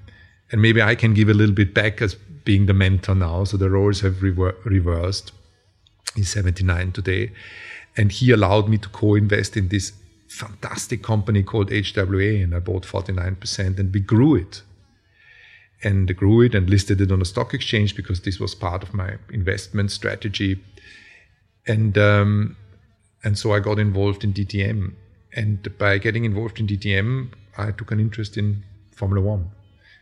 and 0.52 0.62
maybe 0.62 0.80
I 0.80 0.94
can 0.94 1.12
give 1.12 1.28
a 1.28 1.34
little 1.34 1.56
bit 1.56 1.74
back 1.74 2.00
as 2.00 2.14
being 2.44 2.66
the 2.66 2.72
mentor 2.72 3.16
now. 3.16 3.42
So 3.42 3.56
the 3.56 3.68
roles 3.68 4.00
have 4.02 4.22
rever- 4.22 4.54
reversed. 4.64 5.32
He's 6.14 6.28
79 6.28 6.92
today, 6.92 7.32
and 7.96 8.12
he 8.12 8.30
allowed 8.30 8.68
me 8.68 8.78
to 8.78 8.88
co-invest 8.88 9.56
in 9.56 9.68
this 9.68 9.92
fantastic 10.28 11.02
company 11.02 11.42
called 11.42 11.70
HWA, 11.70 12.44
and 12.44 12.54
I 12.54 12.60
bought 12.60 12.84
49%, 12.84 13.78
and 13.80 13.92
we 13.92 14.00
grew 14.00 14.36
it 14.36 14.62
and 15.82 16.16
grew 16.16 16.42
it 16.42 16.54
and 16.54 16.70
listed 16.70 17.00
it 17.00 17.10
on 17.10 17.18
the 17.18 17.24
stock 17.24 17.52
exchange 17.52 17.96
because 17.96 18.20
this 18.20 18.38
was 18.38 18.54
part 18.54 18.82
of 18.84 18.94
my 18.94 19.16
investment 19.30 19.90
strategy 19.90 20.62
and 21.66 21.96
um, 21.98 22.56
and 23.24 23.38
so 23.38 23.52
I 23.52 23.60
got 23.60 23.78
involved 23.78 24.24
in 24.24 24.32
DTM. 24.32 24.94
And 25.34 25.76
by 25.78 25.98
getting 25.98 26.24
involved 26.24 26.60
in 26.60 26.66
DTM, 26.66 27.32
I 27.58 27.70
took 27.70 27.90
an 27.90 28.00
interest 28.00 28.38
in 28.38 28.64
Formula 28.92 29.20
One, 29.24 29.50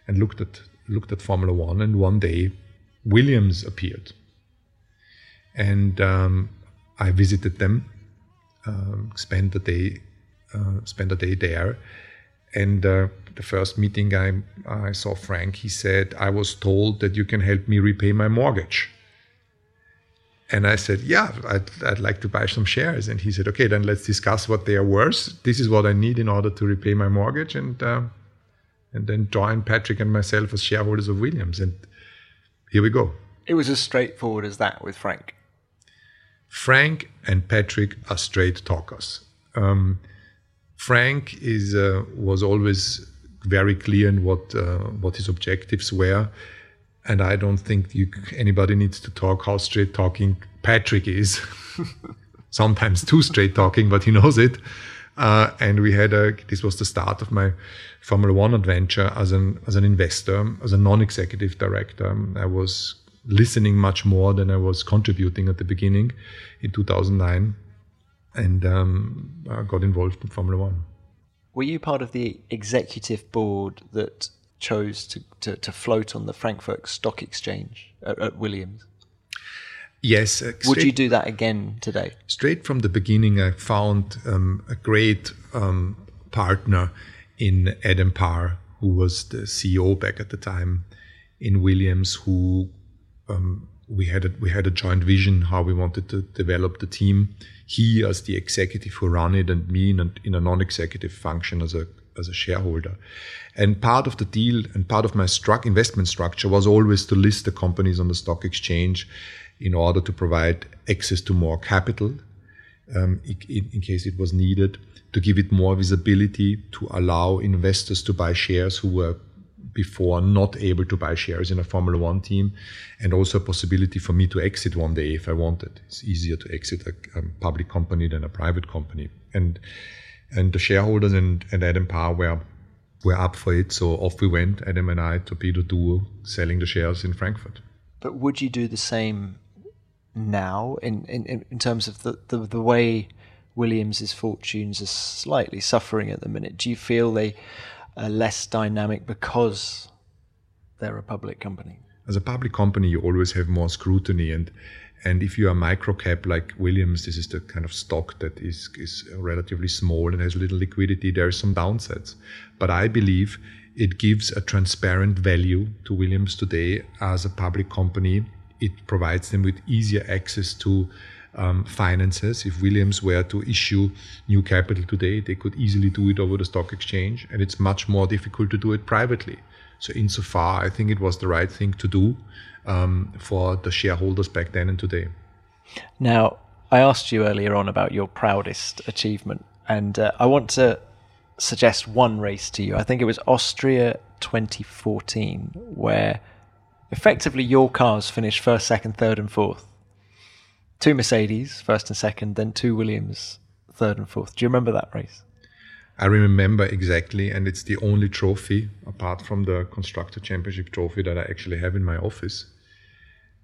and 0.06 0.18
looked 0.18 0.40
at 0.40 0.60
looked 0.88 1.10
at 1.10 1.20
Formula 1.20 1.52
One. 1.52 1.80
And 1.80 1.96
one 1.96 2.20
day, 2.20 2.52
Williams 3.04 3.64
appeared, 3.64 4.12
and 5.56 6.00
um, 6.00 6.50
I 7.00 7.10
visited 7.10 7.58
them, 7.58 7.90
um, 8.66 9.10
spent 9.16 9.52
the 9.52 9.58
day, 9.58 10.00
uh, 10.54 10.84
spent 10.84 11.12
a 11.12 11.16
day 11.16 11.34
there, 11.34 11.78
and. 12.54 12.84
Uh, 12.86 13.08
the 13.36 13.42
first 13.42 13.78
meeting 13.78 14.14
I, 14.14 14.42
I 14.66 14.92
saw 14.92 15.14
Frank, 15.14 15.56
he 15.56 15.68
said, 15.68 16.14
I 16.18 16.30
was 16.30 16.54
told 16.54 17.00
that 17.00 17.16
you 17.16 17.24
can 17.24 17.40
help 17.40 17.66
me 17.68 17.78
repay 17.78 18.12
my 18.12 18.28
mortgage. 18.28 18.90
And 20.50 20.66
I 20.66 20.76
said, 20.76 21.00
yeah, 21.00 21.32
I'd, 21.48 21.70
I'd 21.82 21.98
like 22.00 22.20
to 22.20 22.28
buy 22.28 22.46
some 22.46 22.64
shares. 22.64 23.08
And 23.08 23.20
he 23.20 23.32
said, 23.32 23.48
okay, 23.48 23.66
then 23.66 23.82
let's 23.82 24.04
discuss 24.04 24.48
what 24.48 24.66
they 24.66 24.76
are 24.76 24.84
worth. 24.84 25.42
This 25.42 25.58
is 25.58 25.68
what 25.68 25.86
I 25.86 25.92
need 25.92 26.18
in 26.18 26.28
order 26.28 26.50
to 26.50 26.66
repay 26.66 26.94
my 26.94 27.08
mortgage. 27.08 27.54
And, 27.54 27.82
uh, 27.82 28.02
and 28.92 29.06
then 29.06 29.28
join 29.30 29.62
Patrick 29.62 30.00
and 30.00 30.12
myself 30.12 30.52
as 30.52 30.62
shareholders 30.62 31.08
of 31.08 31.18
Williams. 31.18 31.60
And 31.60 31.74
here 32.70 32.82
we 32.82 32.90
go. 32.90 33.12
It 33.46 33.54
was 33.54 33.68
as 33.68 33.80
straightforward 33.80 34.44
as 34.44 34.58
that 34.58 34.82
with 34.84 34.96
Frank. 34.96 35.34
Frank 36.48 37.10
and 37.26 37.48
Patrick 37.48 37.96
are 38.10 38.18
straight 38.18 38.64
talkers. 38.64 39.24
Um, 39.56 39.98
Frank 40.76 41.42
is 41.42 41.74
uh, 41.74 42.04
was 42.16 42.42
always 42.42 43.10
very 43.44 43.74
clear 43.74 44.08
in 44.08 44.24
what 44.24 44.54
uh, 44.54 44.78
what 45.00 45.16
his 45.16 45.28
objectives 45.28 45.92
were 45.92 46.28
and 47.06 47.20
I 47.20 47.36
don't 47.36 47.58
think 47.58 47.94
you, 47.94 48.10
anybody 48.36 48.74
needs 48.74 49.00
to 49.00 49.10
talk 49.10 49.44
how 49.46 49.58
straight 49.58 49.94
talking 49.94 50.36
Patrick 50.62 51.06
is. 51.06 51.40
sometimes 52.54 53.04
too 53.04 53.20
straight 53.20 53.54
talking, 53.54 53.88
but 53.88 54.04
he 54.04 54.12
knows 54.12 54.38
it. 54.38 54.58
Uh, 55.16 55.50
and 55.60 55.80
we 55.80 55.92
had 55.92 56.12
a, 56.12 56.32
this 56.48 56.62
was 56.62 56.78
the 56.78 56.84
start 56.84 57.20
of 57.20 57.32
my 57.32 57.52
Formula 58.00 58.32
One 58.32 58.54
adventure 58.54 59.12
as 59.16 59.32
an, 59.32 59.58
as 59.66 59.74
an 59.74 59.84
investor, 59.84 60.54
as 60.62 60.72
a 60.72 60.78
non-executive 60.78 61.58
director. 61.58 62.16
I 62.36 62.46
was 62.46 62.94
listening 63.26 63.76
much 63.76 64.04
more 64.04 64.34
than 64.34 64.50
I 64.50 64.56
was 64.56 64.82
contributing 64.82 65.48
at 65.48 65.58
the 65.58 65.64
beginning 65.64 66.12
in 66.60 66.70
2009 66.70 67.56
and 68.36 68.66
um, 68.66 69.30
got 69.66 69.82
involved 69.82 70.22
in 70.22 70.30
Formula 70.30 70.62
One. 70.62 70.84
Were 71.54 71.62
you 71.62 71.78
part 71.78 72.02
of 72.02 72.12
the 72.12 72.38
executive 72.50 73.30
board 73.32 73.82
that 73.92 74.28
chose 74.64 75.06
to, 75.06 75.20
to, 75.40 75.56
to 75.56 75.70
float 75.70 76.16
on 76.16 76.24
the 76.24 76.32
Frankfurt 76.32 76.88
Stock 76.88 77.22
Exchange 77.22 77.92
at, 78.02 78.18
at 78.18 78.36
Williams? 78.38 78.86
Yes. 80.00 80.42
Uh, 80.42 80.52
Would 80.66 80.82
you 80.82 80.92
do 80.92 81.08
that 81.10 81.26
again 81.26 81.76
today? 81.80 82.12
Straight 82.26 82.64
from 82.64 82.78
the 82.80 82.88
beginning, 82.88 83.40
I 83.40 83.50
found 83.52 84.18
um, 84.26 84.64
a 84.68 84.74
great 84.74 85.32
um, 85.52 85.96
partner 86.30 86.90
in 87.38 87.76
Adam 87.84 88.10
Parr, 88.10 88.58
who 88.80 88.88
was 88.88 89.24
the 89.28 89.42
CEO 89.42 89.98
back 89.98 90.18
at 90.18 90.30
the 90.30 90.36
time 90.36 90.84
in 91.40 91.62
Williams, 91.62 92.14
who 92.14 92.68
um, 93.28 93.68
we 93.88 94.06
had 94.06 94.24
a, 94.24 94.30
we 94.40 94.50
had 94.50 94.66
a 94.66 94.70
joint 94.70 95.04
vision 95.04 95.42
how 95.42 95.62
we 95.62 95.74
wanted 95.74 96.08
to 96.08 96.22
develop 96.22 96.78
the 96.78 96.86
team. 96.86 97.34
He 97.66 98.04
as 98.04 98.22
the 98.22 98.36
executive 98.36 98.94
who 98.94 99.08
ran 99.08 99.34
it, 99.34 99.50
and 99.50 99.68
me 99.68 99.90
in 99.90 100.00
a, 100.00 100.10
in 100.24 100.34
a 100.34 100.40
non-executive 100.40 101.12
function 101.12 101.60
as 101.60 101.74
a 101.74 101.86
as 102.18 102.28
a 102.28 102.34
shareholder. 102.34 102.96
And 103.56 103.80
part 103.80 104.06
of 104.06 104.16
the 104.16 104.24
deal 104.24 104.64
and 104.74 104.88
part 104.88 105.04
of 105.04 105.14
my 105.14 105.26
struck 105.26 105.66
investment 105.66 106.08
structure 106.08 106.48
was 106.48 106.66
always 106.66 107.06
to 107.06 107.14
list 107.14 107.44
the 107.44 107.52
companies 107.52 108.00
on 108.00 108.08
the 108.08 108.14
stock 108.14 108.44
exchange 108.44 109.08
in 109.60 109.74
order 109.74 110.00
to 110.00 110.12
provide 110.12 110.66
access 110.88 111.20
to 111.22 111.32
more 111.32 111.58
capital 111.58 112.14
um, 112.94 113.20
in, 113.24 113.70
in, 113.72 113.80
case 113.80 114.06
it 114.06 114.18
was 114.18 114.32
needed, 114.32 114.78
to 115.12 115.20
give 115.20 115.38
it 115.38 115.50
more 115.50 115.74
visibility, 115.74 116.56
to 116.72 116.86
allow 116.90 117.38
investors 117.38 118.02
to 118.02 118.12
buy 118.12 118.32
shares 118.32 118.78
who 118.78 118.88
were 118.88 119.16
before 119.72 120.20
not 120.20 120.56
able 120.58 120.84
to 120.84 120.96
buy 120.96 121.14
shares 121.14 121.50
in 121.50 121.58
a 121.58 121.64
Formula 121.64 121.98
One 121.98 122.20
team, 122.20 122.52
and 123.00 123.12
also 123.12 123.38
a 123.38 123.40
possibility 123.40 123.98
for 123.98 124.12
me 124.12 124.26
to 124.28 124.40
exit 124.40 124.76
one 124.76 124.94
day 124.94 125.14
if 125.14 125.28
I 125.28 125.32
wanted. 125.32 125.80
It's 125.86 126.04
easier 126.04 126.36
to 126.36 126.54
exit 126.54 126.86
a, 126.86 127.18
a 127.18 127.22
public 127.40 127.68
company 127.68 128.08
than 128.08 128.22
a 128.22 128.28
private 128.28 128.68
company. 128.68 129.08
And 129.32 129.58
and 130.34 130.52
the 130.52 130.58
shareholders 130.58 131.12
and, 131.12 131.44
and 131.52 131.62
Adam 131.62 131.86
Parr 131.86 132.14
were 132.14 132.40
were 133.04 133.18
up 133.18 133.36
for 133.36 133.54
it. 133.54 133.72
So 133.72 133.94
off 133.96 134.20
we 134.20 134.28
went, 134.28 134.62
Adam 134.66 134.88
and 134.88 135.00
I, 135.00 135.18
Torpedo 135.18 135.62
Duo, 135.62 136.06
selling 136.22 136.58
the 136.58 136.66
shares 136.66 137.04
in 137.04 137.12
Frankfurt. 137.12 137.60
But 138.00 138.14
would 138.14 138.40
you 138.40 138.48
do 138.48 138.66
the 138.66 138.76
same 138.78 139.38
now 140.14 140.76
in, 140.82 141.04
in, 141.06 141.44
in 141.50 141.58
terms 141.58 141.88
of 141.88 142.02
the, 142.02 142.18
the, 142.28 142.38
the 142.38 142.60
way 142.62 143.08
Williams's 143.54 144.12
fortunes 144.12 144.80
are 144.80 144.86
slightly 144.86 145.60
suffering 145.60 146.10
at 146.10 146.20
the 146.20 146.28
minute? 146.28 146.56
Do 146.56 146.70
you 146.70 146.76
feel 146.76 147.12
they 147.12 147.34
are 147.96 148.08
less 148.08 148.46
dynamic 148.46 149.06
because 149.06 149.88
they're 150.80 150.96
a 150.96 151.02
public 151.02 151.40
company? 151.40 151.80
As 152.06 152.16
a 152.16 152.20
public 152.20 152.52
company, 152.52 152.88
you 152.88 153.00
always 153.00 153.32
have 153.32 153.48
more 153.48 153.68
scrutiny 153.68 154.30
and 154.30 154.50
and 155.04 155.22
if 155.22 155.38
you 155.38 155.48
are 155.48 155.54
micro 155.54 155.94
cap 155.94 156.26
like 156.26 156.54
Williams, 156.58 157.06
this 157.06 157.16
is 157.16 157.28
the 157.28 157.40
kind 157.40 157.64
of 157.64 157.72
stock 157.72 158.18
that 158.20 158.38
is, 158.38 158.70
is 158.76 159.04
relatively 159.16 159.68
small 159.68 160.12
and 160.12 160.20
has 160.20 160.34
little 160.34 160.58
liquidity, 160.58 161.10
there 161.10 161.26
are 161.26 161.32
some 161.32 161.54
downsides. 161.54 162.14
But 162.58 162.70
I 162.70 162.88
believe 162.88 163.38
it 163.76 163.98
gives 163.98 164.30
a 164.32 164.40
transparent 164.40 165.18
value 165.18 165.68
to 165.84 165.94
Williams 165.94 166.36
today 166.36 166.84
as 167.00 167.24
a 167.24 167.30
public 167.30 167.68
company 167.70 168.24
it 168.64 168.86
provides 168.86 169.30
them 169.30 169.42
with 169.42 169.56
easier 169.66 170.04
access 170.08 170.54
to 170.54 170.88
um, 171.34 171.64
finances. 171.64 172.46
If 172.46 172.62
Williams 172.62 173.02
were 173.02 173.22
to 173.24 173.42
issue 173.42 173.90
new 174.28 174.42
capital 174.42 174.84
today, 174.84 175.20
they 175.20 175.34
could 175.34 175.54
easily 175.56 175.90
do 175.90 176.08
it 176.10 176.18
over 176.18 176.36
the 176.36 176.44
stock 176.44 176.72
exchange, 176.72 177.26
and 177.30 177.42
it's 177.42 177.58
much 177.58 177.88
more 177.88 178.06
difficult 178.06 178.50
to 178.50 178.58
do 178.58 178.72
it 178.72 178.86
privately. 178.86 179.38
So, 179.80 179.92
insofar, 179.92 180.64
I 180.64 180.70
think 180.70 180.90
it 180.90 181.00
was 181.00 181.18
the 181.18 181.28
right 181.28 181.50
thing 181.50 181.74
to 181.74 181.88
do 181.88 182.16
um, 182.66 183.12
for 183.18 183.56
the 183.56 183.70
shareholders 183.70 184.28
back 184.28 184.52
then 184.52 184.68
and 184.68 184.78
today. 184.78 185.08
Now, 185.98 186.38
I 186.70 186.80
asked 186.80 187.12
you 187.12 187.26
earlier 187.26 187.54
on 187.54 187.68
about 187.68 187.92
your 187.92 188.08
proudest 188.08 188.80
achievement, 188.88 189.44
and 189.68 189.98
uh, 189.98 190.12
I 190.18 190.26
want 190.26 190.50
to 190.50 190.78
suggest 191.38 191.88
one 191.88 192.20
race 192.20 192.50
to 192.50 192.62
you. 192.62 192.76
I 192.76 192.82
think 192.82 193.00
it 193.02 193.06
was 193.06 193.18
Austria 193.26 193.98
2014, 194.20 195.52
where 195.74 196.20
effectively 196.90 197.42
your 197.42 197.70
cars 197.70 198.10
finished 198.10 198.40
first, 198.40 198.66
second, 198.66 198.96
third, 198.96 199.18
and 199.18 199.30
fourth. 199.30 199.66
Two 200.80 200.94
Mercedes, 200.94 201.60
first 201.60 201.88
and 201.88 201.96
second, 201.96 202.36
then 202.36 202.52
two 202.52 202.76
Williams, 202.76 203.38
third 203.72 203.98
and 203.98 204.08
fourth. 204.08 204.36
Do 204.36 204.44
you 204.44 204.48
remember 204.48 204.72
that 204.72 204.90
race? 204.94 205.22
I 205.98 206.06
remember 206.06 206.66
exactly, 206.66 207.30
and 207.30 207.46
it's 207.46 207.62
the 207.62 207.76
only 207.76 208.08
trophy, 208.08 208.68
apart 208.86 209.22
from 209.22 209.44
the 209.44 209.64
Constructor 209.70 210.18
Championship 210.18 210.70
trophy, 210.70 211.02
that 211.02 211.16
I 211.16 211.22
actually 211.22 211.58
have 211.58 211.76
in 211.76 211.84
my 211.84 211.96
office. 211.96 212.46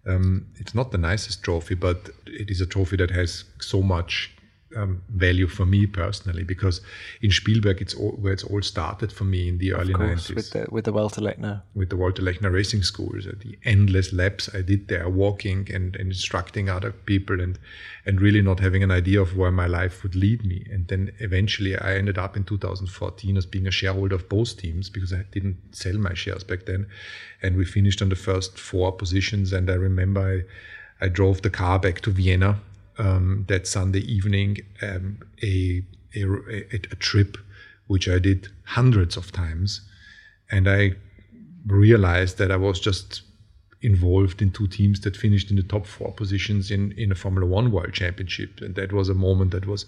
Um, 0.07 0.47
it's 0.57 0.75
not 0.75 0.93
the 0.93 0.99
nicest 0.99 1.43
trophy, 1.43 1.75
but 1.75 2.11
it 2.27 2.51
is 2.51 2.61
a 2.61 2.67
trophy 2.67 2.97
that 2.97 3.11
has 3.11 3.45
so 3.61 3.83
much 3.83 4.35
um, 4.77 5.03
value 5.09 5.47
for 5.47 5.67
me 5.67 5.87
personally 5.87 6.45
because 6.45 6.81
in 7.23 7.31
Spielberg 7.31 7.81
it's 7.81 7.95
all, 7.95 8.13
where 8.13 8.33
it's 8.33 8.45
all 8.45 8.63
started 8.63 9.13
for 9.13 9.25
me 9.25 9.49
in 9.49 9.59
the 9.59 9.73
early 9.73 9.95
90s 9.95 10.35
with 10.35 10.51
the 10.51 10.67
with 10.71 10.85
the 10.85 10.93
Walter 10.93 11.21
Lechner. 11.21 11.63
With 11.75 11.91
the 11.91 11.97
Walter 11.97 12.23
Lechner 12.23 12.53
racing 12.53 12.83
schools 12.83 13.25
the 13.25 13.59
endless 13.65 14.13
laps 14.13 14.49
I 14.55 14.63
did 14.63 14.89
there 14.89 15.09
walking 15.09 15.69
and, 15.73 15.97
and 15.97 16.11
instructing 16.11 16.69
other 16.69 16.93
people 16.93 17.41
and 17.41 17.59
and 18.07 18.21
really 18.21 18.43
not 18.43 18.61
having 18.61 18.83
an 18.83 18.91
idea 18.91 19.21
of 19.21 19.37
where 19.37 19.51
my 19.51 19.67
life 19.67 20.03
would 20.03 20.15
lead 20.15 20.45
me. 20.45 20.67
And 20.71 20.89
then 20.89 21.13
eventually 21.19 21.77
I 21.77 21.95
ended 21.95 22.19
up 22.19 22.37
in 22.37 22.45
2014 22.45 23.37
as 23.37 23.47
being 23.47 23.67
a 23.67 23.71
shareholder 23.71 24.15
of 24.15 24.29
both 24.29 24.57
teams 24.57 24.89
because 24.89 25.13
I 25.13 25.25
didn't 25.31 25.59
sell 25.73 25.95
my 25.95 26.15
shares 26.15 26.45
back 26.45 26.67
then. 26.67 26.87
And 27.43 27.57
we 27.57 27.65
finished 27.65 28.03
on 28.03 28.09
the 28.09 28.17
first 28.17 28.59
four 28.59 28.93
positions. 28.93 29.53
And 29.53 29.71
I 29.71 29.75
remember 29.75 30.45
I, 31.01 31.05
I 31.05 31.09
drove 31.09 31.43
the 31.43 31.51
car 31.51 31.79
back 31.79 32.01
to 32.03 32.11
Vienna 32.11 32.61
um, 33.01 33.45
that 33.49 33.67
Sunday 33.67 34.01
evening 34.01 34.59
um, 34.83 35.19
a, 35.43 35.83
a, 36.15 36.23
a, 36.75 36.97
trip 36.97 37.39
which 37.87 38.09
I 38.09 38.19
did 38.19 38.49
hundreds 38.65 39.17
of 39.17 39.33
times, 39.33 39.81
and 40.51 40.69
I 40.69 40.93
realized 41.67 42.39
that 42.39 42.51
I 42.51 42.57
was 42.57 42.79
just 42.79 43.23
involved 43.83 44.43
in 44.43 44.51
two 44.51 44.67
teams 44.67 45.01
that 45.01 45.17
finished 45.17 45.51
in 45.51 45.57
the 45.57 45.63
top 45.63 45.87
four 45.87 46.13
positions 46.13 46.71
in, 46.71 46.93
in 46.93 47.11
a 47.11 47.15
Formula 47.15 47.47
One 47.47 47.71
World 47.71 47.95
Championship. 47.95 48.61
And 48.61 48.75
that 48.75 48.93
was 48.93 49.09
a 49.09 49.15
moment 49.15 49.53
that 49.53 49.67
was 49.67 49.87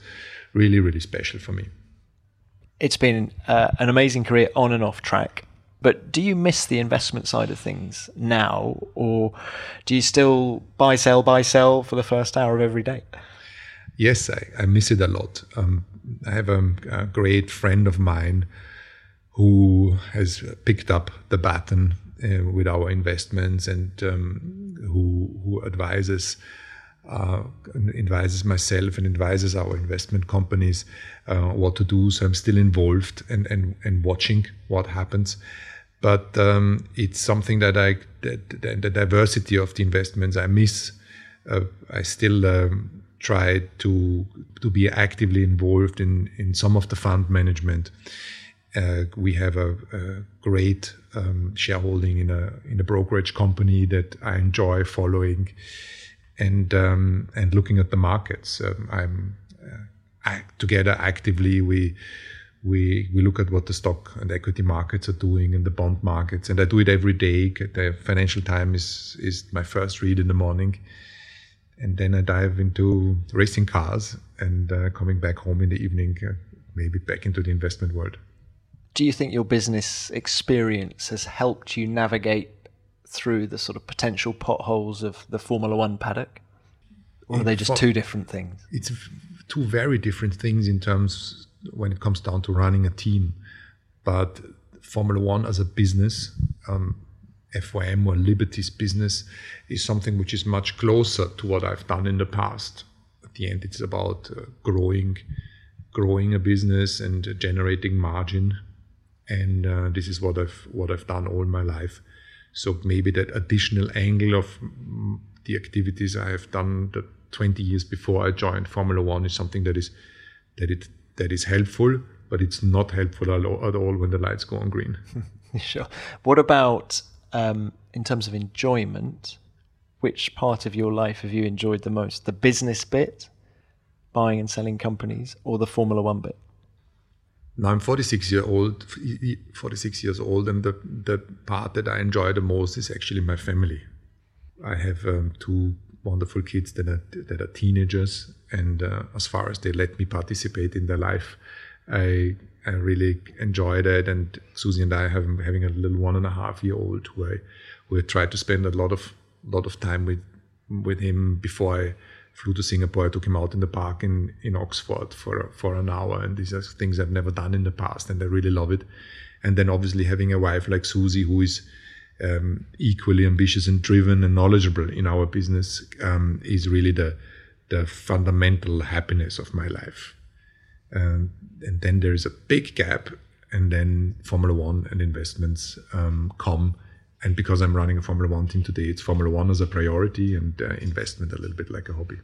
really, 0.54 0.80
really 0.80 1.00
special 1.00 1.38
for 1.38 1.52
me. 1.52 1.68
It's 2.80 2.96
been 2.96 3.30
uh, 3.46 3.68
an 3.78 3.88
amazing 3.88 4.24
career 4.24 4.48
on 4.56 4.72
and 4.72 4.82
off 4.82 5.02
track. 5.02 5.44
But 5.82 6.12
do 6.12 6.22
you 6.22 6.36
miss 6.36 6.66
the 6.66 6.78
investment 6.78 7.26
side 7.26 7.50
of 7.50 7.58
things 7.58 8.08
now, 8.14 8.78
or 8.94 9.32
do 9.84 9.96
you 9.96 10.02
still 10.02 10.62
buy, 10.78 10.94
sell, 10.94 11.22
buy, 11.22 11.42
sell 11.42 11.82
for 11.82 11.96
the 11.96 12.04
first 12.04 12.36
hour 12.36 12.54
of 12.54 12.62
every 12.62 12.84
day? 12.84 13.02
Yes, 13.96 14.30
I, 14.30 14.46
I 14.58 14.66
miss 14.66 14.90
it 14.90 15.00
a 15.00 15.08
lot. 15.08 15.42
Um, 15.56 15.84
I 16.26 16.30
have 16.30 16.48
a, 16.48 16.72
a, 16.90 17.06
great 17.06 17.50
friend 17.50 17.86
of 17.86 17.98
mine 17.98 18.46
who 19.32 19.96
has 20.12 20.42
picked 20.64 20.90
up 20.90 21.10
the 21.28 21.38
baton 21.38 21.94
uh, 22.22 22.50
with 22.50 22.66
our 22.66 22.88
investments 22.88 23.66
and 23.66 23.90
um, 24.02 24.76
who, 24.80 25.30
who 25.44 25.66
advises. 25.66 26.36
Uh, 27.08 27.42
advises 27.98 28.44
myself 28.44 28.96
and 28.96 29.08
advises 29.08 29.56
our 29.56 29.76
investment 29.76 30.28
companies 30.28 30.84
uh, 31.26 31.48
what 31.48 31.74
to 31.74 31.82
do. 31.82 32.12
So 32.12 32.26
I'm 32.26 32.34
still 32.34 32.56
involved 32.56 33.24
and, 33.28 33.44
and, 33.48 33.74
and 33.82 34.04
watching 34.04 34.46
what 34.68 34.86
happens 34.86 35.36
but 36.02 36.36
um, 36.36 36.84
it's 36.96 37.20
something 37.20 37.60
that 37.60 37.76
I 37.76 37.96
that, 38.20 38.82
the 38.82 38.90
diversity 38.90 39.56
of 39.56 39.74
the 39.74 39.82
investments 39.82 40.36
I 40.36 40.46
miss. 40.48 40.92
Uh, 41.48 41.62
I 41.90 42.02
still 42.02 42.44
um, 42.44 43.02
try 43.18 43.62
to 43.78 44.26
to 44.60 44.70
be 44.70 44.88
actively 44.88 45.42
involved 45.42 46.00
in 46.00 46.28
in 46.38 46.54
some 46.54 46.76
of 46.76 46.88
the 46.88 46.96
fund 46.96 47.30
management. 47.30 47.90
Uh, 48.74 49.04
we 49.16 49.34
have 49.34 49.56
a, 49.56 49.76
a 49.92 50.22
great 50.40 50.94
um, 51.14 51.54
shareholding 51.54 52.18
in 52.18 52.30
a 52.30 52.52
in 52.70 52.80
a 52.80 52.84
brokerage 52.84 53.34
company 53.34 53.86
that 53.86 54.16
I 54.22 54.36
enjoy 54.36 54.84
following, 54.84 55.48
and 56.38 56.74
um, 56.74 57.28
and 57.34 57.54
looking 57.54 57.78
at 57.78 57.90
the 57.90 57.96
markets. 57.96 58.60
Um, 58.60 58.88
I'm 58.90 59.36
uh, 60.26 60.40
together 60.58 60.96
actively 60.98 61.60
we 61.60 61.94
we 62.64 63.08
we 63.12 63.22
look 63.22 63.40
at 63.40 63.50
what 63.50 63.66
the 63.66 63.72
stock 63.72 64.12
and 64.20 64.30
equity 64.30 64.62
markets 64.62 65.08
are 65.08 65.14
doing 65.14 65.54
and 65.54 65.64
the 65.64 65.70
bond 65.70 66.02
markets 66.02 66.48
and 66.48 66.60
i 66.60 66.64
do 66.64 66.78
it 66.78 66.88
every 66.88 67.12
day. 67.12 67.48
The 67.50 67.96
financial 68.04 68.42
time 68.42 68.74
is 68.74 69.16
is 69.18 69.44
my 69.52 69.62
first 69.62 70.02
read 70.02 70.18
in 70.18 70.28
the 70.28 70.34
morning. 70.34 70.78
And 71.78 71.96
then 71.96 72.14
i 72.14 72.20
dive 72.20 72.60
into 72.60 73.16
racing 73.32 73.66
cars 73.66 74.16
and 74.38 74.70
uh, 74.70 74.90
coming 74.90 75.18
back 75.18 75.38
home 75.38 75.60
in 75.60 75.70
the 75.70 75.82
evening 75.82 76.16
uh, 76.22 76.32
maybe 76.76 76.98
back 76.98 77.26
into 77.26 77.42
the 77.42 77.50
investment 77.50 77.94
world. 77.94 78.16
Do 78.94 79.04
you 79.04 79.12
think 79.12 79.32
your 79.32 79.44
business 79.44 80.10
experience 80.10 81.08
has 81.08 81.24
helped 81.24 81.76
you 81.76 81.86
navigate 81.88 82.50
through 83.08 83.46
the 83.46 83.58
sort 83.58 83.76
of 83.76 83.86
potential 83.86 84.32
potholes 84.32 85.02
of 85.02 85.26
the 85.28 85.38
formula 85.38 85.76
1 85.76 85.98
paddock? 85.98 86.40
Or 87.28 87.40
are 87.40 87.44
they 87.44 87.56
just 87.56 87.76
two 87.76 87.92
different 87.92 88.28
things? 88.28 88.60
It's 88.70 88.92
two 89.48 89.64
very 89.64 89.98
different 89.98 90.34
things 90.34 90.68
in 90.68 90.78
terms 90.78 91.46
when 91.70 91.92
it 91.92 92.00
comes 92.00 92.20
down 92.20 92.42
to 92.42 92.52
running 92.52 92.86
a 92.86 92.90
team. 92.90 93.34
But 94.04 94.40
Formula 94.80 95.20
One 95.20 95.46
as 95.46 95.58
a 95.58 95.64
business, 95.64 96.32
um, 96.68 96.96
FOM 97.54 98.06
or 98.06 98.16
Liberty's 98.16 98.70
business, 98.70 99.24
is 99.68 99.84
something 99.84 100.18
which 100.18 100.34
is 100.34 100.44
much 100.44 100.76
closer 100.76 101.28
to 101.28 101.46
what 101.46 101.64
I've 101.64 101.86
done 101.86 102.06
in 102.06 102.18
the 102.18 102.26
past. 102.26 102.84
At 103.24 103.34
the 103.34 103.50
end, 103.50 103.64
it's 103.64 103.80
about 103.80 104.30
uh, 104.30 104.42
growing, 104.62 105.18
growing 105.92 106.34
a 106.34 106.38
business 106.38 107.00
and 107.00 107.26
uh, 107.26 107.32
generating 107.34 107.96
margin, 107.96 108.58
and 109.28 109.66
uh, 109.66 109.88
this 109.90 110.08
is 110.08 110.20
what 110.20 110.38
I've 110.38 110.66
what 110.72 110.90
I've 110.90 111.06
done 111.06 111.26
all 111.26 111.44
my 111.44 111.62
life. 111.62 112.00
So 112.52 112.78
maybe 112.84 113.10
that 113.12 113.34
additional 113.34 113.88
angle 113.96 114.34
of 114.34 114.58
mm, 114.60 115.20
the 115.44 115.56
activities 115.56 116.16
I 116.16 116.30
have 116.30 116.50
done 116.50 116.90
the 116.92 117.04
20 117.30 117.62
years 117.62 117.82
before 117.82 118.26
I 118.26 118.30
joined 118.30 118.68
Formula 118.68 119.00
One 119.00 119.24
is 119.24 119.32
something 119.32 119.64
that 119.64 119.76
is 119.76 119.90
that 120.58 120.70
it 120.70 120.88
that 121.16 121.32
is 121.32 121.44
helpful, 121.44 122.00
but 122.28 122.40
it's 122.40 122.62
not 122.62 122.90
helpful 122.92 123.32
at 123.34 123.74
all 123.74 123.96
when 123.96 124.10
the 124.10 124.18
lights 124.18 124.44
go 124.44 124.56
on 124.56 124.70
green. 124.70 124.98
sure. 125.58 125.86
What 126.22 126.38
about 126.38 127.02
um, 127.32 127.72
in 127.94 128.04
terms 128.04 128.26
of 128.26 128.34
enjoyment? 128.34 129.38
Which 130.00 130.34
part 130.34 130.66
of 130.66 130.74
your 130.74 130.92
life 130.92 131.20
have 131.20 131.32
you 131.32 131.44
enjoyed 131.44 131.82
the 131.82 131.90
most? 131.90 132.26
The 132.26 132.32
business 132.32 132.84
bit, 132.84 133.28
buying 134.12 134.40
and 134.40 134.50
selling 134.50 134.76
companies, 134.76 135.36
or 135.44 135.58
the 135.58 135.66
Formula 135.66 136.02
One 136.02 136.20
bit? 136.20 136.36
Now 137.56 137.68
I'm 137.68 137.80
46 137.80 138.32
year 138.32 138.44
old, 138.44 138.84
46 139.54 140.02
years 140.02 140.18
old, 140.18 140.48
and 140.48 140.64
the 140.64 140.72
the 140.82 141.18
part 141.46 141.74
that 141.74 141.86
I 141.86 142.00
enjoy 142.00 142.32
the 142.32 142.40
most 142.40 142.76
is 142.76 142.90
actually 142.90 143.20
my 143.20 143.36
family. 143.36 143.82
I 144.64 144.74
have 144.74 145.04
um, 145.04 145.32
two 145.38 145.76
wonderful 146.04 146.42
kids 146.42 146.72
that 146.72 146.88
are 146.88 147.02
that 147.12 147.40
are 147.40 147.46
teenagers, 147.48 148.30
and 148.50 148.82
uh, 148.82 149.02
as 149.14 149.26
far 149.26 149.50
as 149.50 149.58
they 149.58 149.72
let 149.72 149.98
me 149.98 150.04
participate 150.04 150.74
in 150.74 150.86
their 150.86 150.98
life, 150.98 151.36
I 151.88 152.36
I 152.66 152.70
really 152.70 153.20
enjoy 153.40 153.82
that. 153.82 154.08
And 154.08 154.38
Susie 154.54 154.82
and 154.82 154.92
I 154.92 155.08
have 155.08 155.24
having 155.40 155.64
a 155.64 155.68
little 155.68 155.98
one 155.98 156.16
and 156.16 156.26
a 156.26 156.30
half 156.30 156.62
year 156.62 156.74
old 156.74 157.08
who 157.08 157.26
I 157.26 157.36
who 157.88 157.98
I 157.98 158.02
tried 158.02 158.30
to 158.32 158.36
spend 158.36 158.66
a 158.66 158.70
lot 158.70 158.92
of 158.92 159.12
lot 159.44 159.66
of 159.66 159.80
time 159.80 160.06
with 160.06 160.22
with 160.68 161.00
him 161.00 161.36
before 161.36 161.80
I 161.80 161.94
flew 162.32 162.54
to 162.54 162.62
Singapore. 162.62 163.06
I 163.06 163.10
took 163.10 163.26
him 163.26 163.36
out 163.36 163.54
in 163.54 163.60
the 163.60 163.66
park 163.66 164.02
in 164.02 164.34
in 164.42 164.56
Oxford 164.56 165.14
for 165.14 165.50
for 165.52 165.74
an 165.74 165.88
hour, 165.88 166.22
and 166.22 166.36
these 166.36 166.52
are 166.52 166.62
things 166.62 166.98
I've 166.98 167.10
never 167.10 167.30
done 167.30 167.54
in 167.54 167.64
the 167.64 167.70
past, 167.70 168.10
and 168.10 168.22
I 168.22 168.26
really 168.26 168.50
love 168.50 168.72
it. 168.72 168.84
And 169.44 169.56
then 169.56 169.68
obviously 169.68 170.04
having 170.04 170.32
a 170.32 170.38
wife 170.38 170.68
like 170.68 170.84
Susie 170.84 171.24
who 171.24 171.40
is 171.40 171.62
um, 172.22 172.66
equally 172.78 173.26
ambitious 173.26 173.66
and 173.66 173.82
driven 173.82 174.22
and 174.24 174.34
knowledgeable 174.34 174.88
in 174.90 175.06
our 175.06 175.26
business 175.26 175.84
um, 176.02 176.40
is 176.44 176.68
really 176.68 176.92
the 176.92 177.16
the 177.68 177.86
fundamental 177.86 178.82
happiness 178.82 179.38
of 179.38 179.54
my 179.54 179.66
life. 179.66 180.14
Um, 180.94 181.30
and 181.62 181.80
then 181.80 182.00
there 182.00 182.12
is 182.12 182.26
a 182.26 182.30
big 182.30 182.74
gap, 182.74 183.08
and 183.50 183.72
then 183.72 184.14
Formula 184.24 184.52
One 184.52 184.86
and 184.90 185.00
investments 185.00 185.78
um, 185.92 186.32
come. 186.38 186.74
And 187.24 187.34
because 187.34 187.62
I'm 187.62 187.74
running 187.74 187.96
a 187.96 188.02
Formula 188.02 188.34
One 188.34 188.46
team 188.46 188.62
today, 188.62 188.84
it's 188.84 189.00
Formula 189.00 189.30
One 189.30 189.48
as 189.50 189.60
a 189.60 189.66
priority 189.66 190.36
and 190.36 190.60
uh, 190.60 190.74
investment 190.80 191.32
a 191.32 191.40
little 191.40 191.56
bit 191.56 191.70
like 191.70 191.88
a 191.88 191.94
hobby. 191.94 192.18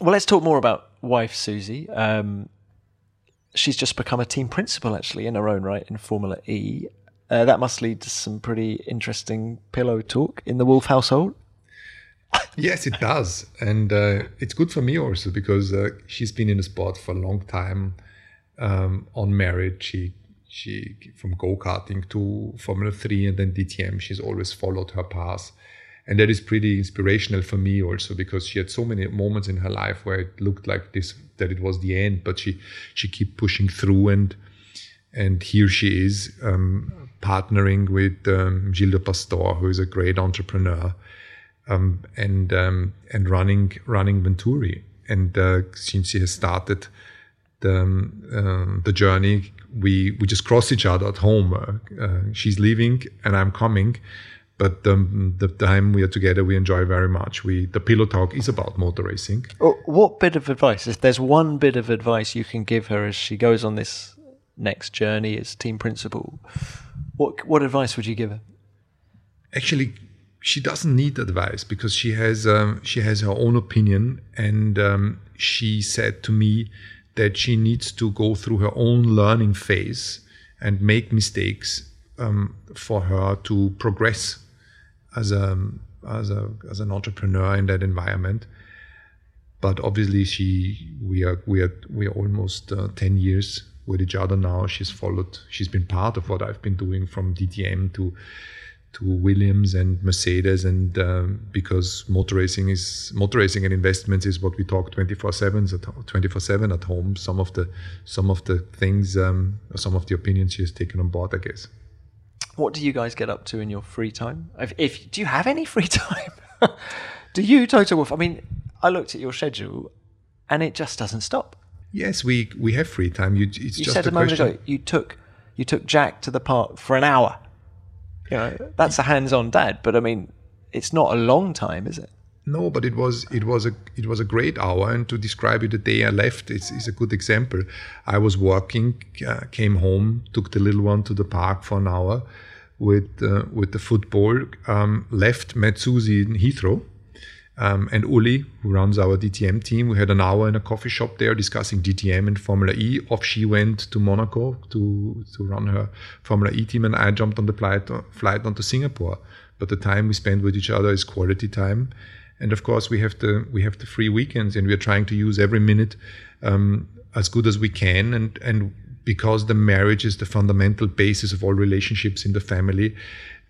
Well, 0.00 0.10
let's 0.10 0.26
talk 0.26 0.42
more 0.42 0.58
about 0.58 0.90
wife 1.02 1.34
Susie. 1.34 1.88
Um, 1.90 2.48
she's 3.54 3.76
just 3.76 3.96
become 3.96 4.18
a 4.18 4.24
team 4.24 4.48
principal, 4.48 4.96
actually, 4.96 5.26
in 5.26 5.36
her 5.36 5.48
own 5.48 5.62
right 5.62 5.84
in 5.88 5.98
Formula 5.98 6.38
E. 6.46 6.86
Uh, 7.30 7.44
that 7.44 7.58
must 7.58 7.80
lead 7.80 8.00
to 8.02 8.10
some 8.10 8.38
pretty 8.38 8.74
interesting 8.86 9.58
pillow 9.72 10.02
talk 10.02 10.42
in 10.44 10.58
the 10.58 10.64
Wolff 10.64 10.86
household. 10.86 11.34
yes, 12.56 12.86
it 12.86 12.94
does, 13.00 13.46
and 13.60 13.92
uh, 13.92 14.24
it's 14.40 14.54
good 14.54 14.70
for 14.70 14.82
me 14.82 14.98
also 14.98 15.30
because 15.30 15.72
uh, 15.72 15.88
she's 16.06 16.32
been 16.32 16.48
in 16.48 16.58
the 16.58 16.62
sport 16.62 16.98
for 16.98 17.12
a 17.12 17.18
long 17.18 17.40
time. 17.46 17.94
Um, 18.56 19.08
on 19.14 19.36
marriage. 19.36 19.82
she 19.82 20.12
she 20.48 20.96
from 21.16 21.34
go 21.34 21.56
karting 21.56 22.08
to 22.10 22.54
Formula 22.56 22.92
Three 22.92 23.26
and 23.26 23.36
then 23.36 23.52
DTM. 23.52 24.00
She's 24.00 24.20
always 24.20 24.52
followed 24.52 24.92
her 24.92 25.02
path, 25.02 25.50
and 26.06 26.20
that 26.20 26.30
is 26.30 26.40
pretty 26.40 26.78
inspirational 26.78 27.42
for 27.42 27.56
me 27.56 27.82
also 27.82 28.14
because 28.14 28.46
she 28.46 28.60
had 28.60 28.70
so 28.70 28.84
many 28.84 29.08
moments 29.08 29.48
in 29.48 29.56
her 29.56 29.70
life 29.70 30.06
where 30.06 30.20
it 30.20 30.40
looked 30.40 30.68
like 30.68 30.92
this 30.92 31.14
that 31.38 31.50
it 31.50 31.58
was 31.58 31.80
the 31.80 31.98
end, 31.98 32.22
but 32.22 32.38
she 32.38 32.60
she 32.94 33.08
kept 33.08 33.36
pushing 33.36 33.68
through 33.68 34.08
and 34.08 34.36
and 35.14 35.42
here 35.42 35.68
she 35.68 36.04
is 36.04 36.32
um, 36.42 36.92
partnering 37.20 37.88
with 37.88 38.16
um, 38.26 38.72
Gildo 38.72 39.04
Pastor, 39.04 39.54
who 39.54 39.68
is 39.68 39.78
a 39.78 39.86
great 39.86 40.18
entrepreneur, 40.18 40.94
um, 41.68 42.02
and 42.16 42.52
um, 42.52 42.94
and 43.12 43.28
running 43.28 43.72
running 43.86 44.22
Venturi. 44.22 44.84
And 45.08 45.36
uh, 45.36 45.62
since 45.74 46.08
she 46.08 46.20
has 46.20 46.32
started 46.32 46.86
the 47.60 47.80
um, 47.80 48.82
the 48.84 48.92
journey, 48.92 49.52
we 49.78 50.12
we 50.20 50.26
just 50.26 50.44
cross 50.44 50.72
each 50.72 50.86
other 50.86 51.08
at 51.08 51.18
home. 51.18 51.54
Uh, 51.54 52.02
uh, 52.02 52.20
she's 52.32 52.58
leaving 52.58 53.02
and 53.24 53.36
I'm 53.36 53.52
coming, 53.52 53.96
but 54.58 54.84
the 54.84 55.54
time 55.58 55.92
we 55.92 56.02
are 56.02 56.08
together, 56.08 56.44
we 56.44 56.56
enjoy 56.56 56.84
very 56.84 57.08
much. 57.08 57.44
We 57.44 57.66
the 57.66 57.80
pillow 57.80 58.06
talk 58.06 58.34
is 58.34 58.48
about 58.48 58.78
motor 58.78 59.02
racing. 59.02 59.46
Oh, 59.60 59.78
what 59.84 60.20
bit 60.20 60.36
of 60.36 60.48
advice? 60.48 60.86
If 60.86 61.00
there's 61.00 61.20
one 61.20 61.58
bit 61.58 61.76
of 61.76 61.90
advice 61.90 62.34
you 62.34 62.44
can 62.44 62.64
give 62.64 62.88
her 62.88 63.06
as 63.06 63.14
she 63.14 63.36
goes 63.36 63.64
on 63.64 63.74
this 63.74 64.13
next 64.56 64.92
journey 64.92 65.38
as 65.38 65.54
team 65.54 65.78
principal, 65.78 66.38
what 67.16 67.46
what 67.46 67.62
advice 67.62 67.96
would 67.96 68.06
you 68.06 68.14
give 68.14 68.30
her? 68.30 68.40
Actually, 69.54 69.94
she 70.40 70.60
doesn't 70.60 70.94
need 70.94 71.18
advice 71.18 71.64
because 71.64 71.94
she 71.94 72.12
has 72.12 72.46
um, 72.46 72.80
she 72.82 73.00
has 73.00 73.20
her 73.20 73.30
own 73.30 73.56
opinion, 73.56 74.20
and 74.36 74.78
um, 74.78 75.20
she 75.36 75.80
said 75.82 76.22
to 76.24 76.32
me 76.32 76.70
that 77.14 77.36
she 77.36 77.56
needs 77.56 77.92
to 77.92 78.10
go 78.10 78.34
through 78.34 78.58
her 78.58 78.76
own 78.76 79.02
learning 79.02 79.54
phase 79.54 80.20
and 80.60 80.80
make 80.80 81.12
mistakes 81.12 81.88
um, 82.18 82.56
for 82.74 83.02
her 83.02 83.36
to 83.44 83.74
progress 83.78 84.38
as 85.16 85.30
a 85.32 85.56
as 86.08 86.30
a 86.30 86.50
as 86.70 86.80
an 86.80 86.90
entrepreneur 86.90 87.56
in 87.56 87.66
that 87.66 87.82
environment. 87.82 88.46
But 89.60 89.80
obviously, 89.80 90.24
she 90.24 90.90
we 91.00 91.22
are 91.24 91.40
we 91.46 91.62
are 91.62 91.72
we 91.88 92.06
are 92.06 92.12
almost 92.12 92.70
uh, 92.72 92.88
ten 92.96 93.16
years 93.16 93.62
with 93.86 94.00
each 94.00 94.14
other 94.14 94.36
now. 94.36 94.66
She's 94.66 94.90
followed, 94.90 95.38
she's 95.50 95.68
been 95.68 95.86
part 95.86 96.16
of 96.16 96.28
what 96.28 96.42
I've 96.42 96.62
been 96.62 96.76
doing 96.76 97.06
from 97.06 97.34
DTM 97.34 97.92
to 97.94 98.14
to 98.94 99.04
Williams 99.04 99.74
and 99.74 100.02
Mercedes, 100.02 100.64
and 100.64 100.96
um, 100.98 101.40
because 101.50 102.04
motor 102.08 102.36
racing 102.36 102.68
is 102.68 103.12
motor 103.14 103.38
racing 103.38 103.64
and 103.64 103.74
investments 103.74 104.24
is 104.24 104.40
what 104.40 104.56
we 104.56 104.64
talk 104.64 104.92
24 104.92 105.32
seven 105.32 105.64
at 105.64 106.06
24 106.06 106.40
seven 106.40 106.72
at 106.72 106.84
home. 106.84 107.16
Some 107.16 107.40
of 107.40 107.52
the 107.52 107.68
some 108.04 108.30
of 108.30 108.44
the 108.44 108.60
things, 108.72 109.16
um, 109.16 109.60
some 109.76 109.94
of 109.94 110.06
the 110.06 110.14
opinions 110.14 110.54
she 110.54 110.62
has 110.62 110.70
taken 110.70 111.00
on 111.00 111.08
board, 111.08 111.34
I 111.34 111.38
guess. 111.38 111.66
What 112.56 112.72
do 112.72 112.84
you 112.84 112.92
guys 112.92 113.14
get 113.16 113.28
up 113.28 113.44
to 113.46 113.58
in 113.58 113.68
your 113.68 113.82
free 113.82 114.12
time? 114.12 114.50
If, 114.58 114.72
if 114.78 115.10
do 115.10 115.20
you 115.20 115.26
have 115.26 115.46
any 115.46 115.64
free 115.74 115.88
time? 115.88 116.30
do 117.34 117.42
you, 117.42 117.66
Toto 117.66 117.96
Wolff? 117.96 118.12
I 118.12 118.16
mean, 118.16 118.46
I 118.82 118.90
looked 118.90 119.14
at 119.14 119.20
your 119.20 119.32
schedule, 119.32 119.90
and 120.48 120.62
it 120.62 120.74
just 120.74 120.98
doesn't 120.98 121.22
stop. 121.22 121.56
Yes, 121.94 122.24
we 122.24 122.50
we 122.58 122.72
have 122.72 122.88
free 122.88 123.08
time. 123.08 123.36
You, 123.36 123.46
it's 123.46 123.78
you 123.78 123.84
just 123.84 123.92
said 123.92 124.06
a, 124.06 124.08
a 124.08 124.12
moment 124.12 124.30
question. 124.30 124.48
ago 124.48 124.58
you 124.66 124.78
took 124.78 125.16
you 125.54 125.64
took 125.64 125.86
Jack 125.86 126.20
to 126.22 126.30
the 126.32 126.40
park 126.40 126.76
for 126.76 126.96
an 126.96 127.04
hour. 127.04 127.38
You 128.30 128.36
know 128.36 128.72
that's 128.76 128.98
a 128.98 129.02
hands-on 129.02 129.50
dad, 129.50 129.78
but 129.84 129.94
I 129.94 130.00
mean, 130.00 130.32
it's 130.72 130.92
not 130.92 131.12
a 131.12 131.16
long 131.16 131.52
time, 131.52 131.86
is 131.86 131.98
it? 131.98 132.10
No, 132.46 132.68
but 132.68 132.84
it 132.84 132.96
was 132.96 133.26
it 133.30 133.44
was 133.44 133.64
a 133.64 133.72
it 133.94 134.06
was 134.06 134.18
a 134.18 134.24
great 134.24 134.58
hour, 134.58 134.90
and 134.90 135.08
to 135.08 135.16
describe 135.16 135.62
it, 135.62 135.70
the 135.70 135.78
day 135.78 136.04
I 136.04 136.10
left 136.10 136.50
is, 136.50 136.72
is 136.72 136.88
a 136.88 136.92
good 136.92 137.12
example. 137.12 137.62
I 138.06 138.18
was 138.18 138.36
working, 138.36 139.00
uh, 139.24 139.42
came 139.52 139.76
home, 139.76 140.24
took 140.32 140.50
the 140.50 140.58
little 140.58 140.82
one 140.82 141.04
to 141.04 141.14
the 141.14 141.24
park 141.24 141.62
for 141.62 141.78
an 141.78 141.86
hour 141.86 142.22
with 142.80 143.22
uh, 143.22 143.44
with 143.52 143.70
the 143.70 143.78
football, 143.78 144.36
um, 144.66 145.06
left, 145.12 145.54
met 145.54 145.78
Susie 145.78 146.22
in 146.22 146.34
Heathrow, 146.34 146.82
um, 147.56 147.88
and 147.92 148.04
Uli, 148.04 148.44
who 148.62 148.70
runs 148.70 148.98
our 148.98 149.16
DTM 149.16 149.62
team, 149.62 149.88
we 149.88 149.96
had 149.96 150.10
an 150.10 150.20
hour 150.20 150.48
in 150.48 150.56
a 150.56 150.60
coffee 150.60 150.88
shop 150.88 151.18
there 151.18 151.34
discussing 151.34 151.80
DTM 151.80 152.26
and 152.26 152.40
Formula 152.40 152.72
E. 152.72 153.00
Off 153.10 153.24
she 153.24 153.44
went 153.44 153.90
to 153.92 154.00
Monaco 154.00 154.56
to, 154.70 155.24
to 155.36 155.44
run 155.44 155.68
her 155.68 155.88
Formula 156.22 156.52
E 156.52 156.64
team, 156.64 156.84
and 156.84 156.96
I 156.96 157.12
jumped 157.12 157.38
on 157.38 157.46
the 157.46 157.52
flight, 157.52 157.88
flight 158.10 158.44
onto 158.44 158.62
Singapore. 158.62 159.18
But 159.60 159.68
the 159.68 159.76
time 159.76 160.08
we 160.08 160.14
spend 160.14 160.42
with 160.42 160.56
each 160.56 160.68
other 160.68 160.90
is 160.90 161.04
quality 161.04 161.46
time. 161.46 161.90
And 162.40 162.52
of 162.52 162.64
course, 162.64 162.90
we 162.90 162.98
have 163.00 163.16
the 163.20 163.46
we 163.52 163.62
have 163.62 163.78
the 163.78 163.86
free 163.86 164.08
weekends, 164.08 164.56
and 164.56 164.66
we 164.66 164.72
are 164.72 164.84
trying 164.88 165.06
to 165.06 165.14
use 165.14 165.38
every 165.38 165.60
minute 165.60 165.94
um, 166.42 166.88
as 167.14 167.28
good 167.28 167.46
as 167.46 167.56
we 167.56 167.68
can. 167.68 168.12
And 168.12 168.36
and 168.42 168.74
because 169.04 169.46
the 169.46 169.54
marriage 169.54 170.04
is 170.04 170.16
the 170.16 170.26
fundamental 170.26 170.88
basis 170.88 171.32
of 171.32 171.44
all 171.44 171.54
relationships 171.54 172.24
in 172.24 172.32
the 172.32 172.40
family, 172.40 172.96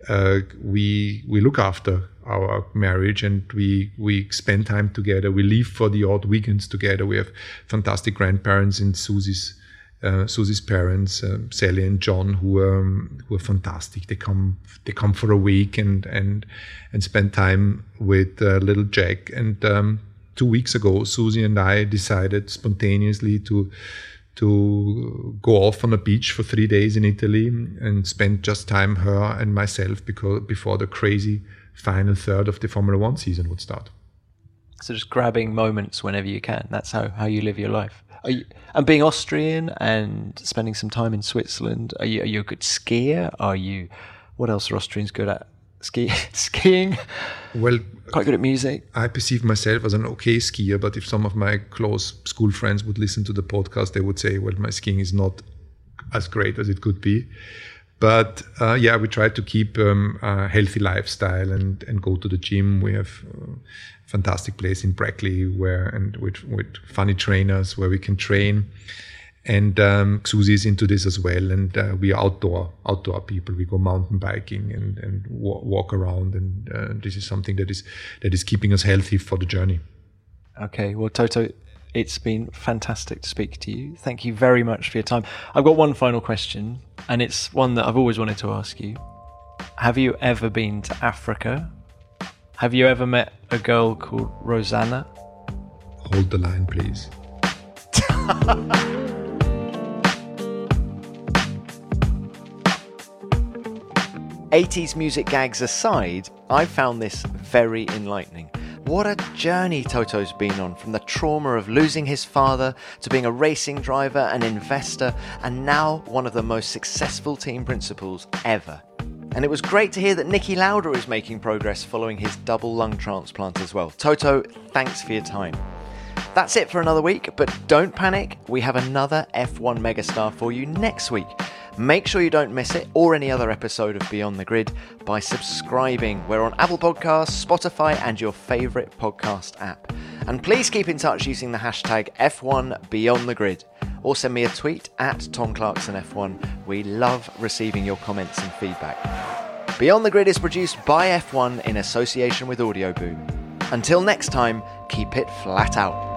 uh, 0.09 0.41
we 0.63 1.25
we 1.29 1.41
look 1.41 1.59
after 1.59 2.09
our 2.27 2.65
marriage 2.75 3.23
and 3.23 3.51
we 3.53 3.93
we 3.99 4.29
spend 4.31 4.67
time 4.67 4.91
together. 4.91 5.31
We 5.31 5.43
leave 5.43 5.67
for 5.67 5.89
the 5.89 6.05
odd 6.05 6.25
weekends 6.25 6.67
together. 6.69 7.07
We 7.07 7.17
have 7.17 7.31
fantastic 7.69 8.15
grandparents 8.15 8.81
in 8.81 8.95
Susie's 8.95 9.61
uh, 10.03 10.27
Susie's 10.27 10.61
parents, 10.61 11.23
um, 11.23 11.51
Sally 11.51 11.87
and 11.87 12.01
John, 12.01 12.35
who 12.35 12.59
are 12.59 12.81
um, 12.81 13.19
who 13.27 13.37
are 13.37 13.41
fantastic. 13.41 14.07
They 14.07 14.17
come 14.17 14.59
they 14.85 14.93
come 14.93 15.13
for 15.13 15.33
a 15.33 15.37
week 15.37 15.79
and 15.79 16.07
and 16.07 16.47
and 16.93 17.03
spend 17.03 17.33
time 17.33 17.85
with 17.99 18.41
uh, 18.43 18.59
little 18.59 18.85
Jack 18.85 19.31
and 19.31 19.65
um, 19.65 20.01
two 20.37 20.47
weeks 20.47 20.75
ago, 20.75 21.05
Susie 21.05 21.45
and 21.45 21.59
I 21.59 21.85
decided 21.85 22.51
spontaneously 22.51 23.39
to 23.41 23.71
to 24.37 25.39
go 25.43 25.53
off 25.53 25.85
on 25.85 25.93
a 25.93 25.99
beach 25.99 26.33
for 26.33 26.43
three 26.43 26.67
days 26.67 26.97
in 26.97 27.05
Italy 27.05 27.49
and 27.49 28.07
spend 28.07 28.43
just 28.43 28.67
time 28.69 28.97
her 28.97 29.37
and 29.39 29.55
myself 29.55 30.05
because 30.05 30.43
before 30.47 30.77
the 30.77 30.87
crazy 30.87 31.43
final 31.75 32.15
third 32.15 32.49
of 32.49 32.61
the 32.61 32.69
Formula 32.69 32.99
One 32.99 33.17
season 33.17 33.49
would 33.49 33.61
start. 33.61 33.91
So 34.83 34.93
just 34.95 35.09
grabbing 35.09 35.55
moments 35.55 36.03
whenever 36.03 36.27
you 36.27 36.41
can. 36.41 36.67
That's 36.71 36.93
how, 36.93 37.09
how 37.09 37.27
you 37.27 37.43
live 37.43 37.59
your 37.59 37.71
life. 37.71 38.03
You, 38.25 38.45
and 38.75 38.87
being 38.87 39.03
Austrian 39.03 39.71
and 39.79 40.39
spending 40.39 40.75
some 40.75 40.91
time 40.91 41.15
in 41.15 41.23
Switzerland, 41.23 41.95
are 42.01 42.07
you, 42.07 42.23
are 42.23 42.27
you 42.27 42.41
a 42.41 42.45
good 42.45 42.61
skier? 42.61 43.35
Are 43.39 43.57
you, 43.57 43.89
what 44.37 44.51
else 44.51 44.71
are 44.71 44.77
Austrians 44.77 45.11
good 45.11 45.29
at? 45.29 45.47
Ski, 45.85 46.09
skiing? 46.33 46.97
Well, 47.55 47.79
quite 48.11 48.25
good 48.25 48.33
at 48.33 48.41
music. 48.41 48.89
I 48.95 49.07
perceive 49.07 49.45
myself 49.45 49.85
as 49.85 49.93
an 49.93 50.07
okay 50.07 50.39
skier, 50.39 50.81
but 50.81 50.97
if 50.97 51.07
some 51.07 51.27
of 51.27 51.37
my 51.37 51.59
close 51.59 52.23
school 52.25 52.51
friends 52.51 52.83
would 52.85 52.99
listen 52.99 53.23
to 53.25 53.35
the 53.35 53.43
podcast, 53.43 53.93
they 53.93 54.01
would 54.01 54.19
say, 54.19 54.39
well, 54.39 54.55
my 54.57 54.71
skiing 54.71 54.99
is 54.99 55.13
not 55.13 55.43
as 56.15 56.27
great 56.27 56.59
as 56.59 56.71
it 56.71 56.81
could 56.81 57.03
be. 57.03 57.27
But 58.01 58.43
uh, 58.63 58.75
yeah, 58.75 58.97
we 58.97 59.09
try 59.09 59.29
to 59.29 59.43
keep 59.43 59.77
um, 59.79 60.19
a 60.23 60.49
healthy 60.49 60.81
lifestyle 60.81 61.53
and, 61.53 61.83
and 61.83 62.01
go 62.01 62.17
to 62.17 62.29
the 62.29 62.39
gym. 62.39 62.81
We 62.81 62.95
have 62.95 63.23
a 63.35 64.09
fantastic 64.09 64.57
place 64.57 64.85
in 64.85 64.93
Brackley 64.93 65.47
where 65.47 65.89
and 65.89 66.17
with, 66.17 66.43
with 66.45 66.77
funny 66.89 67.15
trainers 67.15 67.77
where 67.77 67.91
we 67.91 67.99
can 67.99 68.17
train. 68.17 68.71
And 69.47 69.79
um, 69.79 70.23
Susie 70.25 70.55
is 70.55 70.65
into 70.65 70.87
this 70.87 71.05
as 71.05 71.21
well, 71.21 71.51
and 71.51 71.77
uh, 71.77 71.97
we 72.01 72.13
are 72.13 72.25
outdoor 72.25 72.73
outdoor 72.89 73.21
people. 73.21 73.55
We 73.55 73.67
go 73.67 73.77
mountain 73.77 74.19
biking 74.19 74.73
and 74.73 74.99
and 74.99 75.27
walk 75.29 75.93
around, 75.93 76.35
and 76.35 76.73
uh, 76.73 76.95
this 76.95 77.15
is 77.15 77.27
something 77.27 77.57
that 77.57 77.71
is 77.71 77.85
that 78.23 78.33
is 78.33 78.43
keeping 78.43 78.73
us 78.73 78.83
healthy 78.83 79.19
for 79.19 79.37
the 79.37 79.45
journey. 79.45 79.81
Okay, 80.63 80.95
well, 80.95 81.11
Toto, 81.11 81.51
it's 81.93 82.17
been 82.19 82.47
fantastic 82.53 83.23
to 83.23 83.29
speak 83.29 83.61
to 83.61 83.71
you. 83.71 83.97
Thank 83.97 84.25
you 84.25 84.33
very 84.33 84.63
much 84.63 84.89
for 84.89 84.99
your 84.99 85.03
time. 85.03 85.25
I've 85.55 85.65
got 85.65 85.77
one 85.77 85.93
final 85.93 86.23
question, 86.23 86.79
and 87.09 87.21
it's 87.21 87.53
one 87.53 87.75
that 87.75 87.87
I've 87.87 87.97
always 87.97 88.19
wanted 88.19 88.39
to 88.39 88.53
ask 88.53 88.81
you. 88.81 88.97
Have 89.77 89.99
you 89.99 90.17
ever 90.21 90.49
been 90.49 90.81
to 90.83 91.05
Africa? 91.05 91.71
Have 92.57 92.73
you 92.73 92.87
ever 92.87 93.07
met 93.07 93.33
a 93.51 93.59
girl 93.59 93.95
called 93.95 94.33
Rosanna? 94.41 95.07
Hold 96.13 96.31
the 96.31 96.39
line, 96.39 96.67
please. 96.67 97.11
80s 104.55 104.95
music 104.95 105.27
gags 105.27 105.63
aside, 105.63 106.29
I 106.49 106.65
found 106.65 107.03
this 107.03 107.25
very 107.25 107.89
enlightening. 107.89 108.47
What 108.85 109.05
a 109.05 109.17
journey 109.35 109.83
Toto's 109.83 110.33
been 110.33 110.61
on 110.61 110.77
from 110.77 110.93
the 110.93 111.01
trauma 111.01 111.55
of 111.57 111.69
losing 111.69 112.07
his 112.07 112.25
father 112.25 112.73
to 113.01 113.11
being 113.11 113.27
a 113.27 113.33
racing 113.33 113.81
driver, 113.81 114.31
an 114.33 114.45
investor, 114.45 115.13
and 115.43 115.67
now 115.67 116.05
one 116.07 116.25
of 116.25 116.35
the 116.35 116.43
most 116.45 116.71
successful 116.71 117.37
team 117.37 117.65
principals 117.65 118.29
ever. 118.45 118.81
And 119.35 119.45
it 119.45 119.51
was 119.51 119.61
great 119.61 119.91
to 119.95 120.01
hear 120.01 120.15
that 120.15 120.29
Niki 120.29 120.57
Lauda 120.57 120.93
is 120.93 121.09
making 121.09 121.41
progress 121.41 121.83
following 121.83 122.17
his 122.17 122.37
double 122.37 122.77
lung 122.77 122.97
transplant 122.97 123.61
as 123.61 123.75
well. 123.75 123.91
Toto, 123.91 124.45
thanks 124.69 125.03
for 125.03 125.15
your 125.15 125.25
time. 125.25 125.57
That's 126.37 126.55
it 126.55 126.71
for 126.71 126.81
another 126.81 127.03
week, 127.03 127.31
but 127.35 127.53
don't 127.67 127.93
panic, 127.93 128.39
we 128.47 128.61
have 128.61 128.77
another 128.77 129.27
F1 129.35 129.79
megastar 129.79 130.33
for 130.33 130.53
you 130.53 130.65
next 130.65 131.11
week. 131.11 131.27
Make 131.77 132.07
sure 132.07 132.23
you 132.23 132.31
don't 132.31 132.55
miss 132.55 132.77
it 132.77 132.87
or 132.95 133.17
any 133.17 133.33
other 133.33 133.51
episode 133.51 134.01
of 134.01 134.09
Beyond 134.09 134.37
the 134.37 134.45
Grid 134.45 134.71
by 135.05 135.19
subscribing. 135.19 136.27
We're 136.29 136.43
on 136.43 136.55
Apple 136.61 136.79
Podcasts, 136.79 137.45
Spotify, 137.45 138.01
and 138.03 138.21
your 138.21 138.33
favourite 138.33 138.97
podcast 138.99 139.61
app. 139.61 139.93
And 140.29 140.41
please 140.41 140.71
keep 140.71 140.89
in 140.89 140.99
touch 140.99 141.27
using 141.27 141.51
the 141.51 141.59
hashtag 141.59 142.15
F1 142.17 142.91
Beyond 142.91 143.29
the 143.29 143.35
Grid 143.35 143.65
or 144.05 144.15
send 144.15 144.35
me 144.35 144.45
a 144.45 144.49
tweet 144.51 144.91
at 144.99 145.29
Tom 145.33 145.53
Clarkson 145.53 145.97
F1. 145.97 146.67
We 146.67 146.85
love 146.85 147.29
receiving 147.41 147.85
your 147.85 147.97
comments 147.97 148.39
and 148.39 148.53
feedback. 148.53 149.79
Beyond 149.79 150.05
the 150.05 150.11
Grid 150.11 150.29
is 150.29 150.39
produced 150.39 150.77
by 150.85 151.09
F1 151.09 151.67
in 151.67 151.79
association 151.79 152.47
with 152.47 152.61
Audioboom. 152.61 153.73
Until 153.73 154.01
next 154.01 154.29
time, 154.29 154.63
keep 154.89 155.17
it 155.17 155.29
flat 155.43 155.77
out. 155.77 156.14